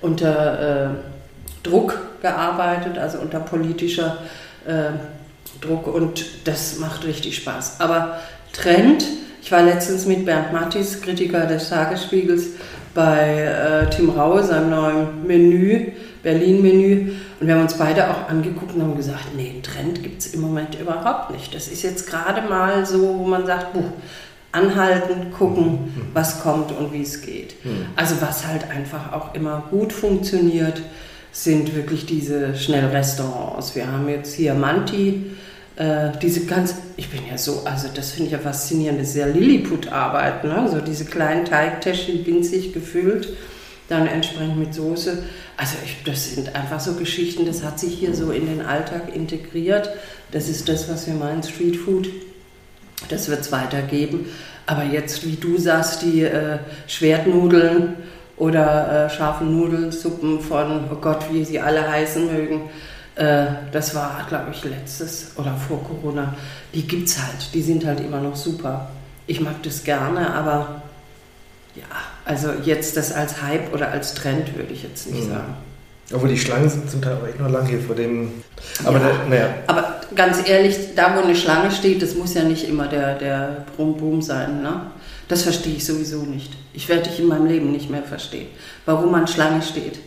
unter 0.00 0.86
äh, 0.86 0.88
Druck 1.62 1.96
gearbeitet, 2.22 2.98
also 2.98 3.18
unter 3.18 3.38
politischer 3.38 4.18
äh, 4.66 4.90
Druck 5.60 5.86
und 5.86 6.24
das 6.44 6.78
macht 6.80 7.04
richtig 7.04 7.36
Spaß. 7.36 7.76
Aber 7.78 8.18
Trend, 8.54 9.04
ich 9.42 9.52
war 9.52 9.62
letztens 9.62 10.06
mit 10.06 10.24
Bernd 10.24 10.52
Mattis, 10.52 11.02
Kritiker 11.02 11.46
des 11.46 11.68
Tagesspiegels, 11.68 12.46
bei 12.94 13.40
äh, 13.42 13.90
Tim 13.90 14.08
Raue, 14.10 14.42
seinem 14.42 14.70
neuen 14.70 15.26
Menü, 15.26 15.92
Berlin-Menü. 16.22 17.12
Und 17.40 17.46
wir 17.46 17.54
haben 17.54 17.62
uns 17.62 17.74
beide 17.74 18.08
auch 18.08 18.28
angeguckt 18.28 18.74
und 18.74 18.82
haben 18.82 18.96
gesagt, 18.96 19.34
nee, 19.36 19.50
einen 19.50 19.62
Trend 19.62 20.02
gibt 20.02 20.22
es 20.22 20.32
im 20.32 20.40
Moment 20.40 20.80
überhaupt 20.80 21.32
nicht. 21.32 21.54
Das 21.54 21.68
ist 21.68 21.82
jetzt 21.82 22.08
gerade 22.08 22.48
mal 22.48 22.86
so, 22.86 23.18
wo 23.18 23.26
man 23.26 23.44
sagt, 23.44 23.74
buh, 23.74 23.82
anhalten, 24.52 25.32
gucken, 25.36 26.10
was 26.14 26.40
kommt 26.40 26.70
und 26.70 26.92
wie 26.92 27.02
es 27.02 27.20
geht. 27.20 27.56
Hm. 27.64 27.86
Also 27.96 28.14
was 28.20 28.46
halt 28.46 28.70
einfach 28.70 29.12
auch 29.12 29.34
immer 29.34 29.64
gut 29.70 29.92
funktioniert, 29.92 30.80
sind 31.32 31.74
wirklich 31.74 32.06
diese 32.06 32.54
Schnellrestaurants. 32.54 33.74
Wir 33.74 33.90
haben 33.90 34.08
jetzt 34.08 34.34
hier 34.34 34.54
Manti, 34.54 35.32
äh, 35.76 36.10
diese 36.22 36.46
ganz, 36.46 36.76
ich 36.96 37.10
bin 37.10 37.20
ja 37.28 37.36
so, 37.36 37.62
also 37.64 37.88
das 37.92 38.12
finde 38.12 38.26
ich 38.26 38.32
ja 38.32 38.38
faszinierend, 38.38 39.00
das 39.00 39.08
ist 39.08 39.16
ja 39.16 39.26
Lilliput-Arbeit, 39.26 40.44
ne? 40.44 40.68
so 40.70 40.80
diese 40.80 41.04
kleinen 41.04 41.44
Teigtäschchen 41.44 42.24
winzig 42.24 42.72
gefüllt, 42.72 43.36
dann 43.88 44.06
entsprechend 44.06 44.56
mit 44.56 44.72
Soße. 44.72 45.24
Also 45.56 45.74
ich, 45.84 46.02
das 46.04 46.34
sind 46.34 46.54
einfach 46.54 46.80
so 46.80 46.94
Geschichten, 46.94 47.44
das 47.44 47.64
hat 47.64 47.78
sich 47.80 47.94
hier 47.94 48.14
so 48.14 48.30
in 48.30 48.46
den 48.46 48.62
Alltag 48.62 49.14
integriert. 49.14 49.90
Das 50.30 50.48
ist 50.48 50.68
das, 50.68 50.88
was 50.88 51.06
wir 51.06 51.14
meinen, 51.14 51.42
Street 51.42 51.76
Food. 51.76 52.08
Das 53.08 53.28
wird 53.28 53.40
es 53.40 53.52
weitergeben. 53.52 54.26
Aber 54.66 54.84
jetzt, 54.84 55.26
wie 55.26 55.36
du 55.36 55.58
sagst, 55.58 56.02
die 56.02 56.22
äh, 56.22 56.58
Schwertnudeln 56.86 57.96
oder 58.36 59.06
äh, 59.06 59.10
scharfen 59.10 59.56
Nudelsuppen 59.56 60.40
von, 60.40 60.88
oh 60.90 60.96
Gott, 60.96 61.26
wie 61.30 61.44
sie 61.44 61.60
alle 61.60 61.88
heißen 61.88 62.26
mögen, 62.32 62.62
äh, 63.16 63.46
das 63.70 63.94
war, 63.94 64.26
glaube 64.28 64.50
ich, 64.52 64.64
letztes 64.64 65.32
oder 65.36 65.54
vor 65.56 65.82
Corona. 65.84 66.34
Die 66.74 66.86
gibt 66.86 67.08
es 67.08 67.18
halt, 67.18 67.54
die 67.54 67.62
sind 67.62 67.84
halt 67.84 68.00
immer 68.00 68.20
noch 68.20 68.36
super. 68.36 68.90
Ich 69.26 69.40
mag 69.40 69.62
das 69.62 69.84
gerne, 69.84 70.34
aber 70.34 70.82
ja, 71.74 71.82
also 72.24 72.50
jetzt 72.64 72.96
das 72.96 73.12
als 73.12 73.42
Hype 73.42 73.72
oder 73.72 73.90
als 73.90 74.14
Trend 74.14 74.56
würde 74.56 74.72
ich 74.72 74.82
jetzt 74.82 75.10
nicht 75.10 75.26
mhm. 75.26 75.30
sagen. 75.30 75.54
Obwohl 76.12 76.28
die 76.28 76.38
Schlangen 76.38 76.68
sind 76.68 76.90
zum 76.90 77.00
Teil 77.00 77.16
auch 77.16 77.26
echt 77.26 77.40
noch 77.40 77.50
lang 77.50 77.66
hier 77.66 77.80
vor 77.80 77.96
dem. 77.96 78.30
Aber, 78.84 78.98
ja, 78.98 79.08
da, 79.08 79.28
naja. 79.28 79.54
aber 79.66 80.00
ganz 80.14 80.46
ehrlich, 80.46 80.76
da 80.94 81.16
wo 81.16 81.20
eine 81.20 81.34
Schlange 81.34 81.70
steht, 81.70 82.02
das 82.02 82.14
muss 82.14 82.34
ja 82.34 82.42
nicht 82.42 82.68
immer 82.68 82.88
der, 82.88 83.14
der 83.14 83.64
Brumm-Boom 83.74 84.20
sein. 84.20 84.62
Ne? 84.62 84.82
Das 85.28 85.42
verstehe 85.42 85.74
ich 85.76 85.86
sowieso 85.86 86.22
nicht. 86.22 86.52
Ich 86.74 86.88
werde 86.88 87.04
dich 87.04 87.20
in 87.20 87.26
meinem 87.26 87.46
Leben 87.46 87.72
nicht 87.72 87.88
mehr 87.90 88.02
verstehen, 88.02 88.48
warum 88.84 89.10
man 89.12 89.26
Schlange 89.26 89.62
steht. 89.62 89.98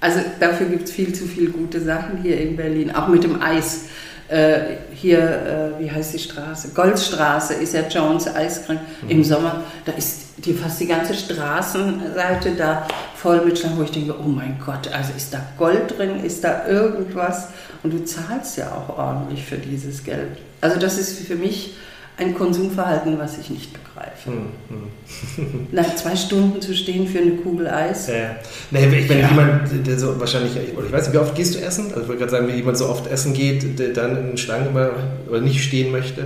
Also 0.00 0.20
dafür 0.38 0.66
gibt 0.66 0.84
es 0.84 0.92
viel 0.92 1.14
zu 1.14 1.26
viele 1.26 1.50
gute 1.50 1.80
Sachen 1.80 2.22
hier 2.22 2.40
in 2.40 2.56
Berlin, 2.56 2.94
auch 2.94 3.08
mit 3.08 3.22
dem 3.22 3.40
Eis. 3.42 3.86
Äh, 4.28 4.76
hier, 4.94 5.18
äh, 5.18 5.82
wie 5.82 5.90
heißt 5.90 6.14
die 6.14 6.18
Straße? 6.20 6.68
Goldstraße 6.72 7.54
ist 7.54 7.74
ja 7.74 7.82
Jones 7.88 8.28
Eiscreme. 8.28 8.78
Mhm. 9.02 9.10
Im 9.10 9.24
Sommer, 9.24 9.64
da 9.84 9.92
ist 9.92 10.20
die, 10.38 10.54
fast 10.54 10.80
die 10.80 10.86
ganze 10.86 11.14
Straßenseite 11.14 12.52
da 12.56 12.86
voll 13.16 13.44
mit 13.44 13.58
Schlangen, 13.58 13.78
wo 13.78 13.82
ich 13.82 13.90
denke, 13.90 14.14
oh 14.18 14.28
mein 14.28 14.56
Gott, 14.64 14.88
also 14.92 15.12
ist 15.16 15.34
da 15.34 15.40
Gold 15.58 15.98
drin, 15.98 16.24
ist 16.24 16.44
da 16.44 16.66
irgendwas? 16.66 17.48
Und 17.82 17.92
du 17.92 18.04
zahlst 18.04 18.56
ja 18.56 18.70
auch 18.70 18.96
ordentlich 18.96 19.44
für 19.44 19.58
dieses 19.58 20.04
Geld. 20.04 20.38
Also 20.60 20.78
das 20.78 20.96
ist 20.96 21.26
für 21.26 21.34
mich 21.34 21.74
ein 22.20 22.34
Konsumverhalten, 22.34 23.18
was 23.18 23.38
ich 23.38 23.50
nicht 23.50 23.72
begreife. 23.72 24.30
Hm, 24.30 24.48
hm. 24.68 25.68
Nach 25.72 25.94
zwei 25.96 26.14
Stunden 26.14 26.60
zu 26.60 26.74
stehen 26.74 27.08
für 27.08 27.18
eine 27.18 27.32
Kugel 27.32 27.68
Eis. 27.68 28.08
Ja. 28.08 28.36
Nee, 28.70 28.86
ich 28.86 29.08
meine, 29.08 29.22
ja. 29.22 29.28
jemand, 29.28 29.86
der 29.86 29.98
so 29.98 30.20
wahrscheinlich, 30.20 30.52
oder 30.76 30.86
ich 30.86 30.92
weiß 30.92 31.06
nicht, 31.06 31.14
wie 31.14 31.18
oft 31.18 31.34
gehst 31.34 31.54
du 31.54 31.60
essen? 31.60 31.86
Also 31.86 32.02
ich 32.02 32.08
wollte 32.08 32.20
gerade 32.20 32.32
sagen, 32.32 32.48
wenn 32.48 32.56
jemand 32.56 32.76
so 32.76 32.88
oft 32.88 33.06
essen 33.06 33.32
geht, 33.32 33.78
der 33.78 33.88
dann 33.88 34.30
in 34.30 34.36
Schlangen 34.36 34.68
immer 34.68 34.90
oder 35.28 35.40
nicht 35.40 35.64
stehen 35.64 35.90
möchte. 35.90 36.24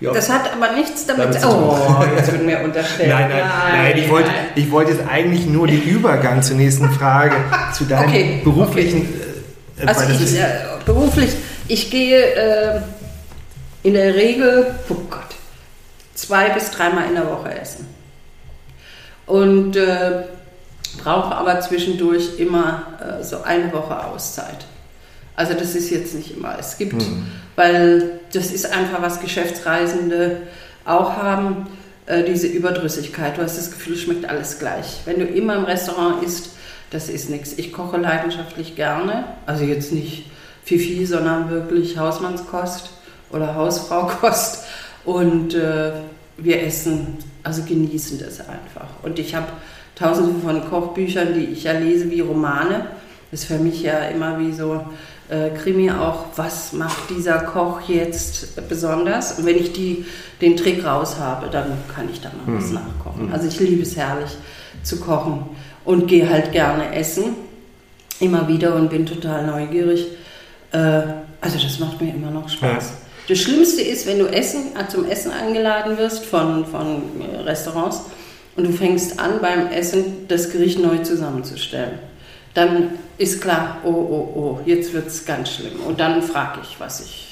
Das 0.00 0.30
hat 0.30 0.52
aber 0.52 0.76
nichts 0.76 1.06
damit, 1.06 1.26
damit 1.26 1.40
zu 1.40 1.48
tun. 1.48 1.56
Oh, 1.58 2.04
jetzt 2.16 2.30
wird 2.30 2.46
mir 2.46 2.60
unterstellt. 2.64 3.08
Nein, 3.08 3.28
nein, 3.28 3.40
nein, 3.40 3.82
nein, 3.82 3.98
ich, 3.98 4.08
wollte, 4.08 4.30
ich 4.54 4.70
wollte 4.70 4.92
jetzt 4.92 5.02
eigentlich 5.08 5.46
nur 5.46 5.66
den 5.66 5.82
Übergang 5.82 6.40
zur 6.40 6.56
nächsten 6.56 6.88
Frage, 6.90 7.34
zu 7.72 7.84
deinem 7.84 8.08
okay, 8.08 8.40
beruflichen. 8.44 9.08
Okay. 9.76 9.84
Äh, 9.84 9.86
also 9.86 10.12
ich, 10.12 10.38
äh, 10.38 10.44
beruflich, 10.84 11.30
ich 11.66 11.90
gehe. 11.90 12.34
Äh, 12.34 12.80
in 13.82 13.94
der 13.94 14.14
Regel, 14.14 14.74
oh 14.88 14.94
Gott, 15.10 15.36
zwei 16.14 16.50
bis 16.50 16.70
dreimal 16.70 17.08
in 17.08 17.14
der 17.14 17.28
Woche 17.28 17.58
essen. 17.58 17.86
Und 19.26 19.76
äh, 19.76 20.24
brauche 21.02 21.34
aber 21.34 21.60
zwischendurch 21.60 22.38
immer 22.38 23.20
äh, 23.20 23.22
so 23.22 23.42
eine 23.42 23.72
Woche 23.72 24.04
Auszeit. 24.06 24.66
Also 25.36 25.54
das 25.54 25.74
ist 25.74 25.90
jetzt 25.90 26.14
nicht 26.14 26.36
immer. 26.36 26.56
Es 26.58 26.78
gibt, 26.78 26.94
mhm. 26.94 27.26
weil 27.54 28.20
das 28.32 28.50
ist 28.50 28.72
einfach 28.72 29.02
was 29.02 29.20
Geschäftsreisende 29.20 30.38
auch 30.84 31.16
haben, 31.16 31.68
äh, 32.06 32.24
diese 32.24 32.46
Überdrüssigkeit. 32.46 33.36
Du 33.36 33.42
hast 33.42 33.58
das 33.58 33.70
Gefühl, 33.70 33.94
es 33.94 34.00
schmeckt 34.00 34.28
alles 34.28 34.58
gleich. 34.58 35.02
Wenn 35.04 35.20
du 35.20 35.26
immer 35.26 35.54
im 35.54 35.64
Restaurant 35.64 36.22
isst, 36.24 36.50
das 36.90 37.08
ist 37.08 37.28
nichts. 37.28 37.52
Ich 37.52 37.72
koche 37.72 37.98
leidenschaftlich 37.98 38.74
gerne, 38.74 39.24
also 39.46 39.62
jetzt 39.62 39.92
nicht 39.92 40.30
Fifi, 40.64 41.04
sondern 41.04 41.50
wirklich 41.50 41.98
Hausmannskost 41.98 42.90
oder 43.30 43.54
Hausfraukost 43.54 44.64
und 45.04 45.54
äh, 45.54 45.92
wir 46.36 46.62
essen, 46.62 47.18
also 47.42 47.62
genießen 47.62 48.18
das 48.18 48.40
einfach. 48.40 48.88
Und 49.02 49.18
ich 49.18 49.34
habe 49.34 49.46
tausende 49.94 50.40
von 50.40 50.68
Kochbüchern, 50.68 51.34
die 51.34 51.46
ich 51.46 51.64
ja 51.64 51.72
lese 51.72 52.10
wie 52.10 52.20
Romane. 52.20 52.86
Das 53.30 53.40
ist 53.40 53.46
für 53.46 53.58
mich 53.58 53.82
ja 53.82 54.04
immer 54.04 54.38
wie 54.38 54.52
so 54.52 54.80
äh, 55.28 55.50
Krimi 55.50 55.90
auch, 55.90 56.26
was 56.36 56.72
macht 56.72 57.10
dieser 57.10 57.40
Koch 57.40 57.82
jetzt 57.88 58.68
besonders? 58.68 59.38
Und 59.38 59.46
wenn 59.46 59.56
ich 59.56 59.72
die, 59.72 60.06
den 60.40 60.56
Trick 60.56 60.84
raus 60.84 61.18
habe, 61.18 61.48
dann 61.48 61.72
kann 61.94 62.08
ich 62.10 62.20
da 62.20 62.30
mal 62.30 62.56
was 62.56 62.68
mhm. 62.68 62.74
nachkochen. 62.74 63.26
Hm. 63.26 63.32
Also 63.32 63.48
ich 63.48 63.60
liebe 63.60 63.82
es 63.82 63.96
herrlich 63.96 64.30
zu 64.82 65.00
kochen 65.00 65.42
und 65.84 66.06
gehe 66.06 66.30
halt 66.30 66.52
gerne 66.52 66.94
essen, 66.94 67.34
immer 68.20 68.48
wieder 68.48 68.74
und 68.74 68.88
bin 68.90 69.04
total 69.04 69.46
neugierig. 69.46 70.06
Äh, 70.72 71.02
also 71.40 71.58
das 71.62 71.78
macht 71.78 72.00
mir 72.00 72.14
immer 72.14 72.30
noch 72.30 72.48
Spaß. 72.48 72.90
Ja. 72.90 73.07
Das 73.28 73.38
Schlimmste 73.38 73.82
ist, 73.82 74.06
wenn 74.06 74.18
du 74.18 74.26
Essen, 74.26 74.74
äh, 74.74 74.88
zum 74.88 75.04
Essen 75.04 75.30
eingeladen 75.30 75.98
wirst 75.98 76.24
von, 76.24 76.64
von 76.64 77.02
äh, 77.20 77.40
Restaurants 77.40 78.00
und 78.56 78.64
du 78.66 78.72
fängst 78.72 79.20
an, 79.20 79.40
beim 79.42 79.66
Essen 79.68 80.26
das 80.28 80.50
Gericht 80.50 80.78
neu 80.78 80.98
zusammenzustellen. 80.98 81.98
Dann 82.54 82.92
ist 83.18 83.42
klar, 83.42 83.78
oh, 83.84 83.90
oh, 83.90 84.32
oh, 84.34 84.60
jetzt 84.64 84.94
wird 84.94 85.08
es 85.08 85.26
ganz 85.26 85.50
schlimm. 85.50 85.78
Und 85.86 86.00
dann 86.00 86.22
frage 86.22 86.60
ich, 86.62 86.80
was 86.80 87.00
ich 87.02 87.27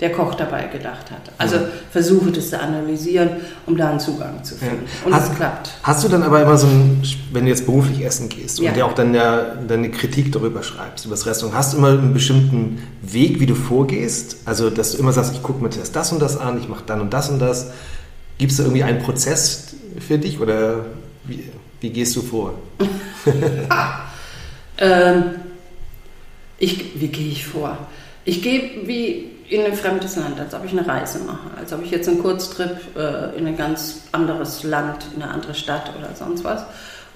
der 0.00 0.12
Koch 0.12 0.34
dabei 0.34 0.66
gedacht 0.66 1.10
hat. 1.10 1.32
Also 1.38 1.56
ja. 1.56 1.62
versuche 1.90 2.30
das 2.30 2.50
zu 2.50 2.60
analysieren, 2.60 3.30
um 3.66 3.76
da 3.76 3.90
einen 3.90 3.98
Zugang 3.98 4.44
zu 4.44 4.54
finden. 4.54 4.84
Ja. 4.86 5.06
Und 5.06 5.20
es 5.20 5.34
klappt. 5.34 5.70
Hast 5.82 6.04
du 6.04 6.08
dann 6.08 6.22
aber 6.22 6.40
immer 6.40 6.56
so 6.56 6.68
ein, 6.68 7.02
wenn 7.32 7.44
du 7.44 7.50
jetzt 7.50 7.66
beruflich 7.66 8.04
essen 8.04 8.28
gehst 8.28 8.60
ja. 8.60 8.68
und 8.68 8.76
dir 8.76 8.86
auch 8.86 8.92
dann 8.92 9.12
ja, 9.12 9.56
deine 9.56 9.90
Kritik 9.90 10.30
darüber 10.30 10.62
schreibst, 10.62 11.04
über 11.04 11.16
das 11.16 11.26
Restaurant, 11.26 11.56
hast 11.56 11.72
du 11.72 11.78
immer 11.78 11.90
einen 11.90 12.14
bestimmten 12.14 12.80
Weg, 13.02 13.40
wie 13.40 13.46
du 13.46 13.56
vorgehst? 13.56 14.36
Also, 14.44 14.70
dass 14.70 14.92
du 14.92 14.98
immer 14.98 15.12
sagst, 15.12 15.34
ich 15.34 15.42
gucke 15.42 15.62
mir 15.62 15.70
das, 15.70 15.90
das 15.90 16.12
und 16.12 16.20
das 16.20 16.38
an, 16.38 16.60
ich 16.60 16.68
mache 16.68 16.84
dann 16.86 17.00
und 17.00 17.12
das 17.12 17.28
und 17.28 17.40
das. 17.40 17.72
Gibt 18.38 18.52
es 18.52 18.58
da 18.58 18.64
irgendwie 18.64 18.84
einen 18.84 19.00
Prozess 19.00 19.74
für 19.98 20.16
dich 20.16 20.38
oder 20.38 20.86
wie, 21.24 21.50
wie 21.80 21.90
gehst 21.90 22.14
du 22.14 22.22
vor? 22.22 22.54
ähm, 24.78 25.24
ich, 26.58 27.00
wie 27.00 27.08
gehe 27.08 27.32
ich 27.32 27.44
vor? 27.44 27.76
Ich 28.24 28.42
gehe 28.42 28.86
wie 28.86 29.37
in 29.50 29.64
ein 29.64 29.74
fremdes 29.74 30.16
Land, 30.16 30.38
als 30.38 30.54
ob 30.54 30.64
ich 30.64 30.72
eine 30.72 30.86
Reise 30.86 31.20
mache, 31.20 31.50
als 31.58 31.72
ob 31.72 31.82
ich 31.84 31.90
jetzt 31.90 32.08
einen 32.08 32.22
Kurztrip 32.22 32.76
äh, 32.96 33.36
in 33.38 33.46
ein 33.46 33.56
ganz 33.56 34.02
anderes 34.12 34.62
Land, 34.62 35.06
in 35.14 35.22
eine 35.22 35.32
andere 35.32 35.54
Stadt 35.54 35.92
oder 35.98 36.14
sonst 36.14 36.44
was 36.44 36.64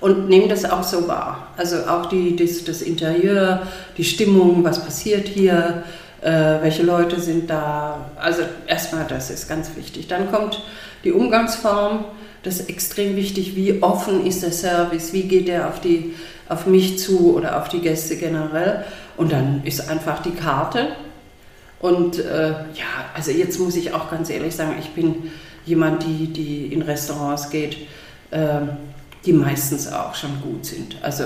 und 0.00 0.28
nehme 0.28 0.48
das 0.48 0.64
auch 0.64 0.82
so 0.82 1.06
wahr. 1.06 1.48
Also 1.56 1.76
auch 1.86 2.06
die, 2.06 2.34
das, 2.36 2.64
das 2.64 2.82
Interieur, 2.82 3.62
die 3.96 4.04
Stimmung, 4.04 4.64
was 4.64 4.84
passiert 4.84 5.28
hier, 5.28 5.84
Äh, 6.22 6.62
welche 6.62 6.84
Leute 6.84 7.18
sind 7.18 7.50
da? 7.50 8.06
Also 8.14 8.42
erstmal, 8.68 9.04
das 9.08 9.28
ist 9.28 9.48
ganz 9.48 9.74
wichtig. 9.74 10.06
Dann 10.06 10.30
kommt 10.30 10.62
die 11.02 11.10
Umgangsform. 11.10 12.04
Das 12.44 12.60
ist 12.60 12.68
extrem 12.68 13.16
wichtig. 13.16 13.56
Wie 13.56 13.82
offen 13.82 14.24
ist 14.24 14.44
der 14.44 14.52
Service? 14.52 15.12
Wie 15.12 15.24
geht 15.24 15.48
der 15.48 15.66
auf, 15.66 15.80
die, 15.80 16.14
auf 16.48 16.66
mich 16.66 17.00
zu 17.00 17.34
oder 17.34 17.60
auf 17.60 17.68
die 17.68 17.80
Gäste 17.80 18.14
generell? 18.16 18.84
Und 19.16 19.32
dann 19.32 19.62
ist 19.64 19.90
einfach 19.90 20.22
die 20.22 20.30
Karte. 20.30 20.94
Und 21.82 22.18
äh, 22.18 22.50
ja, 22.50 23.10
also 23.12 23.32
jetzt 23.32 23.58
muss 23.58 23.76
ich 23.76 23.92
auch 23.92 24.10
ganz 24.10 24.30
ehrlich 24.30 24.54
sagen, 24.54 24.76
ich 24.78 24.90
bin 24.90 25.30
jemand, 25.66 26.04
die, 26.04 26.28
die 26.28 26.72
in 26.72 26.80
Restaurants 26.80 27.50
geht, 27.50 27.76
äh, 28.30 28.60
die 29.26 29.32
meistens 29.32 29.92
auch 29.92 30.14
schon 30.14 30.40
gut 30.40 30.64
sind. 30.64 30.96
Also 31.02 31.24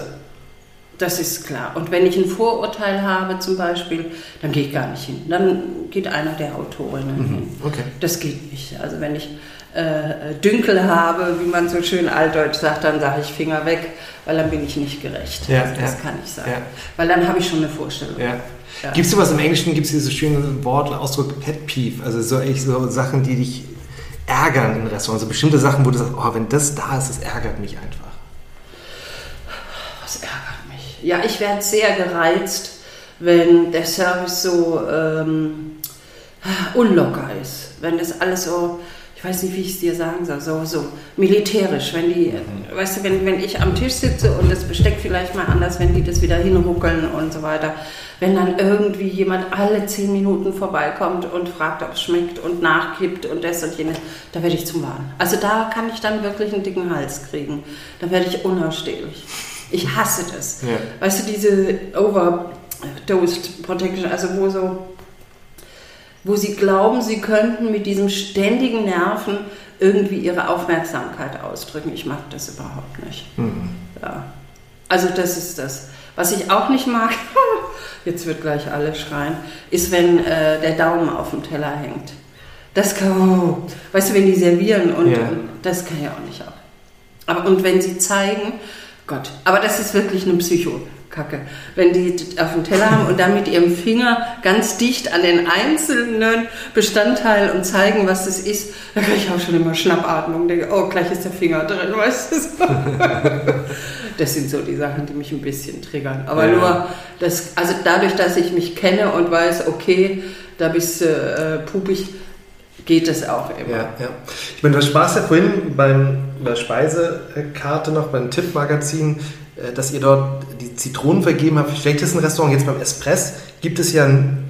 das 0.99 1.21
ist 1.21 1.47
klar. 1.47 1.73
Und 1.75 1.91
wenn 1.91 2.07
ich 2.07 2.17
ein 2.17 2.25
Vorurteil 2.25 3.03
habe 3.03 3.39
zum 3.39 3.59
Beispiel, 3.59 4.07
dann 4.41 4.51
gehe 4.51 4.65
ich 4.65 4.73
gar 4.73 4.89
nicht 4.89 5.05
hin. 5.05 5.27
Dann 5.29 5.91
geht 5.91 6.07
einer 6.07 6.33
der 6.33 6.57
Autorinnen 6.57 7.19
mhm. 7.19 7.35
hin. 7.35 7.49
Okay. 7.63 7.83
Das 8.01 8.19
geht 8.19 8.51
nicht. 8.51 8.81
Also 8.81 8.99
wenn 8.99 9.15
ich 9.15 9.29
äh, 9.75 10.35
Dünkel 10.43 10.83
habe, 10.83 11.39
wie 11.39 11.49
man 11.49 11.69
so 11.69 11.83
schön 11.83 12.09
altdeutsch 12.09 12.57
sagt, 12.57 12.85
dann 12.85 12.99
sage 12.99 13.21
ich 13.21 13.31
Finger 13.31 13.67
weg, 13.67 13.91
weil 14.25 14.39
dann 14.39 14.49
bin 14.49 14.65
ich 14.65 14.79
nicht 14.79 15.03
gerecht. 15.03 15.47
Ja, 15.49 15.63
also 15.63 15.75
das 15.79 15.93
ja, 15.93 15.99
kann 16.01 16.15
ich 16.25 16.31
sagen. 16.31 16.51
Ja. 16.51 16.63
Weil 16.97 17.09
dann 17.09 17.29
habe 17.29 17.41
ich 17.41 17.49
schon 17.49 17.59
eine 17.59 17.69
Vorstellung. 17.69 18.19
Ja. 18.19 18.41
Ja. 18.83 18.93
Gibt 18.93 19.07
es 19.07 19.12
sowas 19.12 19.31
im 19.31 19.39
Englischen, 19.39 19.74
gibt 19.74 19.87
es 19.87 19.93
dieses 19.93 20.12
schöne 20.12 20.64
Wort, 20.64 20.93
Ausdruck 20.93 21.41
Pet 21.41 21.66
Peeve, 21.66 22.05
also 22.05 22.20
so, 22.20 22.41
echt 22.41 22.62
so 22.62 22.89
Sachen, 22.89 23.22
die 23.22 23.37
dich 23.37 23.64
ärgern 24.27 24.81
in 24.81 24.87
Restaurants, 24.87 25.22
so 25.22 25.29
bestimmte 25.29 25.59
Sachen, 25.59 25.85
wo 25.85 25.91
du 25.91 25.99
sagst, 25.99 26.12
oh, 26.16 26.35
wenn 26.35 26.49
das 26.49 26.74
da 26.74 26.99
ist, 26.99 27.09
das 27.09 27.18
ärgert 27.18 27.59
mich 27.59 27.77
einfach. 27.77 28.07
Was 30.03 30.16
ärgert 30.16 30.68
mich? 30.68 31.03
Ja, 31.03 31.24
ich 31.24 31.41
werde 31.41 31.62
sehr 31.62 31.97
gereizt, 31.97 32.81
wenn 33.18 33.72
der 33.72 33.87
Service 33.87 34.43
so 34.43 34.81
ähm, 34.91 35.77
unlocker 36.74 37.31
ist, 37.41 37.81
wenn 37.81 37.99
das 37.99 38.20
alles 38.20 38.45
so 38.45 38.81
weiß 39.27 39.43
nicht, 39.43 39.57
wie 39.57 39.61
ich 39.62 39.70
es 39.70 39.81
dir 39.81 39.95
sagen 39.95 40.24
soll, 40.24 40.41
so, 40.41 40.64
so 40.64 40.85
militärisch. 41.16 41.93
Wenn 41.93 42.12
die, 42.12 42.33
mhm. 42.33 42.77
weißt 42.77 42.99
du, 42.99 43.03
wenn, 43.03 43.27
wenn 43.27 43.41
ich 43.41 43.61
am 43.61 43.74
Tisch 43.74 43.95
sitze 43.95 44.33
und 44.33 44.51
das 44.51 44.64
Besteck 44.64 44.99
vielleicht 45.01 45.35
mal 45.35 45.47
anders, 45.47 45.81
wenn 45.81 45.95
die 45.95 46.05
das 46.05 46.22
wieder 46.22 46.37
hinruckeln 46.37 47.11
und 47.11 47.33
so 47.33 47.43
weiter. 47.43 47.74
Wenn 48.20 48.35
dann 48.35 48.59
irgendwie 48.59 49.09
jemand 49.09 49.53
alle 49.53 49.85
zehn 49.87 50.12
Minuten 50.12 50.53
vorbeikommt 50.53 51.31
und 51.31 51.49
fragt, 51.49 51.83
ob 51.83 51.93
es 51.93 52.03
schmeckt 52.03 52.39
und 52.39 52.62
nachgibt 52.62 53.27
und 53.27 53.45
das 53.45 53.62
und 53.62 53.77
jenes, 53.77 53.99
da 54.33 54.43
werde 54.43 54.55
ich 54.55 54.66
zum 54.66 54.83
Wahn. 54.83 55.12
Also 55.18 55.37
da 55.37 55.70
kann 55.74 55.91
ich 55.93 56.01
dann 56.01 56.22
wirklich 56.22 56.55
einen 56.55 56.62
dicken 56.62 56.95
Hals 56.95 57.29
kriegen. 57.29 57.62
Da 58.01 58.11
werde 58.11 58.27
ich 58.27 58.45
unausstehlich. 58.45 59.24
Ich 59.70 59.95
hasse 59.97 60.24
das. 60.35 60.62
Ja. 60.62 60.79
Weißt 61.01 61.27
du, 61.27 61.33
diese 61.33 61.79
Overdosed 61.99 63.62
Protection, 63.62 64.11
also 64.11 64.29
wo 64.37 64.49
so 64.49 64.79
wo 66.27 66.35
sie 66.35 66.57
glauben, 66.57 67.03
sie 67.03 67.20
könnten 67.20 67.70
mit 67.70 67.87
diesem 67.87 68.09
ständigen 68.09 68.85
Nerven 68.85 69.39
irgendwie 69.79 70.16
ihre 70.16 70.49
Aufmerksamkeit 70.49 71.41
ausdrücken. 71.43 71.93
Ich 71.95 72.05
mag 72.05 72.18
das 72.31 72.49
überhaupt 72.49 73.05
nicht. 73.05 73.27
Mhm. 73.39 73.70
Ja. 74.03 74.24
Also 74.89 75.09
das 75.14 75.37
ist 75.37 75.59
das. 75.59 75.89
Was 76.16 76.33
ich 76.33 76.51
auch 76.51 76.68
nicht 76.68 76.89
mag, 76.89 77.11
jetzt 78.05 78.27
wird 78.27 78.41
gleich 78.43 78.70
alle 78.72 78.95
schreien, 78.95 79.37
ist, 79.70 79.93
wenn 79.93 80.24
äh, 80.24 80.61
der 80.61 80.72
Daumen 80.72 81.09
auf 81.09 81.31
dem 81.31 81.45
Teller 81.45 81.70
hängt. 81.77 82.12
Das 82.74 82.97
kann, 82.97 83.12
oh, 83.12 83.62
weißt 83.93 84.11
du, 84.11 84.14
wenn 84.14 84.27
die 84.27 84.35
servieren 84.35 84.95
und, 84.95 85.11
ja. 85.11 85.18
und 85.18 85.49
das 85.62 85.85
kann 85.85 85.99
ich 86.01 86.09
auch 86.09 86.27
nicht 86.27 86.43
ab. 86.43 86.55
Aber 87.27 87.47
und 87.47 87.62
wenn 87.62 87.81
sie 87.81 87.99
zeigen, 87.99 88.55
Gott, 89.07 89.31
aber 89.45 89.61
das 89.61 89.79
ist 89.79 89.95
wirklich 89.95 90.24
eine 90.24 90.35
Psycho. 90.39 90.81
Kacke. 91.17 91.41
Wenn 91.75 91.95
die 91.95 92.14
auf 92.39 92.53
dem 92.53 92.62
Teller 92.62 92.91
haben 92.91 93.07
und 93.07 93.19
dann 93.19 93.35
mit 93.35 93.49
ihrem 93.49 93.75
Finger 93.75 94.19
ganz 94.43 94.77
dicht 94.77 95.12
an 95.12 95.23
den 95.23 95.47
einzelnen 95.47 96.47
Bestandteil 96.75 97.51
und 97.51 97.64
zeigen, 97.64 98.07
was 98.07 98.27
das 98.27 98.39
ist, 98.39 98.75
da 98.95 99.01
kriege 99.01 99.17
ich 99.17 99.31
auch 99.31 99.41
schon 99.41 99.57
immer 99.57 99.75
Schnappatmung. 99.75 100.47
Denke, 100.47 100.69
oh, 100.71 100.89
gleich 100.89 101.11
ist 101.11 101.25
der 101.25 101.33
Finger 101.33 101.64
drin, 101.64 101.97
weißt 101.97 102.33
du? 102.33 102.37
das 104.19 104.35
sind 104.35 104.51
so 104.51 104.61
die 104.61 104.77
Sachen, 104.77 105.07
die 105.07 105.14
mich 105.14 105.33
ein 105.33 105.41
bisschen 105.41 105.81
triggern. 105.81 106.25
Aber 106.27 106.47
ja. 106.47 106.53
nur, 106.53 106.89
das, 107.19 107.57
also 107.57 107.73
dadurch, 107.83 108.14
dass 108.14 108.37
ich 108.37 108.53
mich 108.53 108.77
kenne 108.77 109.12
und 109.12 109.31
weiß, 109.31 109.69
okay, 109.69 110.23
da 110.59 110.69
bist 110.69 111.01
du 111.01 111.07
äh, 111.07 111.59
pupig, 111.71 112.09
geht 112.85 113.09
es 113.09 113.27
auch 113.27 113.51
immer. 113.59 113.71
Ja, 113.71 113.89
ja. 113.99 114.09
Ich 114.57 114.62
meine, 114.62 114.77
du 114.77 114.83
sprachst 114.83 115.17
ja 115.17 115.23
vorhin 115.23 115.75
beim, 115.77 116.19
bei 116.43 116.51
der 116.51 116.57
Speisekarte 116.57 117.91
noch, 117.91 118.09
beim 118.09 118.31
Tippmagazin 118.31 119.19
dass 119.75 119.93
ihr 119.93 120.01
dort 120.01 120.45
die 120.61 120.77
Zitronen 120.77 121.23
vergeben 121.23 121.59
habt. 121.59 121.71
Ein 121.71 122.19
Restaurant 122.19 122.53
jetzt 122.53 122.67
beim 122.67 122.81
Espress, 122.81 123.35
gibt 123.61 123.79
es 123.79 123.93
ja 123.93 124.05
ein, 124.05 124.45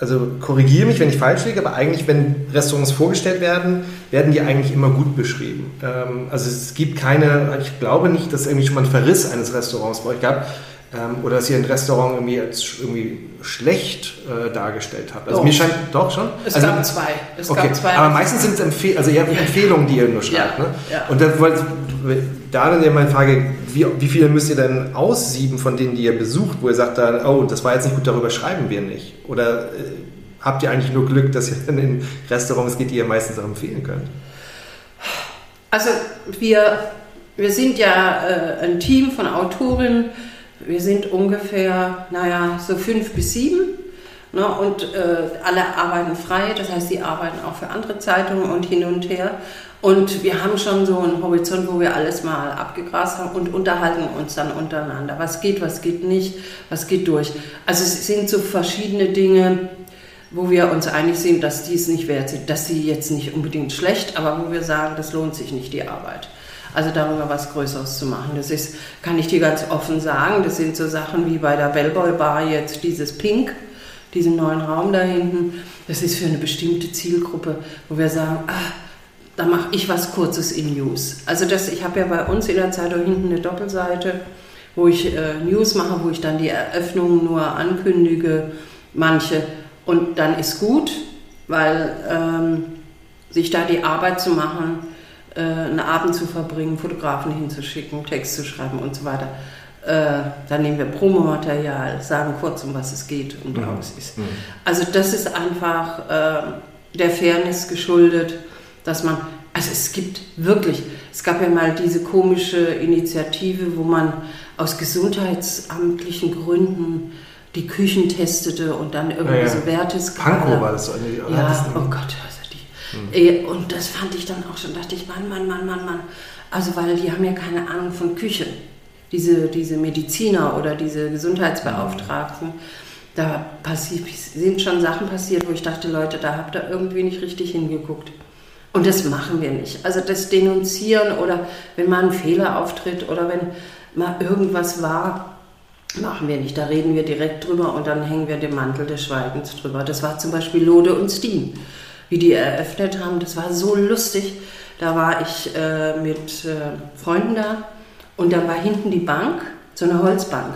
also 0.00 0.28
korrigiere 0.40 0.86
mich, 0.86 0.98
wenn 0.98 1.08
ich 1.08 1.16
falsch 1.16 1.44
liege, 1.44 1.60
aber 1.60 1.74
eigentlich, 1.74 2.08
wenn 2.08 2.46
Restaurants 2.52 2.90
vorgestellt 2.90 3.40
werden, 3.40 3.84
werden 4.10 4.32
die 4.32 4.40
eigentlich 4.40 4.72
immer 4.72 4.90
gut 4.90 5.14
beschrieben. 5.14 5.70
Ähm, 5.82 6.26
also 6.30 6.50
es 6.50 6.74
gibt 6.74 6.98
keine, 6.98 7.56
ich 7.62 7.78
glaube 7.78 8.08
nicht, 8.08 8.32
dass 8.32 8.42
es 8.42 8.46
irgendwie 8.48 8.66
schon 8.66 8.74
mal 8.74 8.84
ein 8.84 8.90
Verriss 8.90 9.30
eines 9.30 9.54
Restaurants 9.54 10.00
bei 10.00 10.10
euch 10.10 10.20
gab 10.20 10.48
ähm, 10.94 11.22
oder 11.22 11.36
dass 11.36 11.48
ihr 11.48 11.56
ein 11.56 11.64
Restaurant 11.64 12.14
irgendwie 12.14 12.40
als 12.40 12.78
irgendwie 12.80 13.20
schlecht 13.42 14.14
äh, 14.28 14.52
dargestellt 14.52 15.12
habt. 15.14 15.28
Also 15.28 15.38
doch. 15.38 15.44
mir 15.44 15.52
scheint 15.52 15.74
doch 15.92 16.10
schon. 16.10 16.28
Es 16.44 16.54
also, 16.54 16.66
gab 16.66 16.84
zwei. 16.84 17.08
Es 17.36 17.50
okay. 17.50 17.68
gab 17.68 17.76
zwei. 17.76 17.94
Aber 17.94 18.10
meistens 18.12 18.42
sind 18.42 18.54
es 18.54 18.60
Empfehl 18.60 18.98
also 18.98 19.10
ihr 19.10 19.20
Empfehlungen, 19.26 19.86
die 19.86 19.96
ihr 19.96 20.08
nur 20.08 20.22
schreibt. 20.22 20.58
Ja. 20.58 20.64
Ne? 20.64 20.74
Ja. 20.90 21.06
Und 21.08 21.20
wollte 21.38 21.64
da 22.52 22.70
dann 22.70 22.84
ja 22.84 22.90
meine 22.90 23.10
Frage, 23.10 23.54
wie, 23.68 23.86
wie 23.98 24.08
viele 24.08 24.28
müsst 24.28 24.50
ihr 24.50 24.56
denn 24.56 24.94
aussieben 24.94 25.58
von 25.58 25.76
denen, 25.76 25.96
die 25.96 26.02
ihr 26.02 26.16
besucht, 26.16 26.58
wo 26.60 26.68
ihr 26.68 26.74
sagt, 26.74 26.98
dann, 26.98 27.24
oh, 27.26 27.42
das 27.44 27.64
war 27.64 27.74
jetzt 27.74 27.84
nicht 27.84 27.96
gut, 27.96 28.06
darüber 28.06 28.30
schreiben 28.30 28.68
wir 28.68 28.82
nicht? 28.82 29.14
Oder 29.26 29.72
äh, 29.72 29.92
habt 30.40 30.62
ihr 30.62 30.70
eigentlich 30.70 30.92
nur 30.92 31.06
Glück, 31.06 31.32
dass 31.32 31.48
ihr 31.48 31.56
dann 31.66 31.78
in 31.78 32.06
Restaurants 32.30 32.76
geht, 32.76 32.90
die 32.90 32.96
ihr 32.96 33.06
meistens 33.06 33.38
auch 33.38 33.44
empfehlen 33.44 33.82
könnt? 33.82 34.06
Also 35.70 35.88
wir, 36.38 36.78
wir 37.36 37.50
sind 37.50 37.78
ja 37.78 38.28
äh, 38.28 38.64
ein 38.64 38.78
Team 38.78 39.10
von 39.10 39.26
Autorinnen, 39.26 40.10
wir 40.60 40.80
sind 40.80 41.10
ungefähr, 41.10 42.06
naja, 42.10 42.60
so 42.64 42.76
fünf 42.76 43.12
bis 43.14 43.32
sieben. 43.32 43.78
Ne, 44.34 44.46
und 44.46 44.82
äh, 44.94 45.40
alle 45.44 45.76
arbeiten 45.76 46.16
frei, 46.16 46.54
das 46.56 46.70
heißt, 46.70 46.88
sie 46.88 47.02
arbeiten 47.02 47.44
auch 47.44 47.54
für 47.54 47.68
andere 47.68 47.98
Zeitungen 47.98 48.50
und 48.50 48.64
hin 48.64 48.82
und 48.84 49.06
her. 49.10 49.32
Und 49.82 50.22
wir 50.22 50.42
haben 50.44 50.56
schon 50.58 50.86
so 50.86 50.96
einen 51.00 51.20
Horizont, 51.20 51.68
wo 51.68 51.80
wir 51.80 51.96
alles 51.96 52.22
mal 52.22 52.52
abgegrast 52.52 53.18
haben 53.18 53.34
und 53.34 53.52
unterhalten 53.52 54.04
uns 54.16 54.36
dann 54.36 54.52
untereinander. 54.52 55.16
Was 55.18 55.40
geht, 55.40 55.60
was 55.60 55.82
geht 55.82 56.04
nicht, 56.04 56.36
was 56.70 56.86
geht 56.86 57.08
durch. 57.08 57.32
Also 57.66 57.82
es 57.82 58.06
sind 58.06 58.30
so 58.30 58.38
verschiedene 58.38 59.08
Dinge, 59.08 59.70
wo 60.30 60.48
wir 60.50 60.70
uns 60.70 60.86
einig 60.86 61.18
sind, 61.18 61.42
dass 61.42 61.64
die 61.64 61.74
es 61.74 61.88
nicht 61.88 62.06
wert 62.06 62.28
sind, 62.28 62.48
dass 62.48 62.68
sie 62.68 62.80
jetzt 62.80 63.10
nicht 63.10 63.34
unbedingt 63.34 63.72
schlecht, 63.72 64.16
aber 64.16 64.44
wo 64.44 64.52
wir 64.52 64.62
sagen, 64.62 64.94
das 64.96 65.12
lohnt 65.12 65.34
sich 65.34 65.50
nicht, 65.50 65.72
die 65.72 65.82
Arbeit. 65.82 66.28
Also 66.74 66.90
darüber 66.94 67.28
was 67.28 67.52
Größeres 67.52 67.98
zu 67.98 68.06
machen. 68.06 68.30
Das 68.36 68.50
ist, 68.50 68.76
kann 69.02 69.18
ich 69.18 69.26
dir 69.26 69.40
ganz 69.40 69.64
offen 69.68 70.00
sagen, 70.00 70.44
das 70.44 70.58
sind 70.58 70.76
so 70.76 70.88
Sachen 70.88 71.26
wie 71.26 71.38
bei 71.38 71.56
der 71.56 71.68
Bellboy 71.70 72.12
Bar 72.12 72.48
jetzt 72.48 72.84
dieses 72.84 73.18
Pink, 73.18 73.52
diesen 74.14 74.36
neuen 74.36 74.60
Raum 74.60 74.92
da 74.92 75.00
hinten. 75.00 75.60
Das 75.88 76.02
ist 76.02 76.18
für 76.18 76.26
eine 76.26 76.38
bestimmte 76.38 76.92
Zielgruppe, 76.92 77.56
wo 77.88 77.98
wir 77.98 78.08
sagen, 78.08 78.44
ah, 78.46 78.81
da 79.36 79.46
mache 79.46 79.68
ich 79.72 79.88
was 79.88 80.12
Kurzes 80.12 80.52
in 80.52 80.74
News. 80.74 81.18
Also 81.26 81.46
das, 81.46 81.68
ich 81.68 81.82
habe 81.84 82.00
ja 82.00 82.06
bei 82.06 82.24
uns 82.26 82.48
in 82.48 82.56
der 82.56 82.70
Zeitung 82.70 83.04
hinten 83.04 83.28
eine 83.28 83.40
Doppelseite, 83.40 84.20
wo 84.74 84.88
ich 84.88 85.14
äh, 85.14 85.34
News 85.44 85.74
mache, 85.74 86.00
wo 86.02 86.10
ich 86.10 86.20
dann 86.20 86.38
die 86.38 86.48
Eröffnungen 86.48 87.24
nur 87.24 87.42
ankündige, 87.42 88.52
manche. 88.92 89.42
Und 89.86 90.18
dann 90.18 90.38
ist 90.38 90.60
gut, 90.60 90.92
weil 91.48 91.96
ähm, 92.08 92.64
sich 93.30 93.50
da 93.50 93.64
die 93.64 93.82
Arbeit 93.82 94.20
zu 94.20 94.30
machen, 94.30 94.78
äh, 95.34 95.40
einen 95.40 95.80
Abend 95.80 96.14
zu 96.14 96.26
verbringen, 96.26 96.78
Fotografen 96.78 97.32
hinzuschicken, 97.32 98.04
Text 98.04 98.36
zu 98.36 98.44
schreiben 98.44 98.78
und 98.78 98.94
so 98.94 99.04
weiter. 99.04 99.28
Äh, 99.84 100.30
dann 100.48 100.62
nehmen 100.62 100.78
wir 100.78 100.84
Promomaterial, 100.84 102.00
sagen 102.02 102.34
kurz, 102.40 102.62
um 102.64 102.74
was 102.74 102.92
es 102.92 103.06
geht 103.06 103.36
und 103.44 103.56
mhm. 103.56 103.64
aus 103.64 103.94
ist. 103.98 104.18
Mhm. 104.18 104.28
Also 104.64 104.84
das 104.92 105.12
ist 105.12 105.34
einfach 105.34 106.08
äh, 106.08 106.98
der 106.98 107.10
Fairness 107.10 107.68
geschuldet 107.68 108.34
dass 108.84 109.04
man, 109.04 109.16
also 109.52 109.70
es 109.70 109.92
gibt 109.92 110.20
wirklich, 110.36 110.82
es 111.12 111.22
gab 111.22 111.40
ja 111.40 111.48
mal 111.48 111.74
diese 111.74 112.02
komische 112.02 112.58
Initiative, 112.58 113.76
wo 113.76 113.82
man 113.82 114.12
aus 114.56 114.78
gesundheitsamtlichen 114.78 116.32
Gründen 116.34 117.12
die 117.54 117.66
Küchen 117.66 118.08
testete 118.08 118.74
und 118.74 118.94
dann 118.94 119.10
irgendwie 119.10 119.36
ja, 119.36 119.42
ja. 119.42 119.48
so 119.48 119.66
Werteskala. 119.66 120.36
Pankow 120.36 120.60
war 120.60 120.72
das 120.72 120.86
so 120.86 120.92
eine, 120.92 121.34
Ja, 121.34 121.48
das 121.48 121.64
oh 121.74 121.80
Gott, 121.80 122.16
also 122.24 122.38
die. 122.52 123.40
Hm. 123.40 123.46
Und 123.46 123.72
das 123.72 123.88
fand 123.88 124.14
ich 124.14 124.24
dann 124.24 124.42
auch 124.50 124.56
schon, 124.56 124.74
dachte 124.74 124.94
ich, 124.94 125.06
Mann, 125.06 125.28
Mann, 125.28 125.46
Mann, 125.46 125.66
Mann, 125.66 125.84
Mann. 125.84 126.00
Also 126.50 126.74
weil 126.76 126.96
die 126.96 127.10
haben 127.10 127.24
ja 127.24 127.32
keine 127.32 127.68
Ahnung 127.68 127.92
von 127.92 128.14
Küche. 128.14 128.46
Diese, 129.10 129.48
diese 129.48 129.76
Mediziner 129.76 130.56
oder 130.56 130.74
diese 130.74 131.10
Gesundheitsbeauftragten, 131.10 132.54
da 133.14 133.44
sind 133.64 134.62
schon 134.62 134.80
Sachen 134.80 135.06
passiert, 135.08 135.46
wo 135.46 135.52
ich 135.52 135.60
dachte, 135.60 135.88
Leute, 135.88 136.16
da 136.16 136.36
habt 136.36 136.54
ihr 136.54 136.70
irgendwie 136.70 137.02
nicht 137.02 137.20
richtig 137.20 137.52
hingeguckt. 137.52 138.10
Und 138.72 138.86
das 138.86 139.04
machen 139.04 139.42
wir 139.42 139.50
nicht. 139.50 139.84
Also 139.84 140.00
das 140.00 140.28
Denunzieren 140.30 141.18
oder 141.18 141.46
wenn 141.76 141.90
mal 141.90 142.04
ein 142.04 142.12
Fehler 142.12 142.58
auftritt 142.58 143.08
oder 143.08 143.28
wenn 143.28 143.50
mal 143.94 144.16
irgendwas 144.20 144.82
war, 144.82 145.32
Machen 146.00 146.26
wir 146.26 146.38
nicht, 146.38 146.56
da 146.56 146.66
reden 146.66 146.94
wir 146.94 147.04
direkt 147.04 147.46
drüber 147.46 147.74
und 147.74 147.86
dann 147.86 148.02
hängen 148.02 148.26
wir 148.26 148.38
den 148.38 148.54
Mantel 148.54 148.86
des 148.86 149.04
Schweigens 149.04 149.60
drüber. 149.60 149.84
Das 149.84 150.02
war 150.02 150.18
zum 150.18 150.30
Beispiel 150.30 150.64
Lode 150.64 150.94
und 150.94 151.10
Steen, 151.10 151.58
wie 152.08 152.18
die 152.18 152.32
eröffnet 152.32 152.98
haben. 152.98 153.20
Das 153.20 153.36
war 153.36 153.52
so 153.52 153.74
lustig. 153.74 154.32
Da 154.78 154.96
war 154.96 155.20
ich 155.20 155.54
äh, 155.54 156.00
mit 156.00 156.46
äh, 156.46 156.78
Freunden 156.96 157.34
da 157.34 157.68
und 158.16 158.32
dann 158.32 158.48
war 158.48 158.54
hinten 158.54 158.90
die 158.90 159.00
Bank, 159.00 159.42
so 159.74 159.84
eine 159.84 160.02
Holzbank, 160.02 160.54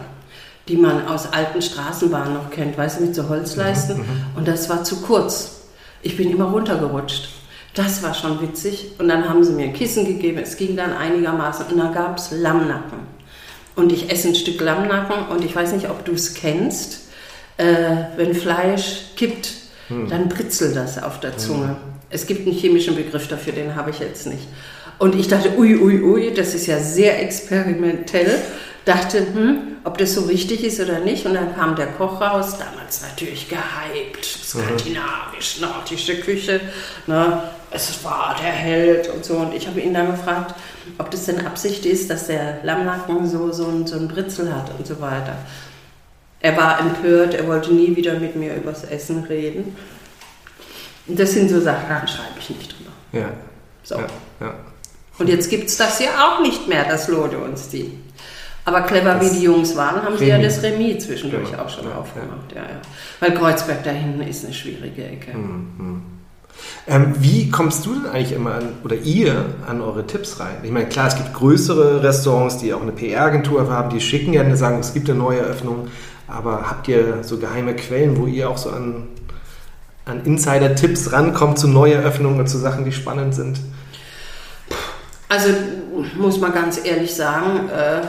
die 0.69 0.77
man 0.79 1.07
aus 1.07 1.31
alten 1.33 1.61
Straßenbahnen 1.61 2.33
noch 2.33 2.51
kennt, 2.51 2.79
weißt 2.79 2.99
du, 2.99 3.05
mit 3.05 3.15
so 3.15 3.29
Holzleisten. 3.29 3.99
Mhm, 3.99 4.03
mhm. 4.03 4.37
und 4.37 4.49
das 4.49 4.71
war 4.71 4.85
zu 4.85 5.03
kurz. 5.03 5.67
Ich 6.01 6.17
bin 6.17 6.31
immer 6.31 6.47
runtergerutscht. 6.47 7.29
Das 7.77 8.03
war 8.03 8.15
schon 8.15 8.41
witzig. 8.41 8.93
Und 8.99 9.07
dann 9.09 9.29
haben 9.29 9.45
sie 9.45 9.53
mir 9.53 9.67
ein 9.67 9.73
Kissen 9.75 10.07
gegeben. 10.07 10.39
Es 10.39 10.57
ging 10.57 10.77
dann 10.77 10.93
einigermaßen. 10.93 11.67
Und 11.67 11.79
dann 11.79 11.95
gab 11.95 12.19
es 12.19 12.31
Lammnacken. 12.33 12.99
Und 13.77 13.93
ich 13.93 14.11
esse 14.11 14.29
ein 14.29 14.35
Stück 14.35 14.61
Lammnacken. 14.61 15.29
Und 15.29 15.45
ich 15.45 15.55
weiß 15.55 15.73
nicht, 15.73 15.89
ob 15.89 16.05
du 16.05 16.13
es 16.13 16.35
kennst. 16.35 17.03
Äh, 17.59 17.97
wenn 18.17 18.35
Fleisch 18.35 19.13
kippt, 19.17 19.51
hm. 19.89 20.09
dann 20.09 20.29
britzelt 20.29 20.75
das 20.75 21.01
auf 21.03 21.21
der 21.21 21.37
Zunge. 21.37 21.69
Hm. 21.69 21.77
Es 22.11 22.27
gibt 22.27 22.47
einen 22.47 22.57
chemischen 22.57 22.97
Begriff 22.97 23.29
dafür, 23.29 23.53
den 23.53 23.77
habe 23.77 23.91
ich 23.91 23.99
jetzt 23.99 24.27
nicht. 24.27 24.49
Und 24.99 25.15
ich 25.15 25.29
dachte, 25.29 25.59
ui, 25.59 25.77
ui, 25.77 26.03
ui, 26.03 26.35
das 26.35 26.55
ist 26.55 26.67
ja 26.67 26.79
sehr 26.79 27.23
experimentell 27.23 28.41
dachte, 28.87 29.19
hm, 29.19 29.79
ob 29.85 29.99
das 29.99 30.15
so 30.15 30.23
richtig 30.23 30.65
ist 30.65 30.81
oder 30.81 31.01
nicht. 31.01 31.27
Und 31.27 31.35
dann 31.35 31.55
kam 31.55 31.77
der 31.77 31.89
Koch 31.89 32.21
raus, 32.21 32.57
damals 32.59 33.03
natürlich 33.03 33.49
gehypt, 33.49 34.25
skandinavisch, 34.25 35.61
nordische 35.61 36.21
Küche. 36.21 36.61
Ne? 37.07 37.43
Es 37.77 38.03
war 38.05 38.35
der 38.41 38.51
Held 38.53 39.09
und 39.09 39.25
so. 39.25 39.35
Und 39.35 39.55
ich 39.55 39.67
habe 39.67 39.81
ihn 39.81 39.93
dann 39.93 40.11
gefragt, 40.11 40.55
ob 40.99 41.11
das 41.11 41.27
denn 41.27 41.47
Absicht 41.47 41.85
ist, 41.85 42.09
dass 42.09 42.27
der 42.27 42.59
Lammnacken 42.63 43.29
so, 43.29 43.53
so, 43.53 43.67
ein, 43.67 43.87
so 43.87 43.97
ein 43.97 44.09
Britzel 44.09 44.55
hat 44.55 44.71
und 44.79 44.87
so 44.87 45.01
weiter. 45.01 45.37
Er 46.41 46.57
war 46.57 46.81
empört, 46.81 47.35
er 47.35 47.47
wollte 47.47 47.73
nie 47.73 47.95
wieder 47.95 48.19
mit 48.19 48.35
mir 48.35 48.55
übers 48.55 48.85
Essen 48.85 49.25
reden. 49.25 49.77
Und 51.07 51.19
das 51.19 51.33
sind 51.33 51.51
so 51.51 51.61
Sachen, 51.61 51.89
da 51.89 52.07
schreibe 52.07 52.39
ich 52.39 52.51
nicht 52.51 52.79
drüber. 52.79 52.91
Ja. 53.13 53.31
So. 53.83 53.97
Ja, 53.97 54.07
ja. 54.41 54.55
Und 55.19 55.29
jetzt 55.29 55.49
gibt 55.51 55.69
es 55.69 55.77
das 55.77 56.01
ja 56.01 56.09
auch 56.29 56.41
nicht 56.41 56.69
mehr, 56.69 56.85
das 56.85 57.09
Lode 57.09 57.39
und 57.39 57.59
Stil. 57.59 57.93
Aber 58.65 58.83
clever 58.83 59.15
das 59.15 59.25
wie 59.25 59.39
die 59.39 59.45
Jungs 59.45 59.77
waren, 59.77 60.03
haben 60.03 60.19
sie 60.19 60.27
ja 60.27 60.39
das 60.39 60.63
Remis 60.63 61.05
zwischendurch 61.05 61.53
genau. 61.53 61.63
auch 61.63 61.69
schon 61.69 61.85
ja, 61.85 61.95
aufgemacht. 61.95 62.53
Ja. 62.55 62.63
Ja, 62.63 62.81
Weil 63.21 63.35
Kreuzberg 63.35 63.85
da 63.85 63.91
hinten 63.91 64.23
ist 64.23 64.45
eine 64.45 64.53
schwierige 64.53 65.05
Ecke. 65.05 65.37
Mhm. 65.37 66.16
Ähm, 66.89 67.15
wie 67.19 67.51
kommst 67.51 67.85
du 67.87 67.95
denn 67.95 68.07
eigentlich 68.07 68.33
immer 68.33 68.55
an, 68.55 68.69
oder 68.85 68.97
ihr 68.97 69.45
an 69.67 69.81
eure 69.81 70.07
Tipps 70.07 70.39
rein? 70.39 70.57
Ich 70.63 70.71
meine, 70.71 70.87
klar, 70.87 71.09
es 71.09 71.17
gibt 71.17 71.35
größere 71.35 72.03
Restaurants, 72.03 72.59
die 72.59 72.73
auch 72.73 72.83
eine 72.83 72.93
PR-Agentur 72.93 73.69
haben, 73.71 73.91
die 73.91 74.01
schicken 74.01 74.33
ja, 74.33 74.57
sagen, 74.57 74.79
es 74.81 74.95
gibt 74.95 75.11
eine 75.11 75.19
neue 75.19 75.41
Eröffnung. 75.41 75.89
Aber 76.29 76.69
habt 76.69 76.89
ihr 76.89 77.23
so 77.23 77.39
geheime 77.39 77.75
Quellen, 77.77 78.17
wo 78.17 78.27
ihr 78.27 78.51
auch 78.51 78.59
so 78.59 78.71
an, 78.71 79.09
an 80.05 80.25
Insider-Tipps 80.25 81.13
rankommt 81.13 81.59
zu 81.59 81.69
Neueröffnungen 81.69 82.41
und 82.41 82.49
zu 82.49 82.59
Sachen, 82.59 82.85
die 82.85 82.93
spannend 82.93 83.35
sind? 83.35 83.61
Also 85.29 85.49
muss 86.17 86.41
man 86.41 86.53
ganz 86.53 86.81
ehrlich 86.85 87.15
sagen, 87.15 87.69
äh, 87.69 88.03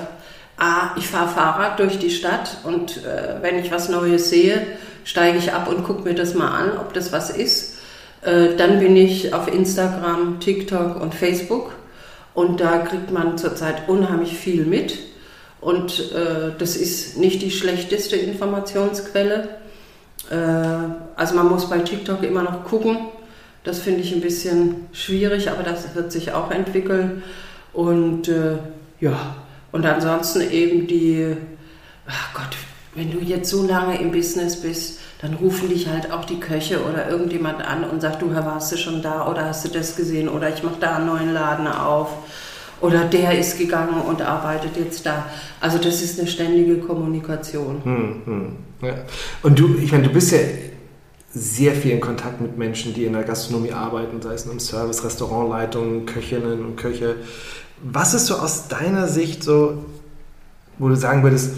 A, 0.59 0.95
ich 0.97 1.07
fahre 1.07 1.29
Fahrrad 1.29 1.79
durch 1.79 1.99
die 1.99 2.09
Stadt 2.09 2.57
und 2.63 3.03
äh, 3.05 3.35
wenn 3.41 3.59
ich 3.59 3.71
was 3.71 3.89
Neues 3.89 4.29
sehe, 4.29 4.61
steige 5.03 5.37
ich 5.37 5.53
ab 5.53 5.67
und 5.67 5.83
gucke 5.83 6.01
mir 6.01 6.15
das 6.15 6.33
mal 6.33 6.49
an, 6.49 6.77
ob 6.79 6.93
das 6.93 7.11
was 7.11 7.29
ist. 7.29 7.76
Äh, 8.21 8.55
dann 8.57 8.79
bin 8.79 8.95
ich 8.95 9.33
auf 9.33 9.51
Instagram, 9.51 10.39
TikTok 10.39 10.99
und 11.01 11.13
Facebook 11.13 11.73
und 12.33 12.59
da 12.59 12.79
kriegt 12.79 13.11
man 13.11 13.37
zurzeit 13.37 13.87
unheimlich 13.87 14.33
viel 14.33 14.65
mit. 14.65 14.97
Und 15.61 16.11
äh, 16.13 16.51
das 16.57 16.75
ist 16.75 17.17
nicht 17.17 17.41
die 17.41 17.51
schlechteste 17.51 18.15
Informationsquelle. 18.15 19.49
Äh, 20.29 20.35
also 21.15 21.35
man 21.35 21.47
muss 21.47 21.69
bei 21.69 21.79
TikTok 21.79 22.23
immer 22.23 22.43
noch 22.43 22.63
gucken. 22.65 22.97
Das 23.63 23.79
finde 23.79 24.01
ich 24.01 24.13
ein 24.13 24.21
bisschen 24.21 24.87
schwierig, 24.93 25.49
aber 25.49 25.63
das 25.63 25.93
wird 25.95 26.11
sich 26.11 26.31
auch 26.31 26.51
entwickeln. 26.51 27.23
Und 27.73 28.31
ja, 28.99 29.35
und 29.71 29.85
ansonsten 29.85 30.49
eben 30.49 30.87
die, 30.87 31.35
ach 32.07 32.33
Gott, 32.33 32.57
wenn 32.95 33.11
du 33.11 33.19
jetzt 33.19 33.49
so 33.49 33.67
lange 33.67 33.99
im 33.99 34.11
Business 34.11 34.61
bist, 34.61 34.99
dann 35.21 35.33
rufen 35.33 35.69
dich 35.69 35.87
halt 35.87 36.11
auch 36.11 36.25
die 36.25 36.39
Köche 36.39 36.83
oder 36.83 37.09
irgendjemand 37.09 37.61
an 37.65 37.83
und 37.83 38.01
sagt, 38.01 38.21
du, 38.21 38.33
warst 38.33 38.71
du 38.71 38.77
schon 38.77 39.01
da 39.01 39.27
oder 39.27 39.45
hast 39.45 39.65
du 39.65 39.69
das 39.69 39.95
gesehen 39.95 40.29
oder 40.29 40.53
ich 40.53 40.61
mache 40.61 40.77
da 40.79 40.97
einen 40.97 41.07
neuen 41.07 41.33
Laden 41.33 41.67
auf 41.67 42.09
oder 42.81 43.05
der 43.05 43.37
ist 43.39 43.57
gegangen 43.57 44.01
und 44.01 44.21
arbeitet 44.21 44.77
jetzt 44.77 45.05
da. 45.05 45.25
Also 45.59 45.79
das 45.79 46.01
ist 46.03 46.19
eine 46.19 46.27
ständige 46.27 46.77
Kommunikation. 46.77 47.81
Hm, 47.83 48.21
hm, 48.25 48.55
ja. 48.83 48.93
Und 49.41 49.57
du, 49.57 49.77
ich 49.81 49.91
meine, 49.91 50.03
du 50.03 50.13
bist 50.13 50.31
ja 50.31 50.39
sehr 51.31 51.73
viel 51.73 51.91
in 51.91 51.99
Kontakt 51.99 52.39
mit 52.39 52.57
Menschen, 52.57 52.93
die 52.93 53.05
in 53.05 53.13
der 53.13 53.23
Gastronomie 53.23 53.71
arbeiten, 53.71 54.21
sei 54.21 54.33
es 54.33 54.45
im 54.45 54.59
Service, 54.59 55.03
Restaurantleitungen, 55.03 56.05
Köchinnen 56.05 56.63
und 56.63 56.75
Köche. 56.77 57.15
Was 57.81 58.13
ist 58.13 58.27
so 58.27 58.35
aus 58.35 58.67
deiner 58.67 59.07
Sicht 59.07 59.43
so, 59.43 59.85
wo 60.77 60.89
du 60.89 60.95
sagen 60.95 61.23
würdest, 61.23 61.53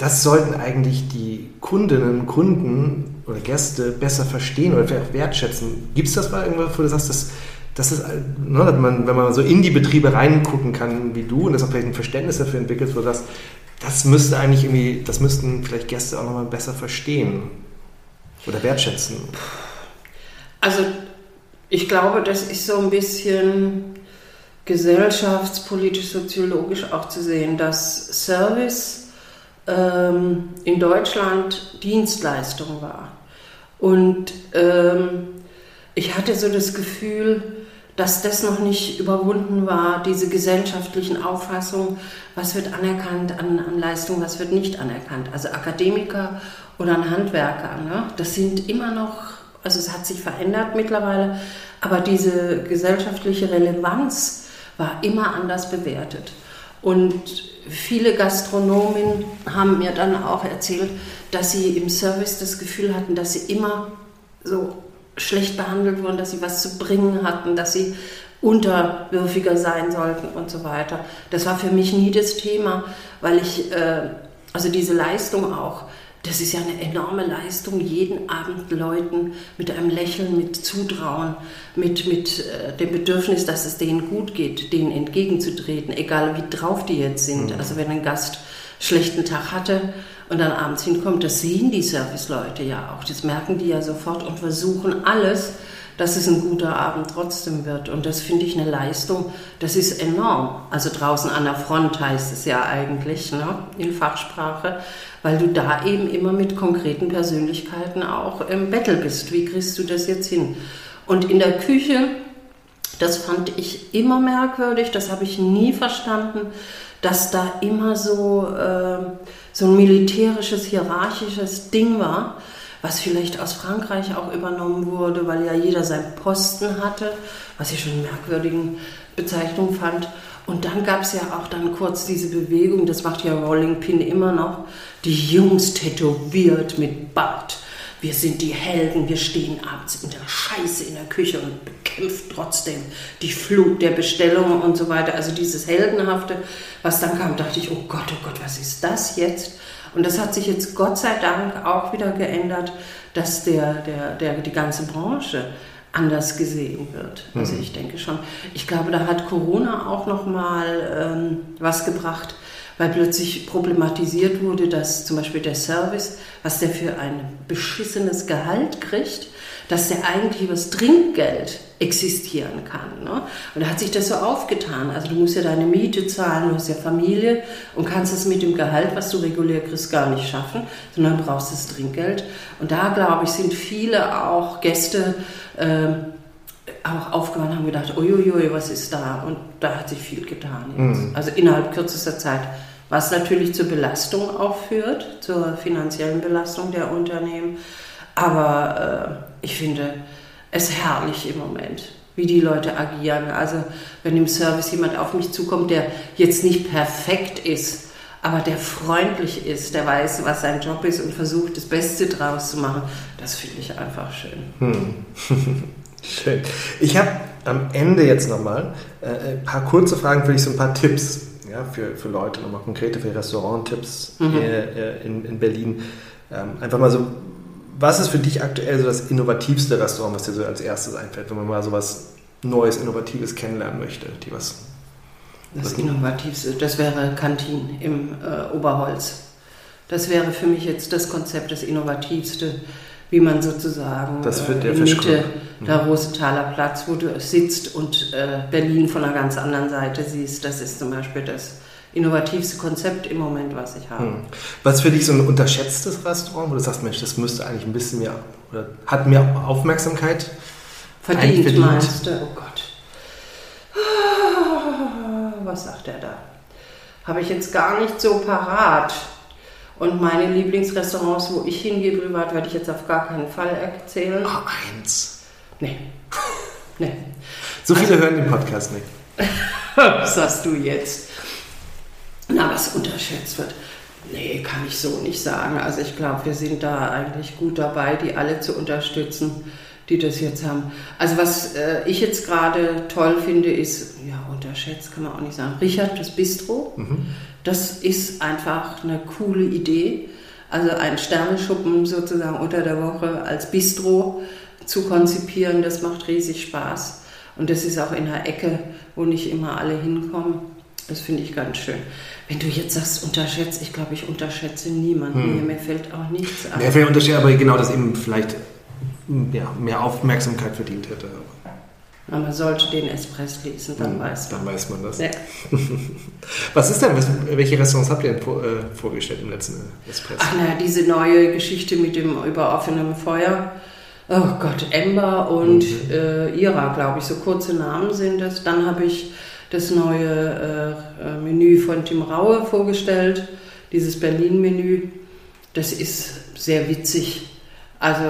das 0.00 0.22
sollten 0.22 0.54
eigentlich 0.54 1.08
die 1.08 1.50
Kundinnen 1.60 2.20
und 2.20 2.26
Kunden 2.26 3.22
oder 3.26 3.38
Gäste 3.38 3.92
besser 3.92 4.24
verstehen 4.24 4.72
oder 4.72 4.88
vielleicht 4.88 5.12
wertschätzen? 5.12 5.90
Gibt 5.94 6.08
es 6.08 6.14
das 6.14 6.30
mal 6.32 6.46
irgendwo, 6.46 6.62
wo 6.74 6.82
du 6.82 6.88
sagst, 6.88 7.10
dass, 7.10 7.30
dass 7.74 7.92
es, 7.92 8.02
ne, 8.42 8.64
dass 8.64 8.80
man, 8.80 9.06
wenn 9.06 9.14
man 9.14 9.34
so 9.34 9.42
in 9.42 9.60
die 9.60 9.68
Betriebe 9.68 10.14
reingucken 10.14 10.72
kann 10.72 11.14
wie 11.14 11.24
du 11.24 11.46
und 11.46 11.52
das 11.52 11.62
auch 11.62 11.68
vielleicht 11.68 11.88
ein 11.88 11.92
Verständnis 11.92 12.38
dafür 12.38 12.60
entwickelt, 12.60 12.92
wo 12.96 13.00
du 13.00 13.04
sagst, 13.04 13.24
das 13.80 14.06
müsste 14.06 14.38
eigentlich 14.38 14.64
irgendwie, 14.64 15.02
das 15.04 15.20
müssten 15.20 15.64
vielleicht 15.64 15.88
Gäste 15.88 16.18
auch 16.18 16.24
nochmal 16.24 16.46
besser 16.46 16.72
verstehen 16.72 17.42
oder 18.46 18.62
wertschätzen? 18.62 19.16
Also 20.62 20.82
ich 21.68 21.90
glaube, 21.90 22.22
das 22.22 22.44
ist 22.44 22.66
so 22.66 22.78
ein 22.78 22.88
bisschen 22.88 23.84
gesellschaftspolitisch, 24.64 26.08
soziologisch 26.08 26.90
auch 26.90 27.10
zu 27.10 27.22
sehen, 27.22 27.58
dass 27.58 28.06
Service 28.24 29.09
ähm, 29.70 30.50
in 30.64 30.80
Deutschland 30.80 31.82
Dienstleistung 31.82 32.82
war. 32.82 33.08
Und 33.78 34.32
ähm, 34.52 35.28
ich 35.94 36.16
hatte 36.16 36.34
so 36.34 36.48
das 36.48 36.74
Gefühl, 36.74 37.42
dass 37.96 38.22
das 38.22 38.42
noch 38.42 38.60
nicht 38.60 38.98
überwunden 38.98 39.66
war, 39.66 40.02
diese 40.02 40.28
gesellschaftlichen 40.28 41.22
Auffassungen, 41.22 41.98
was 42.34 42.54
wird 42.54 42.72
anerkannt 42.72 43.38
an, 43.38 43.58
an 43.58 43.78
Leistung, 43.78 44.22
was 44.22 44.38
wird 44.38 44.52
nicht 44.52 44.80
anerkannt. 44.80 45.28
Also 45.32 45.48
Akademiker 45.48 46.40
oder 46.78 46.94
ein 46.94 47.10
Handwerker, 47.10 47.76
ne? 47.84 48.04
das 48.16 48.34
sind 48.34 48.68
immer 48.70 48.90
noch, 48.90 49.34
also 49.62 49.78
es 49.78 49.92
hat 49.92 50.06
sich 50.06 50.20
verändert 50.20 50.74
mittlerweile, 50.74 51.38
aber 51.82 52.00
diese 52.00 52.62
gesellschaftliche 52.62 53.50
Relevanz 53.50 54.46
war 54.78 55.00
immer 55.02 55.34
anders 55.34 55.70
bewertet. 55.70 56.32
Und 56.82 57.44
viele 57.68 58.14
Gastronomen 58.14 59.24
haben 59.52 59.78
mir 59.78 59.92
dann 59.92 60.22
auch 60.22 60.44
erzählt, 60.44 60.90
dass 61.30 61.52
sie 61.52 61.76
im 61.76 61.88
Service 61.88 62.38
das 62.38 62.58
Gefühl 62.58 62.94
hatten, 62.94 63.14
dass 63.14 63.34
sie 63.34 63.52
immer 63.52 63.92
so 64.42 64.76
schlecht 65.16 65.56
behandelt 65.56 66.02
wurden, 66.02 66.16
dass 66.16 66.30
sie 66.30 66.42
was 66.42 66.62
zu 66.62 66.78
bringen 66.78 67.20
hatten, 67.22 67.56
dass 67.56 67.74
sie 67.74 67.94
unterwürfiger 68.40 69.56
sein 69.56 69.92
sollten 69.92 70.28
und 70.28 70.50
so 70.50 70.64
weiter. 70.64 71.04
Das 71.30 71.44
war 71.44 71.58
für 71.58 71.70
mich 71.70 71.92
nie 71.92 72.10
das 72.10 72.36
Thema, 72.36 72.84
weil 73.20 73.38
ich 73.38 73.70
äh, 73.70 74.08
also 74.52 74.68
diese 74.70 74.94
Leistung 74.94 75.52
auch 75.52 75.84
das 76.22 76.40
ist 76.40 76.52
ja 76.52 76.60
eine 76.60 76.80
enorme 76.82 77.26
Leistung, 77.26 77.80
jeden 77.80 78.28
Abend 78.28 78.70
Leuten 78.70 79.32
mit 79.56 79.70
einem 79.70 79.88
Lächeln, 79.88 80.36
mit 80.36 80.54
Zutrauen, 80.54 81.34
mit, 81.76 82.06
mit 82.06 82.44
äh, 82.46 82.76
dem 82.76 82.92
Bedürfnis, 82.92 83.46
dass 83.46 83.64
es 83.64 83.78
denen 83.78 84.10
gut 84.10 84.34
geht, 84.34 84.72
denen 84.72 84.92
entgegenzutreten, 84.92 85.96
egal 85.96 86.36
wie 86.36 86.54
drauf 86.54 86.84
die 86.84 86.98
jetzt 86.98 87.24
sind. 87.24 87.52
Mhm. 87.52 87.58
Also 87.58 87.76
wenn 87.76 87.88
ein 87.88 88.02
Gast 88.02 88.38
schlechten 88.78 89.24
Tag 89.24 89.52
hatte 89.52 89.94
und 90.28 90.38
dann 90.38 90.52
abends 90.52 90.84
hinkommt, 90.84 91.24
das 91.24 91.40
sehen 91.40 91.70
die 91.70 91.82
Serviceleute 91.82 92.62
ja 92.62 92.94
auch, 92.94 93.04
das 93.04 93.24
merken 93.24 93.58
die 93.58 93.68
ja 93.68 93.80
sofort 93.80 94.22
und 94.22 94.38
versuchen 94.38 95.04
alles, 95.04 95.54
dass 96.00 96.16
es 96.16 96.26
ein 96.26 96.40
guter 96.40 96.74
Abend 96.76 97.08
trotzdem 97.12 97.66
wird. 97.66 97.88
Und 97.88 98.06
das 98.06 98.20
finde 98.20 98.46
ich 98.46 98.58
eine 98.58 98.68
Leistung, 98.68 99.32
das 99.58 99.76
ist 99.76 100.02
enorm. 100.02 100.62
Also 100.70 100.88
draußen 100.90 101.30
an 101.30 101.44
der 101.44 101.54
Front 101.54 102.00
heißt 102.00 102.32
es 102.32 102.46
ja 102.46 102.64
eigentlich 102.64 103.32
ne, 103.32 103.46
in 103.76 103.92
Fachsprache 103.92 104.80
weil 105.22 105.38
du 105.38 105.48
da 105.48 105.84
eben 105.84 106.08
immer 106.10 106.32
mit 106.32 106.56
konkreten 106.56 107.08
Persönlichkeiten 107.08 108.02
auch 108.02 108.48
im 108.48 108.70
Battle 108.70 108.96
bist. 108.96 109.32
Wie 109.32 109.44
kriegst 109.44 109.78
du 109.78 109.82
das 109.82 110.06
jetzt 110.06 110.28
hin? 110.28 110.56
Und 111.06 111.30
in 111.30 111.38
der 111.38 111.58
Küche, 111.58 112.08
das 112.98 113.18
fand 113.18 113.58
ich 113.58 113.94
immer 113.94 114.20
merkwürdig, 114.20 114.90
das 114.90 115.10
habe 115.10 115.24
ich 115.24 115.38
nie 115.38 115.72
verstanden, 115.72 116.46
dass 117.02 117.30
da 117.30 117.54
immer 117.60 117.96
so, 117.96 118.48
äh, 118.56 118.98
so 119.52 119.66
ein 119.66 119.76
militärisches, 119.76 120.66
hierarchisches 120.66 121.70
Ding 121.70 121.98
war, 121.98 122.36
was 122.82 123.00
vielleicht 123.00 123.40
aus 123.40 123.52
Frankreich 123.52 124.14
auch 124.16 124.32
übernommen 124.32 124.86
wurde, 124.86 125.26
weil 125.26 125.44
ja 125.44 125.54
jeder 125.54 125.84
seinen 125.84 126.14
Posten 126.14 126.82
hatte, 126.82 127.12
was 127.58 127.72
ich 127.72 127.80
schon 127.80 127.92
eine 127.92 128.02
merkwürdige 128.02 128.56
Bezeichnung 129.16 129.74
fand. 129.74 130.08
Und 130.46 130.64
dann 130.64 130.84
gab 130.84 131.02
es 131.02 131.12
ja 131.12 131.20
auch 131.38 131.48
dann 131.48 131.74
kurz 131.74 132.06
diese 132.06 132.28
Bewegung, 132.28 132.86
das 132.86 133.02
macht 133.02 133.24
ja 133.24 133.34
Rolling 133.34 133.80
Pin 133.80 134.00
immer 134.00 134.32
noch, 134.32 134.64
die 135.04 135.14
Jungs 135.14 135.74
tätowiert 135.74 136.78
mit 136.78 137.14
Bart. 137.14 137.58
Wir 138.00 138.14
sind 138.14 138.40
die 138.40 138.54
Helden, 138.54 139.08
wir 139.08 139.18
stehen 139.18 139.60
abends 139.62 140.02
in 140.02 140.08
der 140.08 140.26
Scheiße 140.26 140.84
in 140.84 140.94
der 140.94 141.04
Küche 141.04 141.38
und 141.38 141.64
bekämpfen 141.66 142.30
trotzdem 142.34 142.80
die 143.20 143.30
Flut 143.30 143.82
der 143.82 143.90
Bestellungen 143.90 144.62
und 144.62 144.78
so 144.78 144.88
weiter. 144.88 145.14
Also 145.14 145.32
dieses 145.32 145.66
Heldenhafte, 145.66 146.36
was 146.82 147.00
dann 147.00 147.18
kam, 147.18 147.36
dachte 147.36 147.60
ich, 147.60 147.70
oh 147.70 147.84
Gott, 147.88 148.06
oh 148.10 148.24
Gott, 148.24 148.42
was 148.42 148.58
ist 148.58 148.82
das 148.82 149.16
jetzt? 149.16 149.52
Und 149.94 150.06
das 150.06 150.18
hat 150.18 150.34
sich 150.34 150.46
jetzt 150.46 150.74
Gott 150.74 150.98
sei 150.98 151.18
Dank 151.20 151.64
auch 151.66 151.92
wieder 151.92 152.12
geändert, 152.12 152.72
dass 153.14 153.44
der, 153.44 153.74
der, 153.74 154.14
der, 154.14 154.34
die 154.34 154.52
ganze 154.52 154.86
Branche 154.86 155.46
anders 155.92 156.36
gesehen 156.36 156.88
wird. 156.92 157.24
Also 157.34 157.54
mhm. 157.54 157.62
ich 157.62 157.72
denke 157.72 157.98
schon. 157.98 158.18
Ich 158.54 158.66
glaube, 158.66 158.92
da 158.92 159.06
hat 159.06 159.26
Corona 159.26 159.88
auch 159.88 160.06
noch 160.06 160.26
mal 160.26 160.66
ähm, 160.96 161.38
was 161.58 161.84
gebracht, 161.84 162.34
weil 162.78 162.90
plötzlich 162.90 163.46
problematisiert 163.46 164.42
wurde, 164.42 164.68
dass 164.68 165.04
zum 165.04 165.16
Beispiel 165.16 165.40
der 165.40 165.56
Service, 165.56 166.18
was 166.42 166.60
der 166.60 166.70
für 166.70 166.98
ein 166.98 167.20
beschissenes 167.48 168.26
Gehalt 168.26 168.80
kriegt, 168.80 169.29
dass 169.70 169.88
der 169.88 169.98
eigentlich 170.04 170.42
über 170.42 170.54
das 170.54 170.70
Trinkgeld 170.70 171.60
existieren 171.78 172.64
kann. 172.64 173.04
Ne? 173.04 173.22
Und 173.54 173.62
da 173.62 173.68
hat 173.68 173.78
sich 173.78 173.92
das 173.92 174.08
so 174.08 174.16
aufgetan. 174.16 174.90
Also 174.90 175.08
du 175.08 175.14
musst 175.14 175.36
ja 175.36 175.42
deine 175.42 175.64
Miete 175.64 176.08
zahlen, 176.08 176.48
du 176.48 176.56
hast 176.56 176.68
ja 176.68 176.74
Familie 176.74 177.44
und 177.76 177.86
kannst 177.86 178.12
es 178.12 178.26
mit 178.26 178.42
dem 178.42 178.56
Gehalt, 178.56 178.88
was 178.94 179.10
du 179.10 179.18
regulär 179.18 179.60
kriegst, 179.60 179.92
gar 179.92 180.10
nicht 180.10 180.28
schaffen, 180.28 180.62
sondern 180.94 181.18
brauchst 181.18 181.52
das 181.52 181.68
Trinkgeld. 181.68 182.24
Und 182.58 182.72
da, 182.72 182.88
glaube 182.88 183.24
ich, 183.24 183.30
sind 183.30 183.54
viele 183.54 184.24
auch 184.24 184.60
Gäste 184.60 185.14
äh, 185.56 185.86
auch 186.84 187.36
und 187.36 187.54
haben 187.54 187.66
gedacht, 187.66 187.96
uiuiui, 187.96 188.52
was 188.52 188.70
ist 188.70 188.92
da? 188.92 189.22
Und 189.24 189.36
da 189.60 189.76
hat 189.76 189.88
sich 189.88 189.98
viel 189.98 190.26
getan 190.26 190.64
jetzt. 190.70 191.00
Mhm. 191.00 191.12
Also 191.14 191.30
innerhalb 191.36 191.72
kürzester 191.72 192.18
Zeit. 192.18 192.40
Was 192.88 193.12
natürlich 193.12 193.54
zur 193.54 193.66
Belastung 193.66 194.36
auch 194.36 194.64
führt, 194.64 195.18
zur 195.20 195.56
finanziellen 195.56 196.20
Belastung 196.20 196.72
der 196.72 196.90
Unternehmen. 196.90 197.58
Aber 198.16 199.20
äh, 199.26 199.29
ich 199.42 199.56
finde 199.56 199.94
es 200.50 200.70
herrlich 200.70 201.28
im 201.28 201.38
Moment, 201.38 201.92
wie 202.16 202.26
die 202.26 202.40
Leute 202.40 202.76
agieren. 202.76 203.30
Also 203.30 203.64
wenn 204.02 204.16
im 204.16 204.26
Service 204.28 204.70
jemand 204.72 204.98
auf 204.98 205.14
mich 205.14 205.32
zukommt, 205.32 205.70
der 205.70 205.86
jetzt 206.16 206.44
nicht 206.44 206.70
perfekt 206.70 207.38
ist, 207.40 207.90
aber 208.22 208.40
der 208.40 208.56
freundlich 208.56 209.46
ist, 209.46 209.74
der 209.74 209.86
weiß, 209.86 210.24
was 210.24 210.42
sein 210.42 210.60
Job 210.60 210.84
ist 210.84 211.00
und 211.00 211.14
versucht, 211.14 211.56
das 211.56 211.64
Beste 211.64 212.06
draus 212.06 212.50
zu 212.50 212.58
machen, 212.58 212.82
das 213.18 213.34
finde 213.34 213.56
ich 213.60 213.78
einfach 213.78 214.12
schön. 214.12 214.42
Hm. 214.58 214.94
schön. 216.02 216.42
Ich 216.80 216.96
habe 216.98 217.08
am 217.46 217.68
Ende 217.72 218.06
jetzt 218.06 218.28
nochmal 218.28 218.74
äh, 219.00 219.32
ein 219.32 219.44
paar 219.44 219.64
kurze 219.64 219.96
Fragen, 219.96 220.24
vielleicht 220.24 220.44
so 220.44 220.50
ein 220.50 220.56
paar 220.56 220.74
Tipps 220.74 221.28
ja, 221.50 221.64
für, 221.64 221.96
für 221.96 222.08
Leute, 222.08 222.40
nochmal 222.40 222.60
konkrete 222.60 223.00
für 223.00 223.14
Restauranttipps 223.14 224.16
mhm. 224.18 224.32
hier, 224.32 225.00
in, 225.02 225.24
in 225.24 225.38
Berlin. 225.38 225.82
Ähm, 226.30 226.58
einfach 226.60 226.78
mal 226.78 226.90
so 226.90 227.06
was 227.78 228.00
ist 228.00 228.08
für 228.08 228.18
dich 228.18 228.42
aktuell 228.42 228.78
so 228.78 228.84
das 228.84 229.10
innovativste 229.10 229.80
Restaurant, 229.80 230.14
was 230.14 230.24
dir 230.24 230.32
so 230.32 230.44
als 230.44 230.60
erstes 230.60 230.94
einfällt, 230.94 231.30
wenn 231.30 231.36
man 231.36 231.46
mal 231.46 231.62
so 231.62 231.72
was 231.72 232.14
Neues, 232.42 232.78
Innovatives 232.78 233.34
kennenlernen 233.34 233.78
möchte? 233.78 234.06
Die 234.24 234.32
was, 234.32 234.56
das 235.54 235.72
Innovativste, 235.72 236.52
das 236.52 236.78
wäre 236.78 237.14
Kantin 237.16 237.78
im 237.80 238.14
äh, 238.22 238.56
Oberholz. 238.56 239.22
Das 239.88 240.08
wäre 240.08 240.30
für 240.30 240.46
mich 240.46 240.64
jetzt 240.64 240.92
das 240.92 241.08
Konzept, 241.08 241.50
das 241.50 241.64
Innovativste, 241.64 242.60
wie 243.10 243.18
man 243.18 243.42
sozusagen 243.42 244.22
das 244.22 244.46
wird 244.46 244.62
der 244.62 244.74
in 244.74 244.84
Mitte 244.84 245.24
mhm. 245.58 245.64
der 245.66 245.78
Rosenthaler 245.86 246.52
Platz, 246.54 246.84
wo 246.86 246.94
du 246.94 247.18
sitzt 247.18 247.74
und 247.74 248.12
äh, 248.12 248.42
Berlin 248.50 248.88
von 248.88 249.02
einer 249.02 249.12
ganz 249.12 249.36
anderen 249.36 249.68
Seite 249.68 250.04
siehst, 250.04 250.44
das 250.44 250.60
ist 250.60 250.78
zum 250.78 250.90
Beispiel 250.90 251.22
das 251.22 251.56
innovativste 251.92 252.56
Konzept 252.56 253.06
im 253.06 253.18
Moment, 253.18 253.54
was 253.56 253.76
ich 253.76 253.90
habe. 253.90 254.04
Hm. 254.04 254.22
Was 254.62 254.80
für 254.80 254.90
dich 254.90 255.04
so 255.04 255.12
ein 255.12 255.26
unterschätztes 255.26 256.04
Restaurant, 256.04 256.50
wo 256.50 256.54
du 256.54 256.60
sagst, 256.60 256.82
Mensch, 256.82 257.00
das 257.00 257.16
müsste 257.16 257.46
eigentlich 257.46 257.66
ein 257.66 257.72
bisschen 257.72 258.00
mehr 258.00 258.14
oder 258.52 258.68
hat 258.86 259.06
mehr 259.06 259.42
Aufmerksamkeit 259.46 260.30
verdient, 261.02 261.42
verdient. 261.42 261.66
meinst 261.66 262.06
du? 262.06 262.10
Oh 262.22 262.34
Gott. 262.34 262.64
Was 265.44 265.64
sagt 265.64 265.88
er 265.88 265.98
da? 265.98 266.18
Habe 267.04 267.22
ich 267.22 267.28
jetzt 267.28 267.52
gar 267.52 267.80
nicht 267.80 268.00
so 268.00 268.18
parat. 268.18 268.94
Und 269.78 270.00
meine 270.00 270.32
Lieblingsrestaurants, 270.32 271.32
wo 271.32 271.44
ich 271.46 271.62
hingehe 271.62 271.96
privat, 271.96 272.34
werde 272.34 272.46
ich 272.46 272.52
jetzt 272.52 272.68
auf 272.68 272.86
gar 272.86 273.08
keinen 273.08 273.26
Fall 273.26 273.48
erzählen. 273.48 274.24
Oh, 274.24 274.46
eins. 274.76 275.20
Nee. 275.58 275.78
nee. 276.78 276.92
So 277.64 277.74
viele 277.74 277.94
also, 277.94 278.04
hören 278.04 278.16
den 278.16 278.30
Podcast 278.30 278.72
nicht. 278.72 278.84
Was 279.76 280.14
sagst 280.14 280.44
du 280.44 280.54
jetzt? 280.54 281.09
Na, 282.34 282.50
was 282.50 282.74
unterschätzt 282.74 283.38
wird. 283.38 283.54
Nee, 284.12 284.42
kann 284.42 284.66
ich 284.66 284.78
so 284.78 285.00
nicht 285.00 285.20
sagen. 285.22 285.58
Also 285.58 285.80
ich 285.80 285.96
glaube, 285.96 286.24
wir 286.24 286.34
sind 286.34 286.62
da 286.62 286.90
eigentlich 286.90 287.36
gut 287.36 287.58
dabei, 287.58 287.96
die 287.96 288.14
alle 288.14 288.40
zu 288.40 288.54
unterstützen, 288.54 289.44
die 289.88 289.98
das 289.98 290.20
jetzt 290.20 290.44
haben. 290.44 290.70
Also 290.98 291.16
was 291.16 291.54
äh, 291.54 291.82
ich 291.86 292.00
jetzt 292.00 292.26
gerade 292.26 292.84
toll 292.88 293.20
finde, 293.20 293.52
ist, 293.52 293.96
ja, 294.08 294.32
unterschätzt 294.32 294.92
kann 294.92 295.04
man 295.04 295.12
auch 295.12 295.20
nicht 295.20 295.34
sagen, 295.34 295.54
Richard, 295.60 295.98
das 295.98 296.10
Bistro. 296.10 296.72
Mhm. 296.76 297.06
Das 297.44 297.78
ist 297.78 298.22
einfach 298.22 298.84
eine 298.84 299.00
coole 299.18 299.44
Idee. 299.44 300.08
Also 300.48 300.70
ein 300.70 300.98
Sternenschuppen 300.98 301.86
sozusagen 301.86 302.38
unter 302.38 302.62
der 302.62 302.82
Woche 302.82 303.22
als 303.22 303.50
Bistro 303.50 304.22
zu 304.64 304.88
konzipieren, 304.88 305.62
das 305.62 305.82
macht 305.82 306.08
riesig 306.08 306.42
Spaß. 306.42 307.02
Und 307.36 307.50
das 307.50 307.64
ist 307.64 307.78
auch 307.78 307.92
in 307.92 308.06
einer 308.06 308.26
Ecke, 308.26 308.58
wo 308.94 309.04
nicht 309.04 309.30
immer 309.30 309.58
alle 309.58 309.80
hinkommen. 309.80 310.40
Das 310.90 311.00
finde 311.00 311.22
ich 311.22 311.34
ganz 311.34 311.56
schön. 311.56 311.78
Wenn 312.28 312.40
du 312.40 312.46
jetzt 312.46 312.74
sagst, 312.74 313.04
unterschätzt, 313.04 313.62
ich 313.62 313.72
glaube, 313.72 313.94
ich 313.94 314.08
unterschätze 314.08 314.70
niemanden. 314.70 315.22
Hm. 315.22 315.46
Mir, 315.46 315.56
fällt 315.56 315.94
auch 315.94 316.10
nichts 316.10 316.50
an. 316.50 316.60
Ja, 316.60 316.70
vielleicht 316.70 317.12
aber 317.12 317.32
genau, 317.32 317.56
dass 317.56 317.70
eben 317.70 317.94
vielleicht 317.94 318.34
ja, 319.32 319.54
mehr 319.58 319.82
Aufmerksamkeit 319.82 320.54
verdient 320.56 320.90
hätte. 320.90 321.06
Aber 322.10 322.20
man 322.22 322.32
sollte 322.32 322.68
den 322.70 322.88
Espresso 322.88 323.48
lesen, 323.48 323.76
dann 323.78 323.92
hm, 323.92 324.00
weiß 324.00 324.32
man. 324.32 324.44
Dann 324.44 324.54
weiß 324.54 324.70
man 324.70 324.82
das. 324.82 324.98
Ja. 324.98 325.10
was 326.54 326.70
ist 326.70 326.82
denn, 326.82 326.90
welche 327.36 327.56
Restaurants 327.56 327.88
habt 327.88 328.02
ihr 328.02 328.14
denn 328.14 328.22
äh, 328.22 328.74
vorgestellt 328.74 329.20
im 329.22 329.30
letzten 329.30 329.60
Espresso? 329.88 330.18
Ach 330.18 330.34
na, 330.36 330.56
diese 330.60 330.88
neue 330.88 331.32
Geschichte 331.32 331.76
mit 331.76 331.94
dem 331.94 332.24
über 332.24 332.52
offenem 332.52 332.96
Feuer. 332.96 333.52
Oh 334.08 334.40
Gott, 334.40 334.66
Ember 334.70 335.30
und 335.30 335.62
mhm. 335.62 335.90
äh, 335.92 336.34
Ira, 336.34 336.74
glaube 336.74 336.98
ich, 336.98 337.04
so 337.04 337.14
kurze 337.16 337.54
Namen 337.54 337.94
sind 337.94 338.20
das. 338.20 338.42
Dann 338.42 338.66
habe 338.66 338.84
ich 338.84 339.12
das 339.50 339.70
neue 339.70 340.76
äh, 341.00 341.08
äh, 341.08 341.16
Menü 341.20 341.58
von 341.58 341.84
Tim 341.84 342.02
Raue 342.02 342.46
vorgestellt, 342.46 343.28
dieses 343.72 343.98
Berlin-Menü. 343.98 344.88
Das 345.52 345.72
ist 345.72 346.38
sehr 346.38 346.68
witzig. 346.68 347.28
Also 347.80 348.04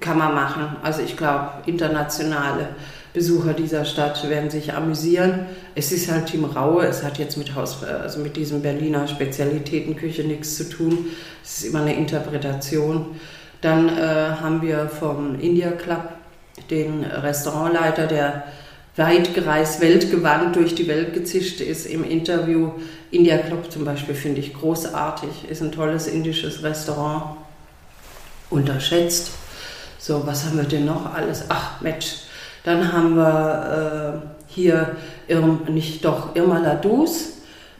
kann 0.00 0.18
man 0.18 0.34
machen. 0.34 0.76
Also 0.82 1.02
ich 1.02 1.16
glaube, 1.16 1.50
internationale 1.66 2.68
Besucher 3.12 3.52
dieser 3.52 3.84
Stadt 3.84 4.28
werden 4.30 4.50
sich 4.50 4.72
amüsieren. 4.72 5.46
Es 5.74 5.92
ist 5.92 6.10
halt 6.10 6.26
Tim 6.26 6.44
Raue, 6.44 6.86
es 6.86 7.02
hat 7.02 7.18
jetzt 7.18 7.36
mit, 7.36 7.54
Haus, 7.54 7.82
also 7.82 8.20
mit 8.20 8.36
diesem 8.36 8.62
Berliner 8.62 9.06
Spezialitätenküche 9.08 10.22
nichts 10.22 10.56
zu 10.56 10.68
tun. 10.68 11.06
Es 11.42 11.58
ist 11.58 11.64
immer 11.64 11.80
eine 11.80 11.94
Interpretation. 11.96 13.16
Dann 13.60 13.88
äh, 13.88 14.36
haben 14.40 14.62
wir 14.62 14.88
vom 14.88 15.38
India 15.38 15.72
Club 15.72 16.08
den 16.70 17.04
Restaurantleiter, 17.04 18.06
der 18.06 18.44
weit 18.96 19.34
gereist, 19.34 19.80
weltgewandt 19.80 20.56
durch 20.56 20.74
die 20.74 20.88
Welt 20.88 21.14
gezischt 21.14 21.60
ist 21.60 21.86
im 21.86 22.04
Interview. 22.04 22.72
India 23.10 23.38
Club 23.38 23.70
zum 23.70 23.84
Beispiel 23.84 24.14
finde 24.14 24.40
ich 24.40 24.54
großartig, 24.54 25.48
ist 25.48 25.62
ein 25.62 25.72
tolles 25.72 26.06
indisches 26.06 26.62
Restaurant, 26.62 27.36
unterschätzt. 28.50 29.30
So, 29.98 30.26
was 30.26 30.44
haben 30.44 30.56
wir 30.56 30.64
denn 30.64 30.86
noch 30.86 31.14
alles? 31.14 31.44
Ach, 31.48 31.80
Mensch, 31.80 32.22
dann 32.64 32.92
haben 32.92 33.16
wir 33.16 34.22
äh, 34.22 34.26
hier 34.46 34.96
Irm, 35.28 35.62
nicht 35.68 36.04
doch 36.04 36.34
Irma 36.34 36.58
Ladus. 36.58 37.34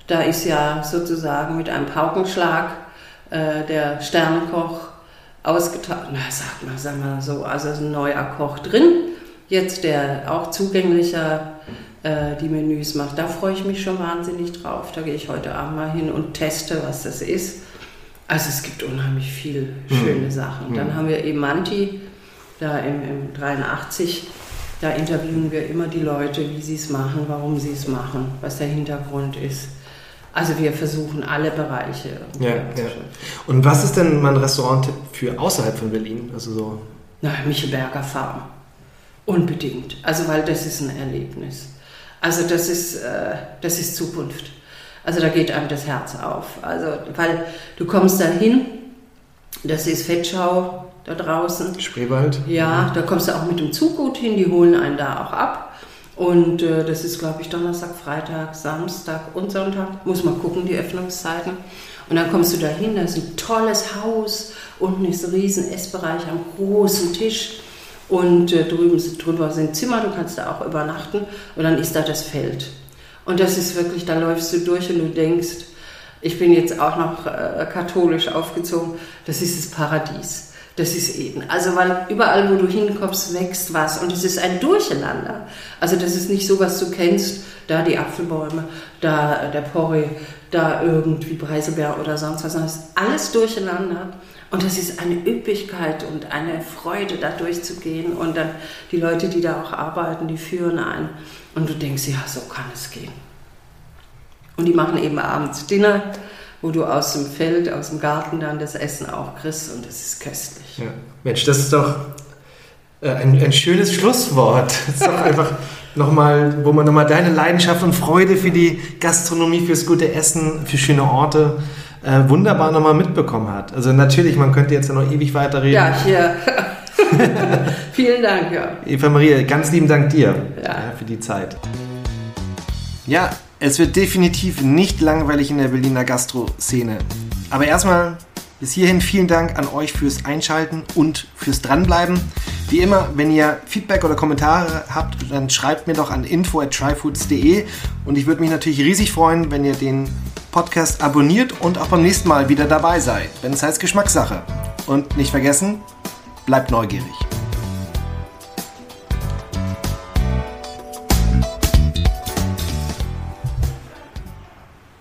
Da 0.07 0.23
ist 0.23 0.45
ja 0.45 0.83
sozusagen 0.83 1.57
mit 1.57 1.69
einem 1.69 1.87
Paukenschlag 1.87 2.71
äh, 3.31 3.65
der 3.67 4.01
Sternekoch 4.01 4.81
ausgetauscht. 5.43 6.09
Na, 6.13 6.21
sag 6.31 6.63
mal, 6.67 6.77
sag 6.77 6.99
mal 6.99 7.21
so, 7.21 7.45
also 7.45 7.69
ist 7.69 7.79
ein 7.79 7.93
neuer 7.93 8.23
Koch 8.37 8.59
drin 8.59 9.10
jetzt, 9.51 9.85
der 9.85 10.33
auch 10.33 10.51
zugänglicher 10.51 11.61
äh, 12.03 12.37
die 12.41 12.49
Menüs 12.49 12.95
macht. 12.95 13.19
Da 13.19 13.27
freue 13.27 13.53
ich 13.53 13.65
mich 13.65 13.83
schon 13.83 13.99
wahnsinnig 13.99 14.53
drauf. 14.53 14.93
Da 14.95 15.03
gehe 15.03 15.15
ich 15.15 15.29
heute 15.29 15.55
Abend 15.55 15.77
mal 15.77 15.93
hin 15.93 16.11
und 16.11 16.33
teste, 16.33 16.83
was 16.87 17.03
das 17.03 17.21
ist. 17.21 17.59
Also 18.27 18.49
es 18.49 18.63
gibt 18.63 18.83
unheimlich 18.83 19.31
viele 19.31 19.69
schöne 19.89 20.27
mhm. 20.27 20.31
Sachen. 20.31 20.75
Dann 20.75 20.89
mhm. 20.89 20.95
haben 20.95 21.09
wir 21.09 21.25
Emanti, 21.25 22.01
da 22.59 22.79
im, 22.79 23.03
im 23.03 23.35
83. 23.35 24.29
Da 24.81 24.93
interviewen 24.93 25.51
wir 25.53 25.69
immer 25.69 25.89
die 25.89 26.01
Leute, 26.01 26.49
wie 26.49 26.63
sie 26.63 26.77
es 26.77 26.89
machen, 26.89 27.27
warum 27.29 27.59
sie 27.59 27.73
es 27.73 27.87
machen, 27.87 28.29
was 28.41 28.59
der 28.59 28.69
Hintergrund 28.69 29.37
ist. 29.37 29.69
Also 30.33 30.57
wir 30.59 30.73
versuchen 30.73 31.25
alle 31.25 31.51
Bereiche. 31.51 32.21
Ja, 32.39 32.51
ja. 32.51 32.63
Und 33.47 33.65
was 33.65 33.85
ist 33.85 33.97
denn 33.97 34.23
mein 34.23 34.37
Restaurant 34.37 34.89
für 35.13 35.39
außerhalb 35.39 35.77
von 35.77 35.91
Berlin? 35.91 36.31
Also 36.33 36.53
so. 36.53 36.79
Na, 37.21 37.31
Michelberger 37.47 38.03
Farm. 38.03 38.43
Unbedingt. 39.31 39.97
Also, 40.03 40.27
weil 40.27 40.43
das 40.43 40.67
ist 40.67 40.81
ein 40.81 40.97
Erlebnis. 40.97 41.69
Also 42.21 42.47
das 42.47 42.69
ist, 42.69 42.97
äh, 42.97 43.37
das 43.61 43.79
ist 43.79 43.97
Zukunft. 43.97 44.47
Also 45.05 45.21
da 45.21 45.29
geht 45.29 45.51
einem 45.51 45.69
das 45.69 45.87
Herz 45.87 46.17
auf. 46.17 46.59
Also, 46.63 46.87
weil 47.17 47.47
du 47.77 47.87
kommst 47.87 48.21
da 48.21 48.27
hin, 48.27 48.67
das 49.63 49.87
ist 49.87 50.07
Fettschau 50.07 50.87
da 51.05 51.15
draußen. 51.15 51.81
Spreewald? 51.81 52.41
Ja, 52.47 52.91
da 52.95 53.03
kommst 53.03 53.29
du 53.29 53.33
auch 53.35 53.47
mit 53.47 53.61
dem 53.61 53.73
Zug 53.73 53.97
gut 53.97 54.19
hin, 54.19 54.37
die 54.37 54.47
holen 54.47 54.75
einen 54.75 54.97
da 54.97 55.25
auch 55.25 55.33
ab. 55.33 55.75
Und 56.17 56.63
äh, 56.63 56.85
das 56.85 57.05
ist, 57.05 57.19
glaube 57.19 57.41
ich, 57.41 57.49
Donnerstag, 57.49 57.95
Freitag, 57.95 58.55
Samstag 58.55 59.35
und 59.35 59.53
Sonntag. 59.53 60.05
Muss 60.05 60.25
man 60.25 60.39
gucken, 60.41 60.67
die 60.67 60.77
Öffnungszeiten. 60.77 61.53
Und 62.11 62.17
dann 62.17 62.31
kommst 62.31 62.53
du 62.53 62.59
da 62.59 62.67
hin, 62.67 62.97
da 62.97 63.03
ist 63.03 63.17
ein 63.17 63.37
tolles 63.37 63.95
Haus, 63.95 64.53
unten 64.81 65.05
ist 65.05 65.25
ein 65.25 65.31
riesen 65.31 65.73
Essbereich 65.73 66.23
am 66.29 66.45
großen 66.57 67.13
Tisch. 67.13 67.61
Und 68.11 68.53
äh, 68.53 68.65
drüben 68.65 69.01
drüber 69.19 69.51
sind 69.51 69.77
Zimmer, 69.77 70.01
du 70.01 70.11
kannst 70.11 70.37
da 70.37 70.51
auch 70.51 70.67
übernachten. 70.67 71.21
Und 71.57 71.65
dann 71.65 71.79
ist 71.79 71.95
da 71.95 72.03
das 72.03 72.23
Feld. 72.23 72.67
Und 73.25 73.41
das 73.41 73.57
ist 73.57 73.77
wirklich, 73.77 74.05
da 74.05 74.19
läufst 74.19 74.53
du 74.53 74.59
durch 74.59 74.91
und 74.91 74.99
du 74.99 75.09
denkst, 75.09 75.67
ich 76.21 76.39
bin 76.39 76.53
jetzt 76.53 76.79
auch 76.79 76.97
noch 76.97 77.27
äh, 77.27 77.67
katholisch 77.73 78.29
aufgezogen, 78.29 78.95
das 79.25 79.41
ist 79.41 79.59
das 79.59 79.71
Paradies. 79.71 80.49
Das 80.77 80.95
ist 80.95 81.19
Eden. 81.19 81.45
Also, 81.49 81.75
weil 81.77 82.07
überall, 82.09 82.51
wo 82.51 82.57
du 82.57 82.67
hinkommst, 82.67 83.35
wächst 83.35 83.75
was. 83.75 83.99
Und 83.99 84.13
es 84.13 84.25
ist 84.25 84.39
ein 84.39 84.61
Durcheinander. 84.61 85.47
Also, 85.79 85.97
das 85.97 86.15
ist 86.15 86.31
nicht 86.31 86.47
so, 86.47 86.59
was 86.61 86.79
du 86.79 86.91
kennst, 86.91 87.43
da 87.67 87.83
die 87.83 87.99
Apfelbäume, 87.99 88.65
da 89.01 89.51
der 89.53 89.61
Porree, 89.61 90.05
da 90.51 90.83
irgendwie 90.83 91.35
Preiselbeer 91.35 91.97
oder 92.01 92.17
sonst 92.17 92.45
was. 92.45 92.55
Das 92.55 92.77
ist 92.77 92.83
alles 92.95 93.33
durcheinander. 93.33 94.11
Und 94.51 94.65
das 94.65 94.79
ist 94.79 95.01
eine 95.01 95.15
Üppigkeit 95.15 96.05
und 96.05 96.33
eine 96.33 96.61
Freude, 96.61 97.17
da 97.17 97.31
durchzugehen. 97.31 98.15
Und 98.15 98.37
dann 98.37 98.51
die 98.91 98.97
Leute, 98.97 99.29
die 99.29 99.41
da 99.41 99.63
auch 99.63 99.73
arbeiten, 99.73 100.27
die 100.27 100.37
führen 100.37 100.79
ein. 100.79 101.09
Und 101.55 101.69
du 101.69 101.75
denkst, 101.75 102.09
ja, 102.09 102.25
so 102.27 102.41
kann 102.41 102.65
es 102.75 102.91
gehen. 102.91 103.13
Und 104.57 104.67
die 104.67 104.75
machen 104.75 105.03
eben 105.03 105.19
abends 105.19 105.67
Dinner, 105.67 106.03
wo 106.63 106.71
du 106.71 106.85
aus 106.85 107.15
dem 107.15 107.27
Feld, 107.27 107.73
aus 107.73 107.91
dem 107.91 108.01
Garten 108.01 108.41
dann 108.41 108.59
das 108.59 108.75
Essen 108.75 109.09
auch 109.09 109.37
kriegst 109.37 109.73
und 109.73 109.87
das 109.87 110.01
ist 110.01 110.21
köstlich. 110.21 110.79
Ja. 110.79 110.87
Mensch, 111.25 111.45
das 111.45 111.59
ist 111.59 111.73
doch 111.73 111.95
äh, 113.01 113.09
ein, 113.09 113.43
ein 113.43 113.53
schönes 113.53 113.95
Schlusswort. 113.95 114.71
Das 114.87 114.97
ist 114.97 115.07
doch 115.07 115.19
einfach 115.23 115.53
nochmal, 115.95 116.63
wo 116.65 116.73
man 116.73 116.85
nochmal 116.85 117.07
deine 117.07 117.33
Leidenschaft 117.33 117.83
und 117.83 117.95
Freude 117.95 118.37
für 118.37 118.51
die 118.51 118.81
Gastronomie, 119.01 119.65
fürs 119.65 119.87
gute 119.87 120.13
Essen, 120.13 120.67
für 120.67 120.77
schöne 120.77 121.05
Orte 121.05 121.63
äh, 122.03 122.29
wunderbar 122.29 122.73
nochmal 122.73 122.95
mitbekommen 122.95 123.53
hat. 123.53 123.75
Also 123.75 123.93
natürlich, 123.93 124.37
man 124.37 124.53
könnte 124.53 124.75
jetzt 124.75 124.89
ja 124.89 124.95
noch 124.95 125.11
ewig 125.11 125.35
weiterreden. 125.35 125.75
Ja, 125.75 125.95
hier. 126.05 126.37
Vielen 127.93 128.23
Dank, 128.23 128.53
ja. 128.53 128.69
Eva 128.87 129.09
Maria, 129.09 129.43
ganz 129.43 129.73
lieben 129.73 129.89
Dank 129.89 130.11
dir 130.11 130.35
ja. 130.57 130.63
Ja, 130.63 130.93
für 130.97 131.05
die 131.05 131.19
Zeit. 131.19 131.57
Ja, 133.07 133.31
es 133.59 133.79
wird 133.79 133.97
definitiv 133.97 134.63
nicht 134.63 135.01
langweilig 135.01 135.51
in 135.51 135.59
der 135.59 135.69
Berliner 135.69 136.05
Gastro-Szene. 136.05 136.99
Aber 137.51 137.67
erstmal 137.67 138.17
bis 138.61 138.73
hierhin 138.73 139.01
vielen 139.01 139.27
Dank 139.27 139.59
an 139.59 139.67
euch 139.69 139.93
fürs 139.93 140.25
Einschalten 140.25 140.83
und 140.95 141.27
fürs 141.35 141.63
Dranbleiben. 141.63 142.21
Wie 142.69 142.81
immer, 142.81 143.09
wenn 143.15 143.31
ihr 143.31 143.59
Feedback 143.67 144.05
oder 144.05 144.15
Kommentare 144.15 144.85
habt, 144.95 145.17
dann 145.31 145.51
schreibt 145.51 145.87
mir 145.87 145.95
doch 145.95 146.11
an 146.11 146.25
info 146.25 146.61
at 146.61 146.71
tryfoods.de 146.71 147.65
und 148.05 148.17
ich 148.17 148.27
würde 148.27 148.41
mich 148.41 148.51
natürlich 148.51 148.81
riesig 148.81 149.13
freuen, 149.13 149.51
wenn 149.51 149.65
ihr 149.65 149.75
den 149.75 150.09
Podcast 150.51 151.03
abonniert 151.03 151.61
und 151.61 151.79
auch 151.79 151.87
beim 151.87 152.03
nächsten 152.03 152.29
Mal 152.29 152.49
wieder 152.49 152.67
dabei 152.67 153.01
seid, 153.01 153.31
wenn 153.43 153.53
es 153.53 153.63
heißt 153.63 153.81
Geschmackssache. 153.81 154.43
Und 154.87 155.17
nicht 155.17 155.31
vergessen, 155.31 155.81
bleibt 156.47 156.71
neugierig. 156.71 157.30